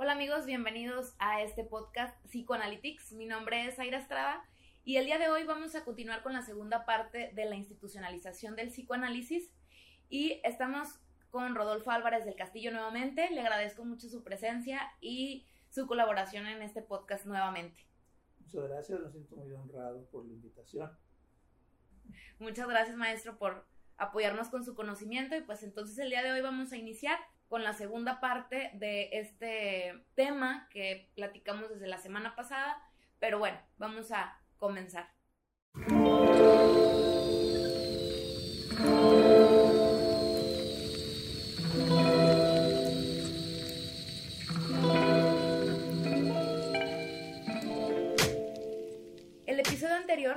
Hola 0.00 0.12
amigos, 0.12 0.46
bienvenidos 0.46 1.16
a 1.18 1.42
este 1.42 1.64
podcast 1.64 2.16
Psychoanalytics. 2.26 3.10
Mi 3.14 3.26
nombre 3.26 3.66
es 3.66 3.80
Aira 3.80 3.98
Estrada 3.98 4.44
y 4.84 4.96
el 4.96 5.06
día 5.06 5.18
de 5.18 5.28
hoy 5.28 5.42
vamos 5.42 5.74
a 5.74 5.84
continuar 5.84 6.22
con 6.22 6.32
la 6.32 6.42
segunda 6.42 6.86
parte 6.86 7.32
de 7.34 7.46
la 7.46 7.56
institucionalización 7.56 8.54
del 8.54 8.68
psicoanálisis 8.68 9.50
y 10.08 10.40
estamos 10.44 11.00
con 11.30 11.56
Rodolfo 11.56 11.90
Álvarez 11.90 12.24
del 12.24 12.36
Castillo 12.36 12.70
nuevamente. 12.70 13.28
Le 13.32 13.40
agradezco 13.40 13.84
mucho 13.84 14.08
su 14.08 14.22
presencia 14.22 14.80
y 15.00 15.48
su 15.68 15.88
colaboración 15.88 16.46
en 16.46 16.62
este 16.62 16.80
podcast 16.80 17.26
nuevamente. 17.26 17.84
Muchas 18.38 18.68
gracias, 18.68 19.00
me 19.00 19.10
siento 19.10 19.34
muy 19.34 19.52
honrado 19.52 20.04
por 20.12 20.24
la 20.24 20.32
invitación. 20.32 20.96
Muchas 22.38 22.68
gracias 22.68 22.96
maestro 22.96 23.36
por 23.36 23.66
apoyarnos 23.96 24.48
con 24.48 24.64
su 24.64 24.76
conocimiento 24.76 25.34
y 25.34 25.40
pues 25.40 25.64
entonces 25.64 25.98
el 25.98 26.10
día 26.10 26.22
de 26.22 26.30
hoy 26.30 26.40
vamos 26.40 26.70
a 26.70 26.76
iniciar 26.76 27.18
con 27.48 27.64
la 27.64 27.72
segunda 27.72 28.20
parte 28.20 28.70
de 28.74 29.08
este 29.12 30.04
tema 30.14 30.68
que 30.70 31.10
platicamos 31.14 31.70
desde 31.70 31.86
la 31.86 31.98
semana 31.98 32.36
pasada, 32.36 32.80
pero 33.18 33.38
bueno, 33.38 33.58
vamos 33.78 34.12
a 34.12 34.38
comenzar. 34.58 35.08
El 49.46 49.60
episodio 49.60 49.94
anterior 49.94 50.36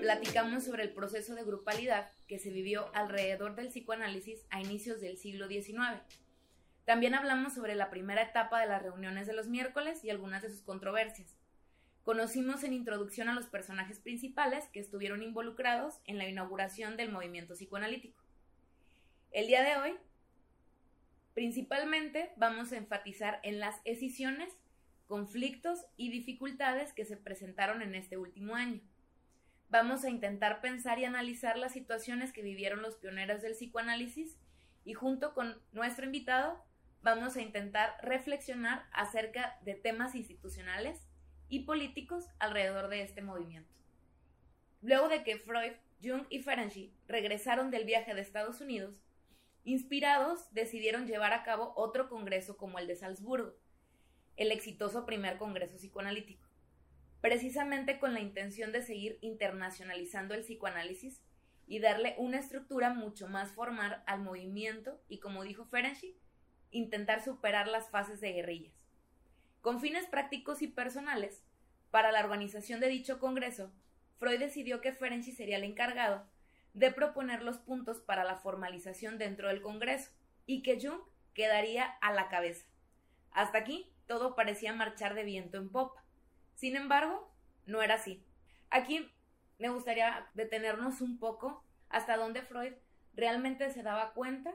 platicamos 0.00 0.64
sobre 0.64 0.84
el 0.84 0.92
proceso 0.92 1.34
de 1.34 1.44
grupalidad 1.44 2.10
que 2.28 2.38
se 2.38 2.50
vivió 2.50 2.88
alrededor 2.94 3.56
del 3.56 3.68
psicoanálisis 3.68 4.46
a 4.50 4.60
inicios 4.60 5.00
del 5.00 5.16
siglo 5.16 5.48
XIX. 5.48 6.00
También 6.84 7.14
hablamos 7.14 7.54
sobre 7.54 7.76
la 7.76 7.90
primera 7.90 8.22
etapa 8.22 8.60
de 8.60 8.66
las 8.66 8.82
reuniones 8.82 9.26
de 9.26 9.34
los 9.34 9.46
miércoles 9.46 10.02
y 10.02 10.10
algunas 10.10 10.42
de 10.42 10.50
sus 10.50 10.62
controversias. 10.62 11.36
Conocimos 12.02 12.64
en 12.64 12.72
introducción 12.72 13.28
a 13.28 13.34
los 13.34 13.46
personajes 13.46 14.00
principales 14.00 14.68
que 14.72 14.80
estuvieron 14.80 15.22
involucrados 15.22 16.00
en 16.06 16.18
la 16.18 16.28
inauguración 16.28 16.96
del 16.96 17.12
movimiento 17.12 17.54
psicoanalítico. 17.54 18.20
El 19.30 19.46
día 19.46 19.62
de 19.62 19.76
hoy, 19.76 19.96
principalmente 21.34 22.32
vamos 22.36 22.72
a 22.72 22.76
enfatizar 22.76 23.38
en 23.44 23.60
las 23.60 23.80
escisiones, 23.84 24.52
conflictos 25.06 25.86
y 25.96 26.10
dificultades 26.10 26.92
que 26.92 27.04
se 27.04 27.16
presentaron 27.16 27.82
en 27.82 27.94
este 27.94 28.18
último 28.18 28.56
año. 28.56 28.80
Vamos 29.68 30.04
a 30.04 30.10
intentar 30.10 30.60
pensar 30.60 30.98
y 30.98 31.04
analizar 31.04 31.56
las 31.56 31.72
situaciones 31.72 32.32
que 32.32 32.42
vivieron 32.42 32.82
los 32.82 32.96
pioneros 32.96 33.40
del 33.40 33.52
psicoanálisis 33.52 34.36
y 34.84 34.94
junto 34.94 35.32
con 35.32 35.62
nuestro 35.72 36.04
invitado 36.04 36.62
vamos 37.02 37.36
a 37.36 37.42
intentar 37.42 37.96
reflexionar 38.02 38.86
acerca 38.92 39.58
de 39.62 39.74
temas 39.74 40.14
institucionales 40.14 41.00
y 41.48 41.60
políticos 41.60 42.26
alrededor 42.38 42.88
de 42.88 43.02
este 43.02 43.22
movimiento. 43.22 43.74
Luego 44.80 45.08
de 45.08 45.22
que 45.22 45.36
Freud, 45.36 45.72
Jung 46.02 46.26
y 46.30 46.40
Ferenczi 46.40 46.94
regresaron 47.06 47.70
del 47.70 47.84
viaje 47.84 48.14
de 48.14 48.20
Estados 48.20 48.60
Unidos, 48.60 48.94
inspirados 49.64 50.52
decidieron 50.52 51.06
llevar 51.06 51.32
a 51.32 51.42
cabo 51.44 51.72
otro 51.76 52.08
congreso 52.08 52.56
como 52.56 52.78
el 52.78 52.86
de 52.86 52.96
Salzburgo, 52.96 53.54
el 54.36 54.50
exitoso 54.50 55.04
primer 55.04 55.38
congreso 55.38 55.76
psicoanalítico, 55.76 56.48
precisamente 57.20 57.98
con 57.98 58.14
la 58.14 58.20
intención 58.20 58.72
de 58.72 58.82
seguir 58.82 59.18
internacionalizando 59.20 60.34
el 60.34 60.40
psicoanálisis 60.40 61.22
y 61.66 61.78
darle 61.78 62.14
una 62.18 62.38
estructura 62.38 62.92
mucho 62.92 63.28
más 63.28 63.52
formal 63.52 64.02
al 64.06 64.20
movimiento 64.20 65.00
y, 65.08 65.20
como 65.20 65.44
dijo 65.44 65.64
Ferenczi, 65.66 66.16
intentar 66.72 67.22
superar 67.22 67.68
las 67.68 67.88
fases 67.88 68.20
de 68.20 68.32
guerrillas. 68.32 68.74
Con 69.60 69.80
fines 69.80 70.06
prácticos 70.06 70.60
y 70.62 70.66
personales, 70.66 71.44
para 71.92 72.10
la 72.10 72.20
organización 72.20 72.80
de 72.80 72.88
dicho 72.88 73.20
congreso, 73.20 73.72
Freud 74.18 74.40
decidió 74.40 74.80
que 74.80 74.92
Ferenczi 74.92 75.32
sería 75.32 75.56
el 75.56 75.64
encargado 75.64 76.26
de 76.74 76.90
proponer 76.90 77.42
los 77.42 77.58
puntos 77.58 78.00
para 78.00 78.24
la 78.24 78.36
formalización 78.36 79.18
dentro 79.18 79.48
del 79.48 79.60
congreso 79.60 80.10
y 80.46 80.62
que 80.62 80.80
Jung 80.80 81.00
quedaría 81.34 81.84
a 81.84 82.12
la 82.12 82.28
cabeza. 82.28 82.66
Hasta 83.30 83.58
aquí 83.58 83.92
todo 84.06 84.34
parecía 84.34 84.72
marchar 84.72 85.14
de 85.14 85.24
viento 85.24 85.58
en 85.58 85.70
popa. 85.70 86.04
Sin 86.54 86.76
embargo, 86.76 87.32
no 87.66 87.82
era 87.82 87.94
así. 87.94 88.24
Aquí 88.70 89.10
me 89.58 89.68
gustaría 89.68 90.26
detenernos 90.34 91.00
un 91.00 91.18
poco 91.18 91.64
hasta 91.88 92.16
donde 92.16 92.42
Freud 92.42 92.72
realmente 93.14 93.70
se 93.70 93.82
daba 93.82 94.12
cuenta 94.12 94.54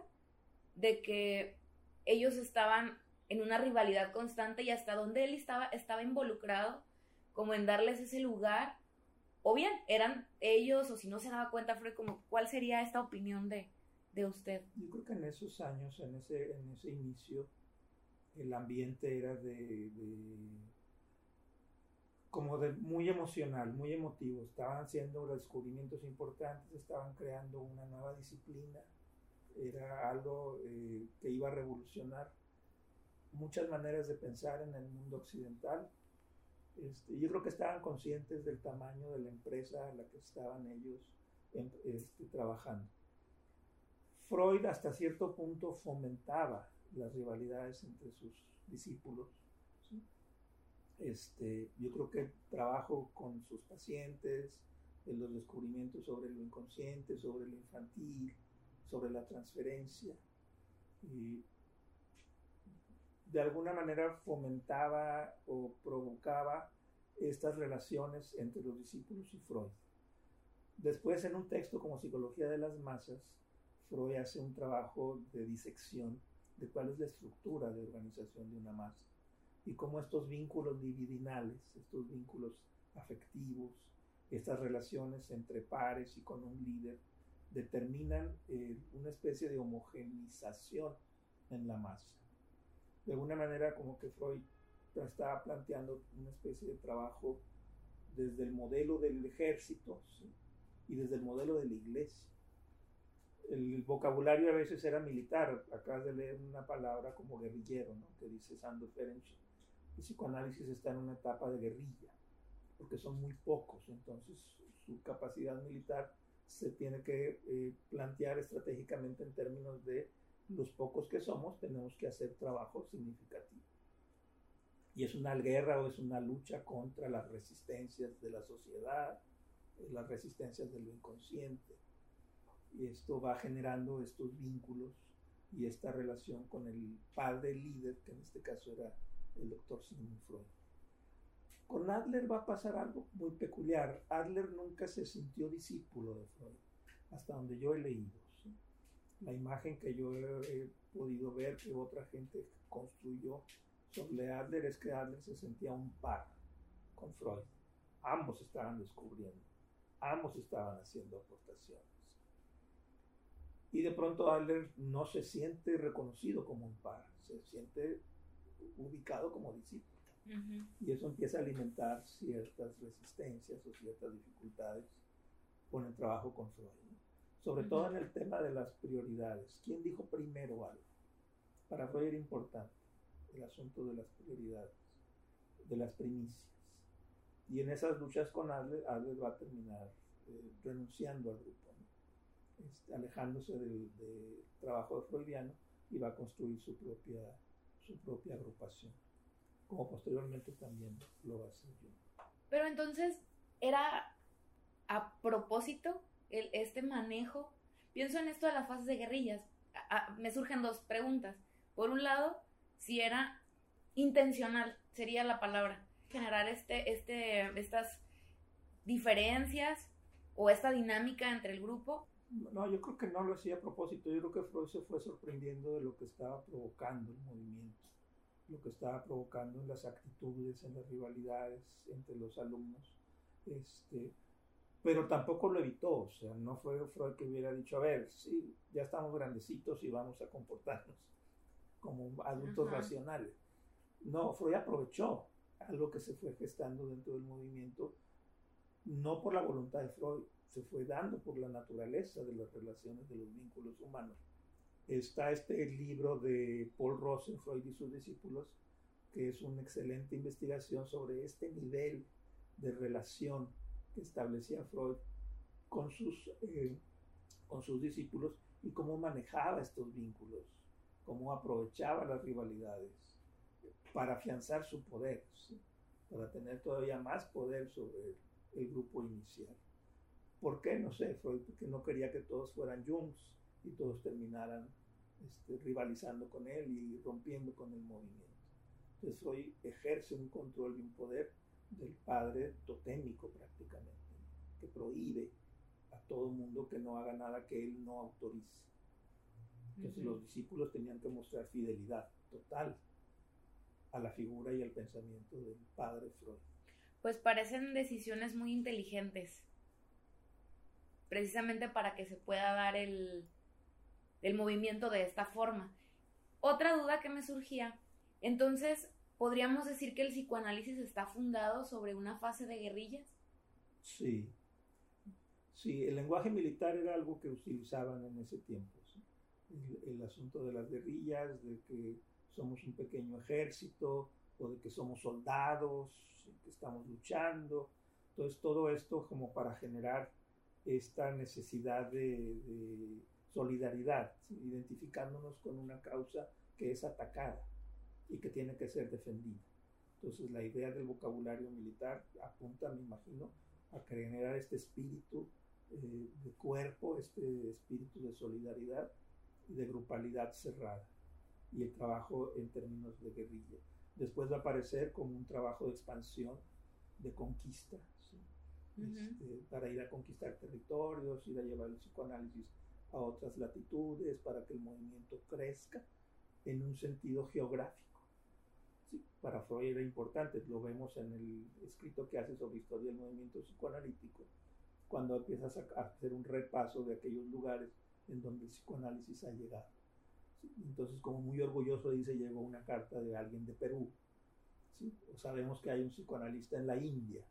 de 0.76 1.02
que 1.02 1.57
ellos 2.08 2.38
estaban 2.38 2.98
en 3.30 3.42
una 3.42 3.58
rivalidad 3.58 4.12
constante 4.12 4.64
y 4.64 4.72
hasta 4.72 4.96
donde 4.96 5.26
él 5.26 5.34
estaba, 5.34 5.66
estaba 5.66 6.02
involucrado 6.02 6.82
como 7.34 7.54
en 7.54 7.66
darles 7.66 8.00
ese 8.00 8.20
lugar, 8.20 8.78
o 9.44 9.54
bien 9.54 9.72
eran 9.88 10.28
ellos, 10.40 10.90
o 10.90 10.98
si 10.98 11.08
no 11.08 11.20
se 11.20 11.30
daba 11.30 11.52
cuenta, 11.52 11.76
Freud, 11.76 11.94
como, 11.94 12.24
¿cuál 12.30 12.48
sería 12.48 12.82
esta 12.82 13.02
opinión 13.02 13.48
de, 13.48 13.70
de 14.14 14.26
usted? 14.26 14.64
Yo 14.76 14.90
creo 14.90 15.06
que 15.06 15.14
en 15.14 15.24
esos 15.26 15.62
años, 15.62 16.00
en 16.00 16.16
ese, 16.16 16.52
en 16.52 16.72
ese 16.72 16.90
inicio, 16.90 17.48
el 18.38 18.54
ambiente 18.54 19.20
era 19.20 19.36
de, 19.36 19.90
de 19.92 20.48
como 22.30 22.58
de 22.58 22.74
muy 22.74 23.10
emocional, 23.10 23.74
muy 23.74 23.94
emotivo. 23.94 24.44
Estaban 24.44 24.84
haciendo 24.84 25.28
descubrimientos 25.28 26.04
importantes, 26.04 26.72
estaban 26.74 27.14
creando 27.16 27.62
una 27.62 27.86
nueva 27.86 28.14
disciplina 28.16 28.80
era 29.60 30.10
algo 30.10 30.60
eh, 30.64 31.08
que 31.20 31.30
iba 31.30 31.48
a 31.48 31.56
revolucionar 31.56 32.32
muchas 33.34 33.70
maneras 33.70 34.08
de 34.08 34.16
pensar 34.16 34.62
en 34.62 34.74
el 34.76 34.88
mundo 34.90 35.18
occidental. 35.18 35.90
Este, 36.78 37.18
yo 37.18 37.30
creo 37.30 37.42
que 37.42 37.50
estaban 37.50 37.82
conscientes 37.82 38.46
del 38.46 38.60
tamaño 38.62 39.10
de 39.12 39.20
la 39.20 39.30
empresa 39.30 39.90
en 39.90 39.98
la 39.98 40.04
que 40.06 40.18
estaban 40.18 40.66
ellos 40.68 41.02
este, 41.84 42.26
trabajando. 42.26 42.88
Freud 44.30 44.66
hasta 44.66 44.92
cierto 44.94 45.34
punto 45.36 45.80
fomentaba 45.84 46.70
las 46.96 47.14
rivalidades 47.14 47.84
entre 47.84 48.12
sus 48.12 48.34
discípulos. 48.68 49.28
Este, 51.00 51.70
yo 51.78 51.92
creo 51.92 52.10
que 52.10 52.20
el 52.22 52.32
trabajo 52.50 53.12
con 53.14 53.44
sus 53.46 53.62
pacientes, 53.62 54.52
en 55.06 55.20
los 55.20 55.34
descubrimientos 55.34 56.06
sobre 56.06 56.30
lo 56.30 56.42
inconsciente, 56.42 57.18
sobre 57.18 57.48
lo 57.48 57.56
infantil, 57.56 58.34
sobre 58.90 59.10
la 59.12 59.26
transferencia 59.26 60.16
y 61.04 61.44
de 63.26 63.42
alguna 63.42 63.74
manera 63.74 64.14
fomentaba 64.26 65.36
o 65.48 65.74
provocaba 65.84 66.72
estas 67.18 67.56
relaciones 67.58 68.34
entre 68.36 68.62
los 68.64 68.78
discípulos 68.78 69.34
y 69.34 69.40
Freud. 69.40 69.72
Después, 70.78 71.24
en 71.26 71.36
un 71.36 71.48
texto 71.50 71.80
como 71.80 72.00
Psicología 72.00 72.48
de 72.48 72.58
las 72.58 72.78
Masas, 72.80 73.22
Freud 73.90 74.16
hace 74.16 74.40
un 74.40 74.54
trabajo 74.54 75.22
de 75.34 75.46
disección 75.46 76.20
de 76.58 76.68
cuál 76.68 76.90
es 76.90 77.00
la 77.00 77.08
estructura 77.08 77.72
de 77.72 77.82
organización 77.82 78.50
de 78.50 78.58
una 78.58 78.72
masa 78.72 79.04
y 79.66 79.74
cómo 79.74 80.00
estos 80.00 80.28
vínculos 80.28 80.82
dividinales, 80.82 81.60
estos 81.76 82.08
vínculos 82.10 82.54
afectivos, 82.96 83.72
estas 84.32 84.60
relaciones 84.60 85.30
entre 85.32 85.62
pares 85.62 86.16
y 86.18 86.22
con 86.22 86.44
un 86.44 86.58
líder, 86.64 86.98
determinan 87.52 88.36
eh, 88.50 88.78
una 88.94 89.10
especie 89.10 89.50
de 89.50 89.58
homogenización 89.58 90.94
en 91.50 91.68
la 91.68 91.78
masa. 91.78 92.10
De 93.06 93.14
alguna 93.14 93.36
manera 93.36 93.74
como 93.76 93.98
que 93.98 94.10
Freud 94.10 94.42
estaba 94.96 95.44
planteando 95.44 96.02
una 96.18 96.32
especie 96.32 96.68
de 96.68 96.76
trabajo 96.76 97.40
desde 98.16 98.44
el 98.44 98.52
modelo 98.52 98.98
del 98.98 99.24
ejército 99.26 100.02
y 100.88 100.96
desde 100.96 101.16
el 101.16 101.22
modelo 101.22 101.56
de 101.56 101.66
la 101.66 101.74
iglesia. 101.74 102.28
El 103.50 103.84
vocabulario 103.84 104.50
a 104.50 104.56
veces 104.56 104.84
era 104.84 105.00
militar, 105.00 105.64
acabas 105.72 106.04
de 106.06 106.14
leer 106.14 106.42
una 106.42 106.66
palabra 106.66 107.14
como 107.14 107.40
guerrillero, 107.40 107.96
¿no? 107.96 108.08
que 108.20 108.28
dice 108.28 108.58
Sandro 108.58 108.90
Ferenc. 108.90 109.24
El 109.96 110.04
psicoanálisis 110.04 110.68
está 110.68 110.92
en 110.92 110.98
una 110.98 111.14
etapa 111.14 111.50
de 111.50 111.60
guerrilla, 111.60 112.12
porque 112.78 112.98
son 112.98 113.20
muy 113.20 113.34
pocos, 113.34 113.88
entonces 113.88 114.38
su 114.86 115.02
capacidad 115.02 115.62
militar 115.64 116.14
se 116.48 116.72
tiene 116.72 117.02
que 117.04 117.40
eh, 117.46 117.74
plantear 117.90 118.40
estratégicamente 118.40 119.24
en 119.24 119.34
términos 119.34 119.84
de 119.86 120.10
los 120.50 120.70
pocos 120.72 121.08
que 121.08 121.20
somos, 121.20 121.60
tenemos 121.60 121.96
que 121.98 122.08
hacer 122.08 122.34
trabajo 122.36 122.84
significativo. 122.86 123.62
Y 124.96 125.04
es 125.04 125.14
una 125.14 125.36
guerra 125.36 125.80
o 125.82 125.88
es 125.88 126.00
una 126.00 126.20
lucha 126.20 126.64
contra 126.64 127.10
las 127.10 127.30
resistencias 127.30 128.20
de 128.22 128.32
la 128.32 128.42
sociedad, 128.42 129.20
eh, 129.78 129.90
las 129.92 130.08
resistencias 130.08 130.72
de 130.72 130.80
lo 130.80 130.90
inconsciente. 130.90 131.76
Y 132.74 132.88
esto 132.88 133.22
va 133.22 133.38
generando 133.40 134.02
estos 134.02 134.36
vínculos 134.40 134.92
y 135.52 135.66
esta 135.66 135.92
relación 135.92 136.46
con 136.46 136.68
el 136.68 136.98
padre 137.14 137.54
líder, 137.54 137.98
que 138.00 138.12
en 138.12 138.20
este 138.22 138.42
caso 138.42 138.72
era 138.72 138.94
el 139.36 139.50
doctor 139.50 139.84
Sigmund 139.84 140.20
Freud. 140.22 140.57
Con 141.68 141.90
Adler 141.90 142.32
va 142.32 142.38
a 142.38 142.46
pasar 142.46 142.78
algo 142.78 143.08
muy 143.14 143.32
peculiar. 143.32 144.02
Adler 144.10 144.52
nunca 144.54 144.88
se 144.88 145.06
sintió 145.06 145.50
discípulo 145.50 146.16
de 146.16 146.26
Freud, 146.28 146.56
hasta 147.12 147.36
donde 147.36 147.60
yo 147.60 147.76
he 147.76 147.80
leído. 147.80 148.18
La 149.22 149.34
imagen 149.34 149.78
que 149.78 149.94
yo 149.94 150.14
he, 150.16 150.72
podido 150.94 151.34
ver 151.34 151.58
que 151.58 151.72
otra 151.74 152.06
gente 152.06 152.48
construyó 152.70 153.44
sobre 153.90 154.32
Adler 154.32 154.66
es 154.66 154.78
que 154.78 154.92
Adler 154.92 155.22
se 155.22 155.36
sentía 155.36 155.72
un 155.72 155.92
par 156.02 156.28
con 156.96 157.14
Freud. 157.16 157.44
Ambos 158.02 158.42
estaban 158.42 158.80
descubriendo, 158.80 159.44
ambos 160.00 160.36
estaban 160.38 160.80
haciendo 160.80 161.18
aportaciones. 161.18 161.86
Y 163.72 163.82
de 163.82 163.92
pronto 163.92 164.32
Adler 164.32 164.72
no 164.78 165.06
se 165.06 165.24
siente 165.24 165.78
reconocido 165.78 166.46
como 166.46 166.66
un 166.66 166.76
par, 166.78 167.06
se 167.28 167.40
siente 167.42 168.02
ubicado 168.78 169.32
como 169.32 169.54
discípulo. 169.54 169.97
Y 170.82 170.92
eso 170.92 171.08
empieza 171.08 171.38
a 171.38 171.42
alimentar 171.42 172.06
ciertas 172.06 172.78
resistencias 172.80 173.66
o 173.66 173.74
ciertas 173.74 174.14
dificultades 174.14 174.86
con 175.70 175.86
el 175.86 175.96
trabajo 175.96 176.34
con 176.34 176.52
Freud. 176.52 176.70
Sobre 177.44 177.64
todo 177.64 177.88
en 177.88 177.98
el 177.98 178.12
tema 178.12 178.42
de 178.42 178.54
las 178.54 178.74
prioridades. 178.82 179.62
¿Quién 179.64 179.82
dijo 179.84 180.06
primero 180.06 180.66
algo? 180.70 180.84
Para 181.70 181.88
Freud 181.88 182.08
era 182.08 182.18
importante 182.18 182.74
el 183.34 183.44
asunto 183.44 183.86
de 183.86 183.94
las 183.94 184.08
prioridades, 184.08 184.76
de 185.70 185.78
las 185.78 185.92
primicias. 185.94 186.48
Y 187.50 187.62
en 187.62 187.70
esas 187.70 188.00
luchas 188.00 188.30
con 188.30 188.52
Adler, 188.52 188.84
Adler 188.88 189.22
va 189.24 189.30
a 189.30 189.38
terminar 189.38 189.90
eh, 190.28 190.52
renunciando 190.64 191.32
al 191.32 191.38
grupo, 191.38 191.72
este, 192.58 192.94
alejándose 192.94 193.54
del, 193.58 193.96
del, 193.98 194.44
trabajo 194.60 195.02
de 195.02 195.08
freudiano 195.08 195.54
y 195.92 195.98
va 196.00 196.10
a 196.10 196.16
construir 196.16 196.60
su 196.60 196.76
propia, 196.76 197.22
su 197.86 197.96
propia 198.00 198.36
agrupación, 198.36 198.92
como 199.68 199.90
posteriormente 199.90 200.52
también 200.54 200.98
lo 201.24 201.40
va 201.40 201.46
a 201.46 201.50
hacer 201.50 201.70
yo. 201.82 201.90
Pero 202.50 202.66
entonces, 202.68 203.20
¿era 203.60 204.16
a 204.88 205.20
propósito 205.22 206.02
el, 206.30 206.50
este 206.54 206.82
manejo? 206.82 207.52
Pienso 207.94 208.20
en 208.20 208.28
esto 208.28 208.48
de 208.48 208.54
las 208.54 208.68
fases 208.68 208.86
de 208.86 208.98
guerrillas. 208.98 209.42
me 210.18 210.32
surgen 210.32 210.62
dos 210.62 210.80
preguntas. 210.80 211.36
Por 211.76 211.90
un 211.90 212.04
lado, 212.04 212.42
si 212.80 213.02
era 213.02 213.42
intencional, 213.96 214.78
sería 214.94 215.24
la 215.24 215.40
palabra, 215.40 215.86
generar 216.10 216.48
este, 216.48 216.92
este, 216.92 217.60
estas 217.60 218.00
diferencias 218.86 219.90
o 220.36 220.50
esta 220.50 220.72
dinámica 220.72 221.32
entre 221.32 221.54
el 221.54 221.62
grupo. 221.62 222.08
No, 222.30 222.70
yo 222.72 222.82
creo 222.82 222.98
que 222.98 223.08
no 223.08 223.24
lo 223.24 223.34
hacía 223.34 223.56
a 223.56 223.60
propósito, 223.60 224.10
yo 224.10 224.20
creo 224.20 224.32
que 224.32 224.52
Freud 224.52 224.68
se 224.68 224.82
fue 224.82 225.00
sorprendiendo 225.00 225.76
de 225.76 225.82
lo 225.82 225.96
que 225.96 226.06
estaba 226.06 226.44
provocando 226.44 227.12
el 227.12 227.18
movimiento, 227.20 227.80
lo 228.50 228.62
que 228.62 228.70
estaba 228.70 229.04
provocando 229.04 229.60
en 229.60 229.68
las 229.68 229.86
actitudes, 229.86 230.64
en 230.64 230.76
las 230.76 230.88
rivalidades 230.88 231.62
entre 231.88 232.16
los 232.16 232.38
alumnos. 232.38 232.94
Este, 233.46 234.12
pero 234.84 235.08
tampoco 235.08 235.50
lo 235.50 235.60
evitó, 235.60 236.04
o 236.04 236.12
sea, 236.12 236.34
no 236.36 236.58
fue 236.58 236.86
Freud 236.88 237.16
que 237.16 237.26
hubiera 237.26 237.54
dicho, 237.54 237.78
a 237.78 237.82
ver, 237.82 238.10
sí, 238.12 238.56
ya 238.72 238.84
estamos 238.84 239.14
grandecitos 239.14 239.84
y 239.84 239.90
vamos 239.90 240.22
a 240.22 240.30
comportarnos 240.30 240.96
como 241.80 242.24
adultos 242.24 242.70
racionales. 242.70 243.34
No, 244.02 244.34
Freud 244.34 244.56
aprovechó 244.56 245.28
algo 245.60 245.90
que 245.90 246.00
se 246.00 246.14
fue 246.14 246.34
gestando 246.36 246.88
dentro 246.88 247.14
del 247.14 247.24
movimiento, 247.24 247.96
no 248.86 249.22
por 249.22 249.34
la 249.34 249.42
voluntad 249.42 249.82
de 249.82 249.90
Freud, 249.90 250.24
se 250.48 250.64
fue 250.64 250.86
dando 250.86 251.20
por 251.20 251.38
la 251.38 251.50
naturaleza 251.50 252.24
de 252.24 252.34
las 252.34 252.52
relaciones 252.54 253.10
de 253.10 253.16
los 253.18 253.34
vínculos 253.34 253.80
humanos. 253.82 254.18
Está 254.88 255.32
este 255.32 255.66
libro 255.66 256.18
de 256.18 256.72
Paul 256.78 256.98
Rosen, 256.98 257.38
Freud 257.40 257.66
y 257.66 257.74
sus 257.74 257.92
discípulos, 257.92 258.48
que 259.12 259.28
es 259.28 259.42
una 259.42 259.62
excelente 259.62 260.16
investigación 260.16 260.88
sobre 260.88 261.26
este 261.26 261.52
nivel 261.52 262.06
de 262.56 262.72
relación 262.72 263.50
que 263.94 264.00
establecía 264.02 264.64
Freud 264.64 264.96
con 265.68 265.92
sus, 265.92 266.30
eh, 266.42 266.78
con 267.48 267.62
sus 267.64 267.82
discípulos 267.82 268.38
y 268.64 268.72
cómo 268.72 268.98
manejaba 268.98 269.62
estos 269.62 269.94
vínculos, 269.94 270.46
cómo 271.04 271.34
aprovechaba 271.34 272.06
las 272.06 272.24
rivalidades 272.24 272.92
para 273.92 274.14
afianzar 274.14 274.66
su 274.66 274.82
poder, 274.84 275.22
para 276.10 276.32
tener 276.32 276.62
todavía 276.62 276.98
más 276.98 277.26
poder 277.26 277.70
sobre 277.72 278.16
el, 278.54 278.70
grupo 278.70 279.04
inicial. 279.04 279.54
¿Por 280.40 280.62
qué? 280.62 280.80
No 280.80 280.94
sé, 280.94 281.16
Freud 281.16 281.42
porque 281.42 281.68
no 281.68 281.84
quería 281.84 282.10
que 282.10 282.22
todos 282.22 282.54
fueran 282.54 282.86
Jungs 282.86 283.18
y 283.66 283.72
todos 283.72 284.02
terminaran 284.02 284.68
este, 285.26 285.58
rivalizando 285.64 286.30
con 286.30 286.48
él 286.48 286.68
y 286.70 287.02
rompiendo 287.04 287.54
con 287.54 287.74
el 287.74 287.82
movimiento. 287.82 288.26
Entonces 288.96 289.20
Freud 289.20 289.54
ejerce 289.64 290.16
un 290.16 290.30
control 290.30 290.76
y 290.78 290.82
un 290.82 290.94
poder 290.94 291.32
del 291.72 291.94
padre 292.06 292.56
totémico 292.66 293.30
prácticamente, 293.30 293.98
que 294.60 294.68
prohíbe 294.68 295.30
a 295.92 296.00
todo 296.08 296.30
mundo 296.30 296.68
que 296.68 296.80
no 296.80 296.98
haga 296.98 297.14
nada 297.14 297.46
que 297.48 297.62
él 297.62 297.84
no 297.86 298.00
autorice. 298.00 298.58
Entonces 299.78 300.04
los 300.04 300.22
discípulos 300.22 300.72
tenían 300.72 301.00
que 301.00 301.10
mostrar 301.10 301.48
fidelidad 301.48 302.10
total 302.32 302.76
a 303.92 304.00
la 304.00 304.12
figura 304.12 304.54
y 304.54 304.64
al 304.64 304.72
pensamiento 304.72 305.36
del 305.38 305.58
padre 305.76 306.10
Freud. 306.20 306.40
Pues 307.02 307.18
parecen 307.18 307.74
decisiones 307.74 308.36
muy 308.36 308.52
inteligentes, 308.52 309.46
precisamente 311.10 311.70
para 311.70 311.96
que 311.96 312.06
se 312.06 312.18
pueda 312.18 312.54
dar 312.54 312.76
el, 312.76 313.28
el 314.22 314.36
movimiento 314.36 314.90
de 314.90 315.04
esta 315.04 315.26
forma. 315.26 315.74
Otra 316.40 316.76
duda 316.78 317.00
que 317.00 317.10
me 317.10 317.24
surgía, 317.24 317.80
entonces, 318.22 318.90
¿podríamos 319.18 319.66
decir 319.66 319.94
que 319.94 320.02
el 320.02 320.10
psicoanálisis 320.10 320.78
está 320.80 321.08
fundado 321.08 321.66
sobre 321.66 321.96
una 321.96 322.18
fase 322.18 322.46
de 322.46 322.58
guerrillas? 322.58 323.06
Sí, 323.82 324.30
sí, 325.56 325.84
el 325.84 325.96
lenguaje 325.96 326.30
militar 326.30 326.76
era 326.76 326.94
algo 326.94 327.20
que 327.20 327.30
utilizaban 327.30 328.04
en 328.06 328.20
ese 328.20 328.38
tiempo 328.40 328.78
el, 329.86 330.02
asunto 330.02 330.44
de 330.46 330.54
las 330.54 330.70
guerrillas, 330.70 331.42
de 331.44 331.60
que 331.68 331.96
somos 332.36 332.64
un 332.64 332.74
pequeño 332.74 333.18
ejército 333.20 334.10
o 334.40 334.50
de 334.50 334.60
que 334.60 334.70
somos 334.70 335.02
soldados, 335.02 335.90
que 336.44 336.50
estamos 336.50 336.86
luchando. 336.88 337.70
Entonces 338.10 338.40
todo 338.42 338.70
esto 338.70 339.08
como 339.08 339.34
para 339.34 339.56
generar 339.56 340.12
esta 340.66 341.12
necesidad 341.12 341.92
de, 341.92 342.18
solidaridad, 343.34 344.12
identificándonos 344.30 345.38
con 345.40 345.60
una 345.60 345.80
causa 345.82 346.30
que 346.58 346.72
es 346.72 346.84
atacada 346.84 347.44
y 348.10 348.18
que 348.18 348.30
tiene 348.30 348.56
que 348.56 348.68
ser 348.68 348.90
defendida. 348.90 349.40
Entonces 350.02 350.32
la 350.32 350.44
idea 350.44 350.72
del 350.72 350.86
vocabulario 350.86 351.50
militar 351.50 352.06
apunta, 352.24 352.70
me 352.70 352.82
imagino, 352.82 353.32
a 353.72 353.80
generar 353.82 354.36
este 354.36 354.56
espíritu 354.56 355.28
eh, 355.72 356.10
de 356.24 356.32
cuerpo, 356.32 356.98
este 356.98 357.50
espíritu 357.50 358.02
de 358.02 358.14
solidaridad 358.14 358.92
de 359.48 359.66
grupalidad 359.66 360.34
cerrada 360.34 360.84
y 361.52 361.64
el 361.64 361.74
trabajo 361.74 362.34
en 362.36 362.50
términos 362.50 363.00
de 363.02 363.12
guerrilla. 363.12 363.58
Después 363.96 364.32
va 364.32 364.38
a 364.38 364.40
aparecer 364.40 364.92
como 364.92 365.16
un 365.16 365.26
trabajo 365.26 365.66
de 365.66 365.72
expansión, 365.72 366.38
de 367.00 367.14
conquista, 367.14 367.78
este, 368.78 369.44
para 369.50 369.70
ir 369.70 369.82
a 369.82 369.90
conquistar 369.90 370.38
territorios, 370.38 371.26
ir 371.28 371.40
a 371.40 371.44
llevar 371.44 371.70
el 371.70 371.78
psicoanálisis 371.78 372.46
a 372.92 372.98
otras 372.98 373.38
latitudes, 373.38 374.20
para 374.20 374.46
que 374.46 374.54
el 374.54 374.60
movimiento 374.60 375.20
crezca 375.28 375.84
en 376.46 376.62
un 376.62 376.78
sentido 376.78 377.30
geográfico. 377.30 378.02
Para 379.22 379.42
Freud 379.42 379.72
era 379.72 379.82
importante, 379.82 380.44
lo 380.48 380.62
vemos 380.62 380.96
en 380.98 381.12
el 381.12 381.46
escrito 381.62 382.08
que 382.08 382.20
hace 382.20 382.36
sobre 382.36 382.60
historia 382.60 382.92
del 382.92 383.00
movimiento 383.00 383.42
psicoanalítico, 383.42 384.24
cuando 384.88 385.18
empiezas 385.18 385.58
a 385.58 385.82
hacer 385.82 386.14
un 386.14 386.24
repaso 386.24 386.84
de 386.84 386.94
aquellos 386.94 387.26
lugares 387.28 387.70
en 388.08 388.22
donde 388.22 388.46
el 388.46 388.52
psicoanálisis 388.52 389.24
ha 389.26 389.32
llegado. 389.32 389.68
Entonces, 390.64 391.00
como 391.02 391.22
muy 391.22 391.42
orgulloso 391.42 391.92
dice, 391.92 392.16
llegó 392.16 392.40
una 392.40 392.64
carta 392.64 393.00
de 393.02 393.18
alguien 393.18 393.46
de 393.46 393.54
Perú. 393.54 393.92
sabemos 395.16 395.60
que 395.62 395.72
hay 395.72 395.82
un 395.82 395.90
psicoanalista 395.90 396.58
en 396.58 396.68
la 396.68 396.78
India. 396.78 397.22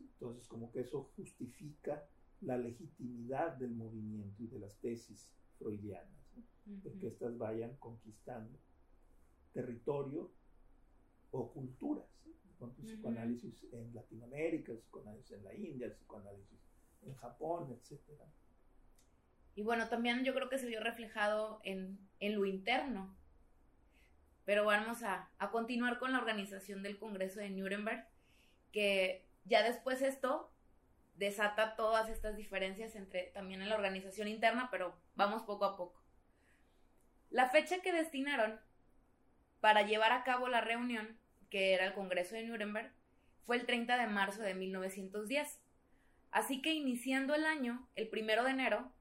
Entonces, 0.00 0.48
como 0.48 0.72
que 0.72 0.80
eso 0.80 1.10
justifica 1.14 2.08
la 2.40 2.56
legitimidad 2.56 3.56
del 3.56 3.72
movimiento 3.72 4.42
y 4.42 4.46
de 4.46 4.58
las 4.58 4.76
tesis 4.78 5.30
freudianas, 5.58 6.08
de 6.64 6.92
que 6.98 7.08
éstas 7.08 7.36
vayan 7.36 7.74
conquistando 7.76 8.58
territorio 9.52 10.30
o 11.30 11.52
culturas. 11.52 12.06
Con 12.58 12.74
psicoanálisis 12.74 13.64
en 13.72 13.94
Latinoamérica, 13.94 14.72
el 14.72 14.78
psicoanálisis 14.78 15.30
en 15.32 15.44
la 15.44 15.54
India, 15.54 15.86
el 15.86 15.92
psicoanálisis 15.92 16.58
en 17.02 17.14
Japón, 17.14 17.70
etcétera. 17.70 18.26
Y 19.54 19.62
bueno, 19.62 19.88
también 19.88 20.24
yo 20.24 20.34
creo 20.34 20.48
que 20.48 20.58
se 20.58 20.66
vio 20.66 20.80
reflejado 20.80 21.60
en, 21.64 21.98
lo 22.20 22.46
interno. 22.46 23.16
Pero 24.44 24.64
vamos 24.64 25.02
a, 25.02 25.30
continuar 25.52 25.98
con 25.98 26.12
la 26.12 26.18
organización 26.18 26.82
del 26.82 26.98
Congreso 26.98 27.40
de 27.40 27.50
Nuremberg, 27.50 28.06
que 28.72 29.26
ya 29.44 29.62
después 29.62 30.02
esto 30.02 30.52
desata 31.18 31.76
todas 31.76 32.08
estas 32.08 32.36
diferencias 32.36 32.94
entre 32.96 33.24
también 33.34 33.60
en 33.60 33.68
la 33.68 33.74
organización 33.74 34.28
interna, 34.28 34.68
pero 34.70 34.98
vamos 35.14 35.42
poco 35.42 35.64
a 35.64 35.76
poco. 35.76 36.02
La 37.28 37.50
fecha 37.50 37.80
que 37.80 37.92
destinaron 37.92 38.60
para 39.60 39.82
llevar 39.82 40.12
a 40.12 40.24
cabo 40.24 40.48
la 40.48 40.60
reunión, 40.60 41.18
que 41.50 41.74
era 41.74 41.84
el 41.84 41.92
Congreso 41.92 42.34
de 42.34 42.44
Nuremberg, 42.44 42.92
fue 43.44 43.56
el 43.56 43.66
30 43.66 43.98
de 43.98 44.06
marzo 44.06 44.42
de 44.42 44.54
1910. 44.54 45.60
Así 46.30 46.62
que 46.62 46.72
iniciando 46.72 47.34
el 47.34 47.44
año, 47.44 47.88
el 47.96 48.08
primero 48.08 48.44
de 48.44 48.50
enero, 48.50 48.92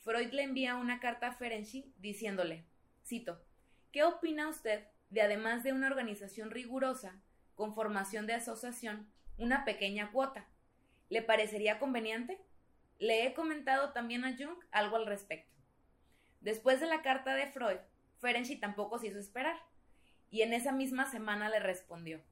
Freud 0.00 0.32
le 0.32 0.42
envía 0.42 0.76
una 0.76 1.00
carta 1.00 1.28
a 1.28 1.32
Ferenczi 1.32 1.94
diciéndole, 1.98 2.66
cito, 3.04 3.44
¿qué 3.92 4.02
opina 4.02 4.48
usted 4.48 4.88
de 5.12 5.20
además 5.20 5.62
de 5.62 5.74
una 5.74 5.88
organización 5.88 6.50
rigurosa, 6.50 7.20
con 7.54 7.74
formación 7.74 8.26
de 8.26 8.32
asociación, 8.32 9.12
una 9.36 9.66
pequeña 9.66 10.10
cuota. 10.10 10.48
¿Le 11.12 11.20
parecería 11.20 11.78
conveniente? 11.78 12.40
Le 12.98 13.26
he 13.26 13.34
comentado 13.34 13.92
también 13.92 14.24
a 14.24 14.34
Jung 14.34 14.56
algo 14.70 14.96
al 14.96 15.04
respecto. 15.04 15.54
Después 16.40 16.80
de 16.80 16.86
la 16.86 17.02
carta 17.02 17.34
de 17.34 17.48
Freud, 17.48 17.76
Ferenczi 18.16 18.56
tampoco 18.58 18.98
se 18.98 19.08
hizo 19.08 19.18
esperar, 19.18 19.58
y 20.30 20.40
en 20.40 20.54
esa 20.54 20.72
misma 20.72 21.04
semana 21.10 21.50
le 21.50 21.60
respondió. 21.60 22.22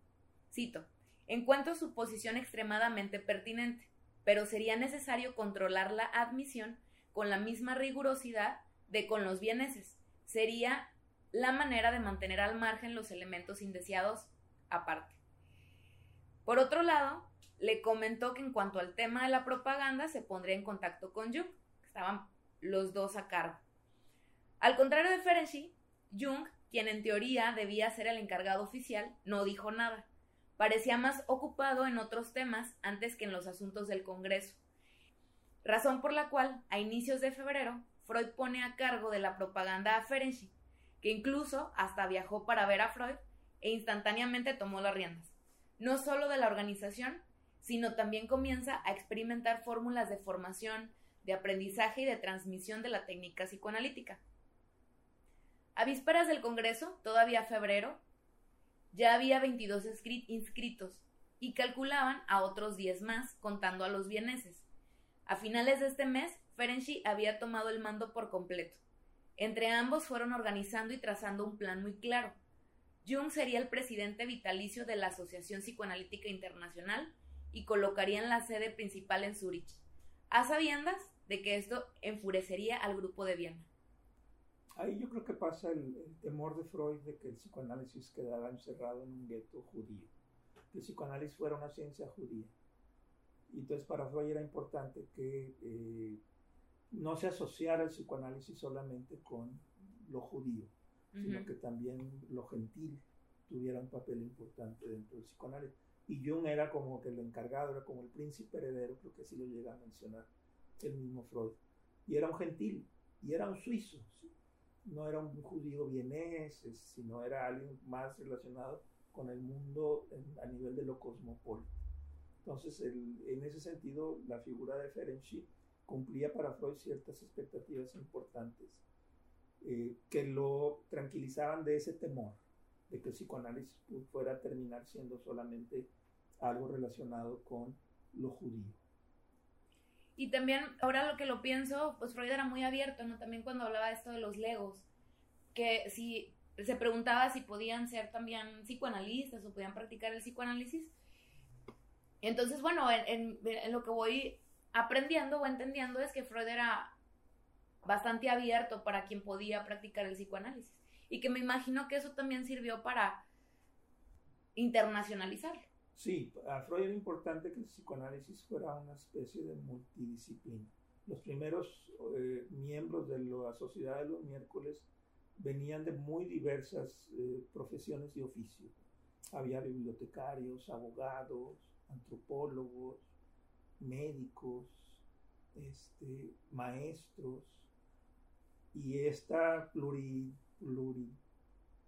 Cito, 0.51 0.87
encuentro 1.27 1.75
su 1.75 1.93
posición 1.93 2.39
extremadamente 2.39 3.21
pertinente, 3.21 3.87
pero 4.25 4.47
sería 4.47 4.77
necesario 4.77 5.35
controlar 5.35 5.93
la 5.93 6.07
admisión 6.07 6.79
con 7.13 7.29
la 7.29 7.39
misma 7.39 7.75
rigurosidad 7.75 8.63
de 8.89 9.07
con 9.07 9.25
los 9.25 9.41
bieneses. 9.41 9.99
Sería 10.25 10.89
la 11.33 11.53
manera 11.53 11.93
de 11.93 12.01
mantener 12.01 12.41
al 12.41 12.59
margen 12.59 12.95
los 12.95 13.11
elementos 13.11 13.61
indeseados 13.61 14.27
aparte. 14.71 15.15
Por 16.47 16.59
otro 16.59 16.83
lado, 16.83 17.30
le 17.61 17.83
comentó 17.83 18.35
que 18.35 18.41
en 18.41 18.53
cuanto 18.53 18.81
al 18.81 18.95
tema 18.95 19.23
de 19.23 19.29
la 19.29 19.45
propaganda 19.45 20.09
se 20.09 20.23
pondría 20.23 20.55
en 20.55 20.65
contacto 20.65 21.13
con 21.13 21.33
Jung. 21.33 21.49
Estaban 21.87 22.27
los 22.61 22.93
dos 22.93 23.17
a 23.17 23.29
cargo. 23.29 23.59
Al 24.59 24.77
contrario 24.77 25.11
de 25.11 25.21
Ferenczi, 25.21 25.75
Jung, 26.19 26.47
quien 26.71 26.89
en 26.89 27.03
teoría 27.03 27.53
debía 27.53 27.91
ser 27.91 28.07
el 28.07 28.17
encargado 28.17 28.63
oficial, 28.63 29.15
no 29.25 29.45
dijo 29.45 29.71
nada. 29.71 30.07
Parecía 30.57 30.97
más 30.97 31.25
ocupado 31.27 31.87
en 31.87 31.99
otros 31.99 32.33
temas 32.33 32.77
antes 32.83 33.17
que 33.17 33.25
en 33.25 33.33
los 33.33 33.47
asuntos 33.47 33.89
del 33.89 34.03
Congreso. 34.03 34.55
Razón 35.65 36.01
por 36.01 36.13
la 36.13 36.29
cual, 36.31 36.63
a 36.71 36.79
inicios 36.79 37.21
de 37.21 37.33
febrero, 37.33 37.83
Freud 38.07 38.29
pone 38.31 38.63
a 38.63 38.77
cargo 38.77 39.11
de 39.11 39.19
la 39.19 39.37
propaganda 39.37 39.97
a 39.97 40.03
Ferenczi, 40.03 40.51
que 41.01 41.11
incluso 41.11 41.73
hasta 41.77 42.07
viajó 42.07 42.45
para 42.45 42.67
ver 42.67 42.81
a 42.81 42.91
Freud 42.91 43.17
e 43.61 43.71
instantáneamente 43.71 44.55
tomó 44.55 44.81
las 44.81 44.95
riendas, 44.95 45.33
no 45.79 45.99
solo 45.99 46.29
de 46.29 46.39
la 46.39 46.47
organización, 46.47 47.23
sino 47.61 47.95
también 47.95 48.27
comienza 48.27 48.81
a 48.85 48.93
experimentar 48.93 49.63
fórmulas 49.63 50.09
de 50.09 50.19
formación, 50.19 50.91
de 51.25 51.33
aprendizaje 51.33 52.03
y 52.03 52.05
de 52.05 52.17
transmisión 52.17 52.83
de 52.83 52.89
la 52.89 53.07
técnica 53.07 53.45
psicoanalítica. 53.45 54.19
A 55.75 55.85
vísperas 55.85 56.29
del 56.29 56.41
Congreso, 56.41 57.01
todavía 57.03 57.45
febrero, 57.45 57.99
ya 58.93 59.15
había 59.15 59.41
22 59.41 59.85
inscritos 60.29 60.99
y 61.39 61.55
calculaban 61.55 62.23
a 62.29 62.43
otros 62.43 62.77
10 62.77 63.03
más, 63.03 63.35
contando 63.41 63.85
a 63.85 63.89
los 63.89 64.09
vieneses. 64.09 64.63
A 65.25 65.37
finales 65.37 65.81
de 65.81 65.87
este 65.87 66.07
mes, 66.07 66.33
Ferenczi 66.57 67.03
había 67.05 67.39
tomado 67.39 67.71
el 67.71 67.79
mando 67.81 68.13
por 68.13 68.31
completo. 68.31 68.77
Entre 69.37 69.71
ambos 69.71 70.05
fueron 70.05 70.33
organizando 70.33 70.93
y 70.93 70.99
trazando 70.99 71.45
un 71.47 71.57
plan 71.57 71.81
muy 71.81 71.95
claro. 71.95 72.35
Jung 73.09 73.31
sería 73.31 73.59
el 73.59 73.69
presidente 73.69 74.27
vitalicio 74.27 74.85
de 74.85 74.97
la 74.97 75.07
Asociación 75.07 75.63
Psicoanalítica 75.63 76.29
Internacional 76.29 77.15
y 77.53 77.65
colocarían 77.65 78.29
la 78.29 78.41
sede 78.41 78.71
principal 78.71 79.25
en 79.25 79.35
Zurich, 79.35 79.77
a 80.31 80.47
sabiendas 80.47 81.11
de 81.29 81.43
que 81.43 81.57
esto 81.57 81.85
enfurecería 82.03 82.77
al 82.77 82.97
grupo 82.97 83.25
de 83.25 83.37
Viena. 83.37 83.65
Ahí 84.77 84.99
yo 84.99 85.09
creo 85.11 85.25
que 85.25 85.35
pasa 85.35 85.71
el, 85.71 85.95
temor 86.23 86.57
de 86.57 86.65
Freud 86.65 87.01
de 87.01 87.17
que 87.19 87.29
el 87.29 87.35
psicoanálisis 87.35 88.11
quedara 88.13 88.49
encerrado 88.49 89.03
en 89.03 89.11
un 89.11 89.29
gueto 89.29 89.63
judío, 89.63 90.07
que 90.73 90.79
el 90.79 90.85
psicoanálisis 90.85 91.37
fuera 91.37 91.57
una 91.57 91.69
ciencia 91.69 92.09
judía. 92.09 92.47
Y 93.53 93.61
entonces 93.61 93.87
para 93.87 94.09
Freud 94.09 94.31
era 94.31 94.41
importante 94.41 95.07
que 95.15 95.55
eh, 95.63 96.19
no 96.93 97.15
se 97.17 97.27
asociara 97.27 97.83
el 97.83 97.91
psicoanálisis 97.91 98.59
solamente 98.59 99.19
con 99.23 99.61
lo 100.09 100.21
judío, 100.21 100.65
sino 101.13 101.45
que 101.45 101.55
también 101.55 101.99
lo 102.31 102.47
gentil 102.47 102.99
tuviera 103.49 103.81
un 103.81 103.89
papel 103.89 104.23
importante 104.23 104.89
dentro 104.89 105.17
del 105.17 105.27
psicoanálisis. 105.27 105.90
Y 106.09 106.29
Jung 106.29 106.47
era 106.47 106.71
como 106.71 107.01
que 107.01 107.09
el 107.09 107.19
encargado, 107.19 107.71
era 107.71 107.85
como 107.85 108.03
el 108.03 108.09
príncipe 108.09 108.59
heredero, 108.59 108.97
creo 109.01 109.15
que 109.15 109.23
así 109.23 109.37
lo 109.37 109.47
llega 109.47 109.73
a 109.73 109.79
mencionar 109.79 110.27
el 110.83 110.95
mismo 110.95 111.25
Freud. 111.25 111.53
Y 112.07 112.17
era 112.17 112.29
un 112.29 112.37
gentil, 112.37 112.87
y 113.23 113.33
era 113.33 113.49
un 113.49 113.57
suizo, 113.57 113.99
no 114.87 115.09
era 115.09 115.19
un 115.19 115.41
judío 115.43 115.87
vienés, 115.87 116.65
sino 116.75 117.25
era 117.25 117.47
alguien 117.47 117.79
más 117.87 118.19
relacionado 118.19 118.83
con 119.13 119.29
el 119.29 119.41
mundo 119.41 120.09
a 120.43 120.47
nivel 120.47 120.75
de 120.75 120.83
lo 120.83 120.99
cosmopolita. 120.99 121.71
Entonces, 122.39 122.81
en 122.81 123.45
ese 123.45 123.61
sentido, 123.61 124.19
la 124.27 124.41
figura 124.41 124.77
de 124.79 124.91
Ferenczi 124.91 125.47
cumplía 125.85 126.33
para 126.33 126.55
Freud 126.55 126.79
ciertas 126.79 127.23
expectativas 127.23 127.95
importantes 127.95 128.69
eh, 129.63 129.95
que 130.09 130.25
lo 130.25 130.85
tranquilizaban 130.89 131.65
de 131.65 131.77
ese 131.77 131.93
temor 131.93 132.33
de 132.91 133.01
que 133.01 133.09
el 133.09 133.15
psicoanálisis 133.15 133.79
fuera 134.11 134.33
a 134.33 134.41
terminar 134.41 134.85
siendo 134.87 135.19
solamente 135.19 135.87
algo 136.41 136.69
relacionado 136.69 137.43
con 137.45 137.77
lo 138.15 138.31
judío. 138.31 138.73
Y 140.17 140.31
también, 140.31 140.65
ahora 140.83 141.11
lo 141.11 141.17
que 141.17 141.25
lo 141.25 141.41
pienso, 141.41 141.97
pues 141.99 142.13
Freud 142.13 142.31
era 142.31 142.45
muy 142.45 142.63
abierto, 142.63 143.05
¿no? 143.05 143.19
También 143.19 143.43
cuando 143.43 143.65
hablaba 143.65 143.87
de 143.87 143.95
esto 143.95 144.11
de 144.11 144.21
los 144.21 144.37
legos, 144.37 144.77
que 145.55 145.89
si 145.91 146.35
se 146.63 146.77
preguntaba 146.77 147.31
si 147.31 147.41
podían 147.41 147.89
ser 147.89 148.11
también 148.11 148.63
psicoanalistas 148.65 149.45
o 149.45 149.53
podían 149.53 149.73
practicar 149.73 150.13
el 150.13 150.21
psicoanálisis. 150.21 150.87
Entonces, 152.21 152.61
bueno, 152.61 152.91
en, 152.91 153.39
en 153.43 153.73
lo 153.73 153.83
que 153.83 153.91
voy 153.91 154.39
aprendiendo 154.73 155.41
o 155.41 155.47
entendiendo 155.47 156.01
es 156.01 156.13
que 156.13 156.25
Freud 156.25 156.49
era 156.49 156.93
bastante 157.85 158.29
abierto 158.29 158.85
para 158.85 159.07
quien 159.07 159.23
podía 159.23 159.65
practicar 159.65 160.05
el 160.07 160.15
psicoanálisis. 160.15 160.80
Y 161.11 161.21
que 161.21 161.29
me 161.29 161.41
imagino 161.41 161.89
que 161.89 161.97
eso 161.97 162.13
también 162.13 162.47
sirvió 162.47 162.83
para 162.83 163.27
internacionalizarlo. 164.55 165.61
Sí, 165.97 166.33
a 166.49 166.63
Freud 166.63 166.85
era 166.85 166.95
importante 166.95 167.53
que 167.53 167.61
el 167.61 167.67
psicoanálisis 167.67 168.43
fuera 168.45 168.75
una 168.77 168.95
especie 168.95 169.43
de 169.43 169.55
multidisciplina. 169.57 170.65
Los 171.07 171.19
primeros 171.19 171.93
eh, 172.17 172.47
miembros 172.51 173.09
de 173.09 173.19
la 173.19 173.53
Sociedad 173.59 174.03
de 174.03 174.09
los 174.09 174.23
Miércoles 174.25 174.79
venían 175.39 175.85
de 175.85 175.93
muy 175.93 176.25
diversas 176.25 177.11
eh, 177.19 177.45
profesiones 177.53 178.17
y 178.17 178.23
oficios. 178.23 178.73
Había 179.33 179.61
bibliotecarios, 179.61 180.71
abogados, 180.71 181.59
antropólogos, 181.89 182.97
médicos, 183.81 184.67
este, 185.55 186.33
maestros, 186.53 187.43
y 188.75 188.99
esta 188.99 189.71
pluri, 190.61 191.11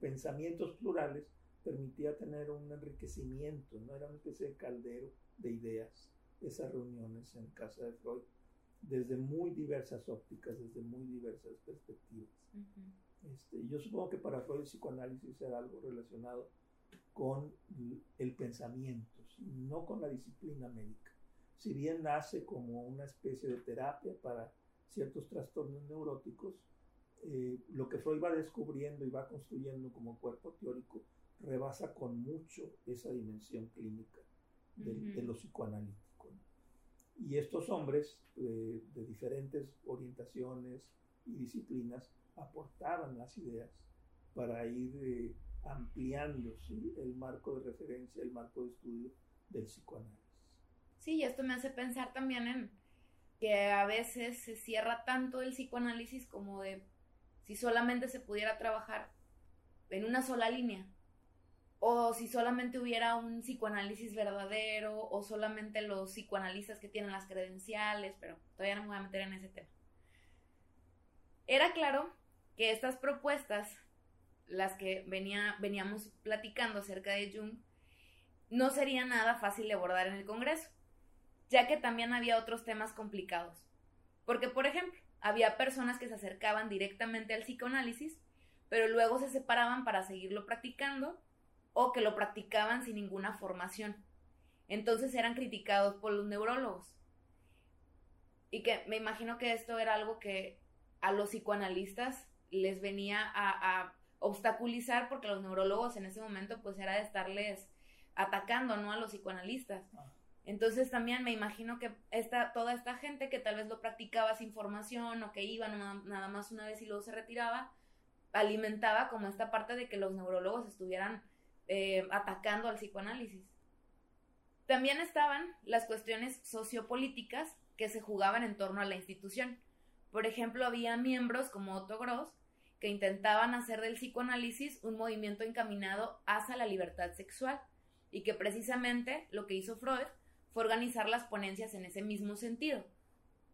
pensamientos 0.01 0.77
plurales 0.79 1.25
permitía 1.63 2.17
tener 2.17 2.51
un 2.51 2.73
enriquecimiento, 2.73 3.79
no 3.81 3.95
era 3.95 4.07
una 4.07 4.17
especie 4.17 4.49
de 4.49 4.57
caldero 4.57 5.13
de 5.39 5.53
ideas, 5.53 6.11
esas 6.41 6.73
reuniones 6.73 7.35
en 7.37 7.47
casa 7.49 7.85
de 7.85 7.93
Freud, 7.93 8.23
desde 8.81 9.17
muy 9.17 9.53
diversas 9.53 10.09
ópticas, 10.09 10.59
desde 10.59 10.81
muy 10.83 11.05
diversas 11.05 11.53
perspectivas. 11.65 12.31
este, 13.23 13.65
yo 13.69 13.79
supongo 13.79 14.11
que 14.11 14.19
para 14.19 14.41
Freud 14.41 14.61
el 14.61 14.65
psicoanálisis 14.65 15.41
era 15.41 15.59
algo 15.59 15.81
relacionado 15.81 16.51
con 17.13 17.53
el 18.19 18.35
pensamiento, 18.35 19.23
no 19.39 19.87
con 19.87 20.01
la 20.01 20.09
disciplina 20.09 20.69
médica. 20.69 21.13
Si 21.59 21.75
bien 21.75 22.03
nace 22.03 22.45
como 22.45 22.83
una 22.83 23.05
especie 23.05 23.49
de 23.49 23.59
terapia 23.59 24.17
para 24.21 24.53
ciertos 24.89 25.29
trastornos 25.29 25.83
neuróticos, 25.85 26.55
eh, 27.23 27.59
lo 27.73 27.89
que 27.89 27.99
Freud 27.99 28.23
va 28.23 28.35
descubriendo 28.35 29.05
y 29.05 29.11
va 29.11 29.29
construyendo 29.29 29.93
como 29.93 30.19
cuerpo 30.19 30.57
teórico 30.61 31.03
rebasa 31.41 31.95
con 31.95 32.23
mucho 32.23 32.63
esa 32.87 33.11
dimensión 33.11 33.67
clínica 33.69 34.21
de, 34.77 35.23
lo 35.23 35.35
psicoanalítico. 35.35 36.29
Y 37.19 37.37
estos 37.37 37.69
hombres 37.69 38.19
eh, 38.37 38.83
de 38.95 39.07
diferentes 39.07 39.77
orientaciones 39.87 40.91
y 41.27 41.37
disciplinas 41.37 42.11
aportaban 42.37 43.19
las 43.19 43.37
ideas 43.39 43.71
para 44.35 44.67
ir 44.67 44.97
eh, 45.03 45.35
ampliando 45.65 46.57
el 46.97 47.15
marco 47.15 47.61
de 47.61 47.71
referencia, 47.71 48.23
el 48.23 48.33
marco 48.33 48.65
de 48.65 48.71
estudio 48.71 49.11
del 49.51 49.65
psicoanálisis. 49.65 50.23
Sí, 50.99 51.17
y 51.17 51.23
esto 51.23 51.43
me 51.43 51.55
hace 51.55 51.71
pensar 51.71 52.13
también 52.13 52.47
en 52.47 52.71
que 53.39 53.71
a 53.71 53.87
veces 53.87 54.39
se 54.39 54.57
cierra 54.57 55.05
tanto 55.05 55.43
el 55.43 55.51
psicoanálisis 55.51 56.27
como 56.27 56.63
de 56.63 56.83
si 57.47 57.57
solamente 57.57 58.09
se 58.09 58.21
pudiera 58.21 58.59
trabajar 58.59 59.11
en 59.91 60.05
una 60.05 60.23
sola 60.23 60.51
línea, 60.51 60.87
o 61.85 62.15
si 62.15 62.29
solamente 62.29 62.79
hubiera 62.79 63.17
un 63.17 63.41
psicoanálisis 63.41 64.15
verdadero, 64.15 65.09
o 65.11 65.23
solamente 65.23 65.83
los 65.83 66.13
psicoanalistas 66.13 66.79
que 66.79 66.89
tienen 66.89 67.11
las 67.11 67.27
credenciales, 67.27 68.15
pero 68.21 68.39
todavía 68.57 68.77
no 68.77 68.83
me 68.83 68.89
voy 68.89 68.97
a 68.99 69.03
meter 69.03 69.23
en 69.23 69.33
ese 69.33 69.49
tema. 69.49 69.69
Era 71.49 71.73
claro 71.73 72.15
que 72.57 72.71
estas 72.71 72.97
propuestas, 72.97 73.77
las 74.47 74.75
que 74.75 75.05
venía, 75.09 75.57
veníamos 75.59 76.11
platicando 76.23 76.79
acerca 76.79 77.13
de 77.13 77.33
Jung, 77.37 77.59
no 78.49 78.71
sería 78.71 79.05
nada 79.05 79.35
fácil 79.35 79.67
de 79.67 79.75
abordar 79.75 80.07
en 80.07 80.15
el 80.15 80.25
Congreso, 80.25 80.69
ya 81.51 81.67
que 81.67 81.77
también 81.77 82.13
había 82.13 82.39
otros 82.39 82.65
temas 82.65 82.93
complicados. 82.93 83.67
Porque, 84.25 84.49
por 84.49 84.67
ejemplo, 84.67 85.01
había 85.23 85.57
personas 85.57 85.99
que 85.99 86.09
se 86.09 86.15
acercaban 86.15 86.69
directamente 86.69 87.33
al 87.33 87.45
psicoanálisis, 87.45 88.21
pero 88.69 88.89
luego 88.89 89.19
se 89.19 89.29
separaban 89.29 89.85
para 89.85 90.03
seguirlo 90.03 90.45
practicando 90.45 91.23
o 91.73 91.93
que 91.93 92.01
lo 92.01 92.15
practicaban 92.15 92.85
sin 92.85 92.97
ninguna 92.97 93.39
formación. 93.39 94.05
Entonces 94.69 95.15
eran 95.15 95.35
criticados 95.35 95.95
por 95.97 96.13
los 96.13 96.27
neurólogos. 96.27 96.93
Y 98.51 98.63
que 98.63 98.85
me 98.89 98.97
imagino 98.97 99.39
que 99.39 99.53
esto 99.53 99.79
era 99.79 99.95
algo 99.95 100.19
que 100.19 100.61
a 101.01 101.13
los 101.13 101.31
psicoanalistas 101.31 102.29
les 102.51 102.81
venía 102.81 103.31
a, 103.35 103.95
obstaculizar 104.25 105.09
porque 105.09 105.27
los 105.27 105.43
neurólogos 105.43 105.97
en 105.97 106.07
ese 106.07 106.21
momento 106.21 106.63
pues 106.63 106.79
era 106.79 106.95
de 106.95 107.01
estarles 107.01 107.69
atacando, 108.15 108.77
¿no? 108.77 108.93
A 108.93 108.97
los 108.97 109.11
psicoanalistas. 109.11 109.83
Entonces 110.45 110.91
también 110.91 111.23
me 111.23 111.31
imagino 111.31 111.79
que 111.79 111.93
esta, 112.11 112.53
toda 112.53 112.75
esta 112.75 112.97
gente 112.97 113.29
que 113.29 113.39
tal 113.39 113.57
vez 113.57 113.69
lo 113.69 113.81
practicaba 113.81 114.35
sin 114.35 114.53
formación 114.53 115.23
o 115.23 115.33
que 115.33 115.43
iba 115.43 115.69
nada 115.69 116.29
más 116.29 116.51
una 116.51 116.67
vez 116.67 116.83
y 116.83 116.87
luego 116.87 117.03
se 117.03 117.13
retiraba, 117.13 117.73
alimentaba 118.33 119.09
como 119.09 119.29
esta 119.29 119.51
parte 119.51 119.77
de 119.77 119.89
que 119.89 119.97
los 119.97 120.13
neurólogos 120.13 120.67
estuvieran 120.67 121.23
eh, 121.69 122.09
atacando 122.11 122.69
al 122.69 122.77
psicoanálisis. 122.77 123.45
También 124.67 125.01
estaban 125.01 125.55
las 125.65 125.87
cuestiones 125.87 126.41
sociopolíticas 126.43 127.57
que 127.77 127.89
se 127.89 128.01
jugaban 128.01 128.43
en 128.43 128.57
torno 128.57 128.81
a 128.81 128.85
la 128.85 128.97
institución. 128.97 129.59
Por 130.11 130.27
ejemplo, 130.27 130.67
había 130.67 130.97
miembros 130.97 131.51
como 131.51 131.75
Otto 131.75 131.99
Gross 131.99 132.33
que 132.81 132.89
intentaban 132.89 133.55
hacer 133.55 133.81
del 133.81 133.95
psicoanálisis 133.95 134.81
un 134.83 134.97
movimiento 134.97 135.45
encaminado 135.45 136.21
hacia 136.27 136.57
la 136.57 136.67
libertad 136.67 137.13
sexual 137.13 137.61
y 138.11 138.25
que 138.25 138.35
precisamente 138.35 139.29
lo 139.31 139.47
que 139.47 139.55
hizo 139.55 139.77
Freud 139.77 140.07
fue 140.53 140.65
organizar 140.65 141.09
las 141.09 141.25
ponencias 141.25 141.75
en 141.75 141.85
ese 141.85 142.03
mismo 142.03 142.37
sentido, 142.37 142.85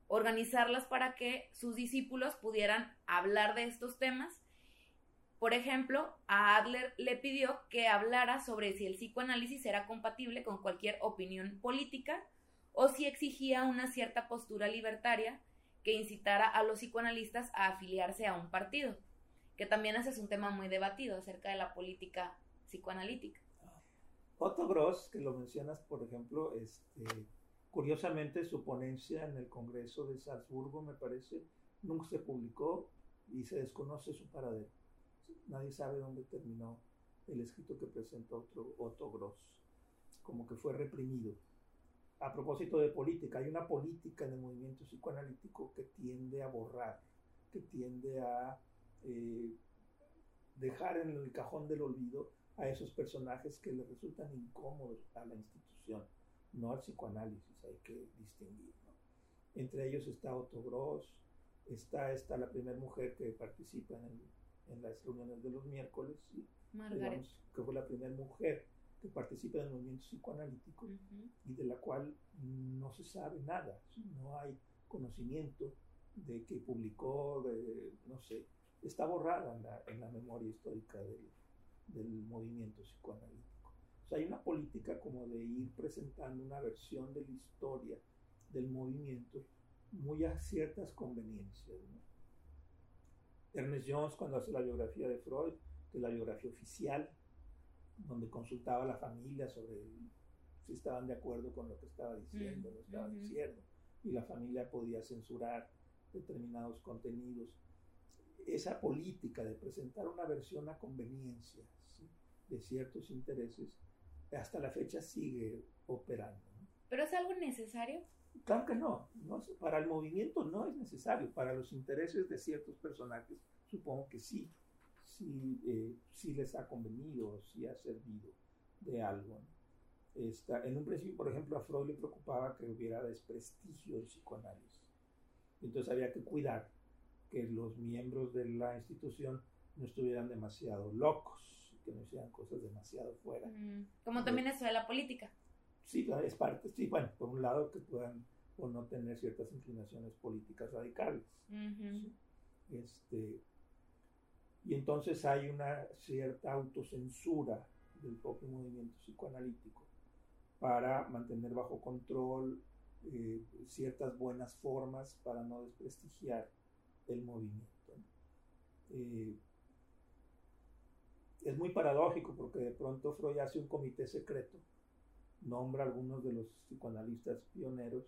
organizarlas 0.06 0.84
para 0.84 1.14
que 1.14 1.50
sus 1.52 1.74
discípulos 1.74 2.34
pudieran 2.36 2.96
hablar 3.06 3.54
de 3.54 3.64
estos 3.64 3.98
temas 3.98 4.40
por 5.38 5.54
ejemplo, 5.54 6.16
a 6.26 6.56
Adler 6.56 6.94
le 6.96 7.16
pidió 7.16 7.60
que 7.70 7.86
hablara 7.86 8.40
sobre 8.40 8.72
si 8.72 8.86
el 8.86 8.94
psicoanálisis 8.94 9.64
era 9.66 9.86
compatible 9.86 10.42
con 10.42 10.60
cualquier 10.60 10.98
opinión 11.00 11.60
política 11.60 12.24
o 12.72 12.88
si 12.88 13.06
exigía 13.06 13.62
una 13.62 13.86
cierta 13.86 14.26
postura 14.26 14.66
libertaria 14.66 15.40
que 15.84 15.92
incitara 15.92 16.48
a 16.48 16.64
los 16.64 16.80
psicoanalistas 16.80 17.50
a 17.54 17.68
afiliarse 17.68 18.26
a 18.26 18.34
un 18.34 18.50
partido, 18.50 18.98
que 19.56 19.66
también 19.66 19.94
ese 19.94 20.10
es 20.10 20.18
un 20.18 20.28
tema 20.28 20.50
muy 20.50 20.66
debatido 20.66 21.16
acerca 21.16 21.50
de 21.50 21.56
la 21.56 21.72
política 21.72 22.36
psicoanalítica. 22.66 23.40
Otto 24.38 24.68
Gross, 24.68 25.08
que 25.10 25.20
lo 25.20 25.34
mencionas, 25.34 25.80
por 25.82 26.02
ejemplo, 26.02 26.56
este, 26.56 27.04
curiosamente 27.70 28.44
su 28.44 28.64
ponencia 28.64 29.26
en 29.26 29.36
el 29.36 29.48
Congreso 29.48 30.06
de 30.06 30.18
Salzburgo, 30.18 30.82
me 30.82 30.94
parece, 30.94 31.44
nunca 31.82 32.08
se 32.08 32.18
publicó 32.18 32.90
y 33.32 33.44
se 33.44 33.60
desconoce 33.60 34.14
su 34.14 34.26
paradero 34.30 34.68
nadie 35.48 35.72
sabe 35.72 35.98
dónde 35.98 36.24
terminó 36.24 36.78
el 37.26 37.40
escrito 37.40 37.78
que 37.78 37.86
presentó 37.86 38.48
Otto 38.78 39.10
Gross, 39.10 39.36
como 40.22 40.46
que 40.46 40.56
fue 40.56 40.72
reprimido. 40.72 41.34
A 42.20 42.32
propósito 42.32 42.78
de 42.78 42.88
política, 42.88 43.38
hay 43.38 43.48
una 43.48 43.66
política 43.66 44.24
en 44.24 44.32
el 44.32 44.40
movimiento 44.40 44.84
psicoanalítico 44.84 45.72
que 45.74 45.82
tiende 45.82 46.42
a 46.42 46.48
borrar, 46.48 47.00
que 47.52 47.60
tiende 47.60 48.20
a 48.20 48.58
eh, 49.04 49.54
dejar 50.56 50.98
en 50.98 51.10
el 51.10 51.30
cajón 51.32 51.68
del 51.68 51.82
olvido 51.82 52.32
a 52.58 52.68
esos 52.68 52.90
personajes 52.92 53.58
que 53.60 53.72
le 53.72 53.84
resultan 53.84 54.32
incómodos 54.34 54.98
a 55.14 55.24
la 55.24 55.34
institución, 55.34 56.04
no 56.52 56.72
al 56.72 56.80
psicoanálisis, 56.80 57.64
hay 57.64 57.78
que 57.84 58.08
distinguir. 58.18 58.74
Entre 59.54 59.88
ellos 59.88 60.06
está 60.06 60.34
Otto 60.34 60.62
Gross, 60.62 61.16
está, 61.66 62.12
está 62.12 62.36
la 62.36 62.50
primera 62.50 62.78
mujer 62.78 63.14
que 63.16 63.30
participa 63.30 63.96
en 63.96 64.04
el 64.04 64.20
en 64.70 64.82
las 64.82 65.02
reuniones 65.02 65.42
de 65.42 65.50
los 65.50 65.64
miércoles, 65.66 66.16
que 67.54 67.62
fue 67.62 67.74
la 67.74 67.86
primera 67.86 68.14
mujer 68.14 68.66
que 69.00 69.08
participa 69.08 69.58
en 69.58 69.64
el 69.64 69.70
movimiento 69.70 70.06
psicoanalítico 70.06 70.88
y 71.44 71.54
de 71.54 71.64
la 71.64 71.76
cual 71.76 72.14
no 72.42 72.92
se 72.92 73.04
sabe 73.04 73.40
nada, 73.40 73.80
no 74.20 74.38
hay 74.40 74.58
conocimiento 74.86 75.72
de 76.14 76.44
que 76.44 76.56
publicó, 76.56 77.44
no 78.06 78.20
sé, 78.20 78.46
está 78.82 79.06
borrada 79.06 79.54
en 79.56 79.62
la, 79.62 79.82
en 79.86 80.00
la 80.00 80.10
memoria 80.10 80.48
histórica 80.48 80.98
del, 80.98 81.30
del, 81.88 82.08
movimiento 82.26 82.82
psicoanalítico. 82.82 83.72
O 84.04 84.08
sea, 84.08 84.18
hay 84.18 84.24
una 84.24 84.42
política 84.42 84.98
como 85.00 85.26
de 85.26 85.42
ir 85.42 85.70
presentando 85.74 86.44
una 86.44 86.60
versión 86.60 87.12
de 87.12 87.22
la 87.22 87.30
historia 87.30 87.96
del 88.50 88.70
movimiento 88.70 89.44
muy 89.92 90.24
a 90.24 90.38
ciertas 90.40 90.92
conveniencias. 90.92 91.80
¿no? 91.90 91.98
Ernest 93.60 93.88
Jones, 93.88 94.14
cuando 94.14 94.36
hace 94.36 94.52
la 94.52 94.60
biografía 94.60 95.08
de 95.08 95.18
Freud, 95.18 95.54
que 95.90 95.98
es 95.98 96.02
la 96.02 96.10
biografía 96.10 96.50
oficial, 96.50 97.10
donde 97.96 98.30
consultaba 98.30 98.84
a 98.84 98.86
la 98.86 98.96
familia 98.96 99.48
sobre 99.48 99.74
si 100.66 100.74
estaban 100.74 101.06
de 101.06 101.14
acuerdo 101.14 101.52
con 101.52 101.68
lo 101.68 101.78
que 101.80 101.86
estaba 101.86 102.14
diciendo, 102.14 102.70
lo 102.70 102.80
estaba 102.80 103.08
diciendo, 103.08 103.62
y 104.04 104.12
la 104.12 104.22
familia 104.22 104.70
podía 104.70 105.02
censurar 105.02 105.70
determinados 106.12 106.78
contenidos. 106.80 107.48
Esa 108.46 108.80
política 108.80 109.44
de 109.44 109.54
presentar 109.54 110.08
una 110.08 110.24
versión 110.24 110.68
a 110.68 110.78
conveniencia 110.78 111.64
de 112.48 112.60
ciertos 112.60 113.10
intereses, 113.10 113.68
hasta 114.32 114.58
la 114.58 114.70
fecha 114.70 115.02
sigue 115.02 115.64
operando. 115.86 116.40
¿Pero 116.88 117.04
es 117.04 117.12
algo 117.12 117.34
necesario? 117.34 118.00
Claro 118.44 118.64
que 118.66 118.74
no, 118.74 119.10
no 119.24 119.42
para 119.58 119.78
el 119.78 119.86
movimiento 119.86 120.44
no 120.44 120.68
es 120.68 120.76
necesario, 120.76 121.30
para 121.32 121.52
los 121.52 121.72
intereses 121.72 122.28
de 122.28 122.38
ciertos 122.38 122.76
personajes 122.76 123.38
supongo 123.66 124.08
que 124.08 124.20
sí, 124.20 124.50
sí, 125.02 125.60
eh, 125.66 125.96
sí 126.12 126.32
les 126.34 126.54
ha 126.54 126.66
convenido, 126.66 127.40
sí 127.42 127.66
ha 127.66 127.74
servido 127.74 128.30
de 128.80 129.02
algo. 129.02 129.42
en 130.14 130.76
un 130.76 130.84
principio, 130.84 131.16
por 131.16 131.30
ejemplo, 131.30 131.58
a 131.58 131.64
Freud 131.64 131.88
le 131.88 131.94
preocupaba 131.94 132.56
que 132.56 132.64
hubiera 132.64 133.02
desprestigio 133.02 133.96
del 133.96 134.06
psicoanálisis. 134.06 134.82
Entonces 135.60 135.92
había 135.92 136.12
que 136.12 136.22
cuidar 136.22 136.70
que 137.30 137.44
los 137.44 137.76
miembros 137.78 138.32
de 138.34 138.48
la 138.48 138.76
institución 138.76 139.42
no 139.76 139.86
estuvieran 139.86 140.28
demasiado 140.28 140.92
locos, 140.92 141.42
que 141.84 141.92
no 141.92 142.02
hicieran 142.02 142.30
cosas 142.30 142.62
demasiado 142.62 143.14
fuera. 143.22 143.48
Como 144.04 144.24
también 144.24 144.48
eso 144.48 144.64
de 144.64 144.72
la 144.72 144.86
política. 144.86 145.30
Sí, 145.84 146.06
es 146.24 146.34
parte, 146.34 146.70
sí, 146.70 146.86
bueno, 146.86 147.10
por 147.18 147.30
un 147.30 147.40
lado 147.40 147.70
que 147.70 147.80
puedan 147.80 148.26
o 148.58 148.68
no 148.68 148.84
tener 148.86 149.16
ciertas 149.18 149.50
inclinaciones 149.52 150.12
políticas 150.14 150.72
radicales. 150.72 151.22
este, 152.70 153.40
y 154.64 154.74
entonces 154.74 155.24
hay 155.24 155.48
una 155.48 155.86
cierta 155.96 156.52
autocensura 156.52 157.66
del 158.02 158.16
propio 158.16 158.48
movimiento 158.48 158.98
psicoanalítico 159.00 159.86
para 160.58 161.08
mantener 161.08 161.54
bajo 161.54 161.80
control 161.80 162.62
eh, 163.04 163.42
ciertas 163.68 164.18
buenas 164.18 164.56
formas 164.56 165.14
para 165.22 165.42
no 165.42 165.62
desprestigiar 165.62 166.50
el 167.14 167.22
movimiento. 167.22 167.94
Eh, 168.90 169.36
es 171.42 171.56
muy 171.56 171.70
paradójico 171.70 172.34
porque 172.34 172.58
de 172.58 172.70
pronto 172.72 173.14
Freud 173.14 173.38
hace 173.38 173.58
un 173.58 173.68
comité 173.68 174.06
secreto 174.06 174.58
nombra 175.42 175.84
a 175.84 175.86
algunos 175.86 176.22
de 176.24 176.32
los 176.32 176.46
psicoanalistas 176.66 177.38
pioneros 177.52 178.04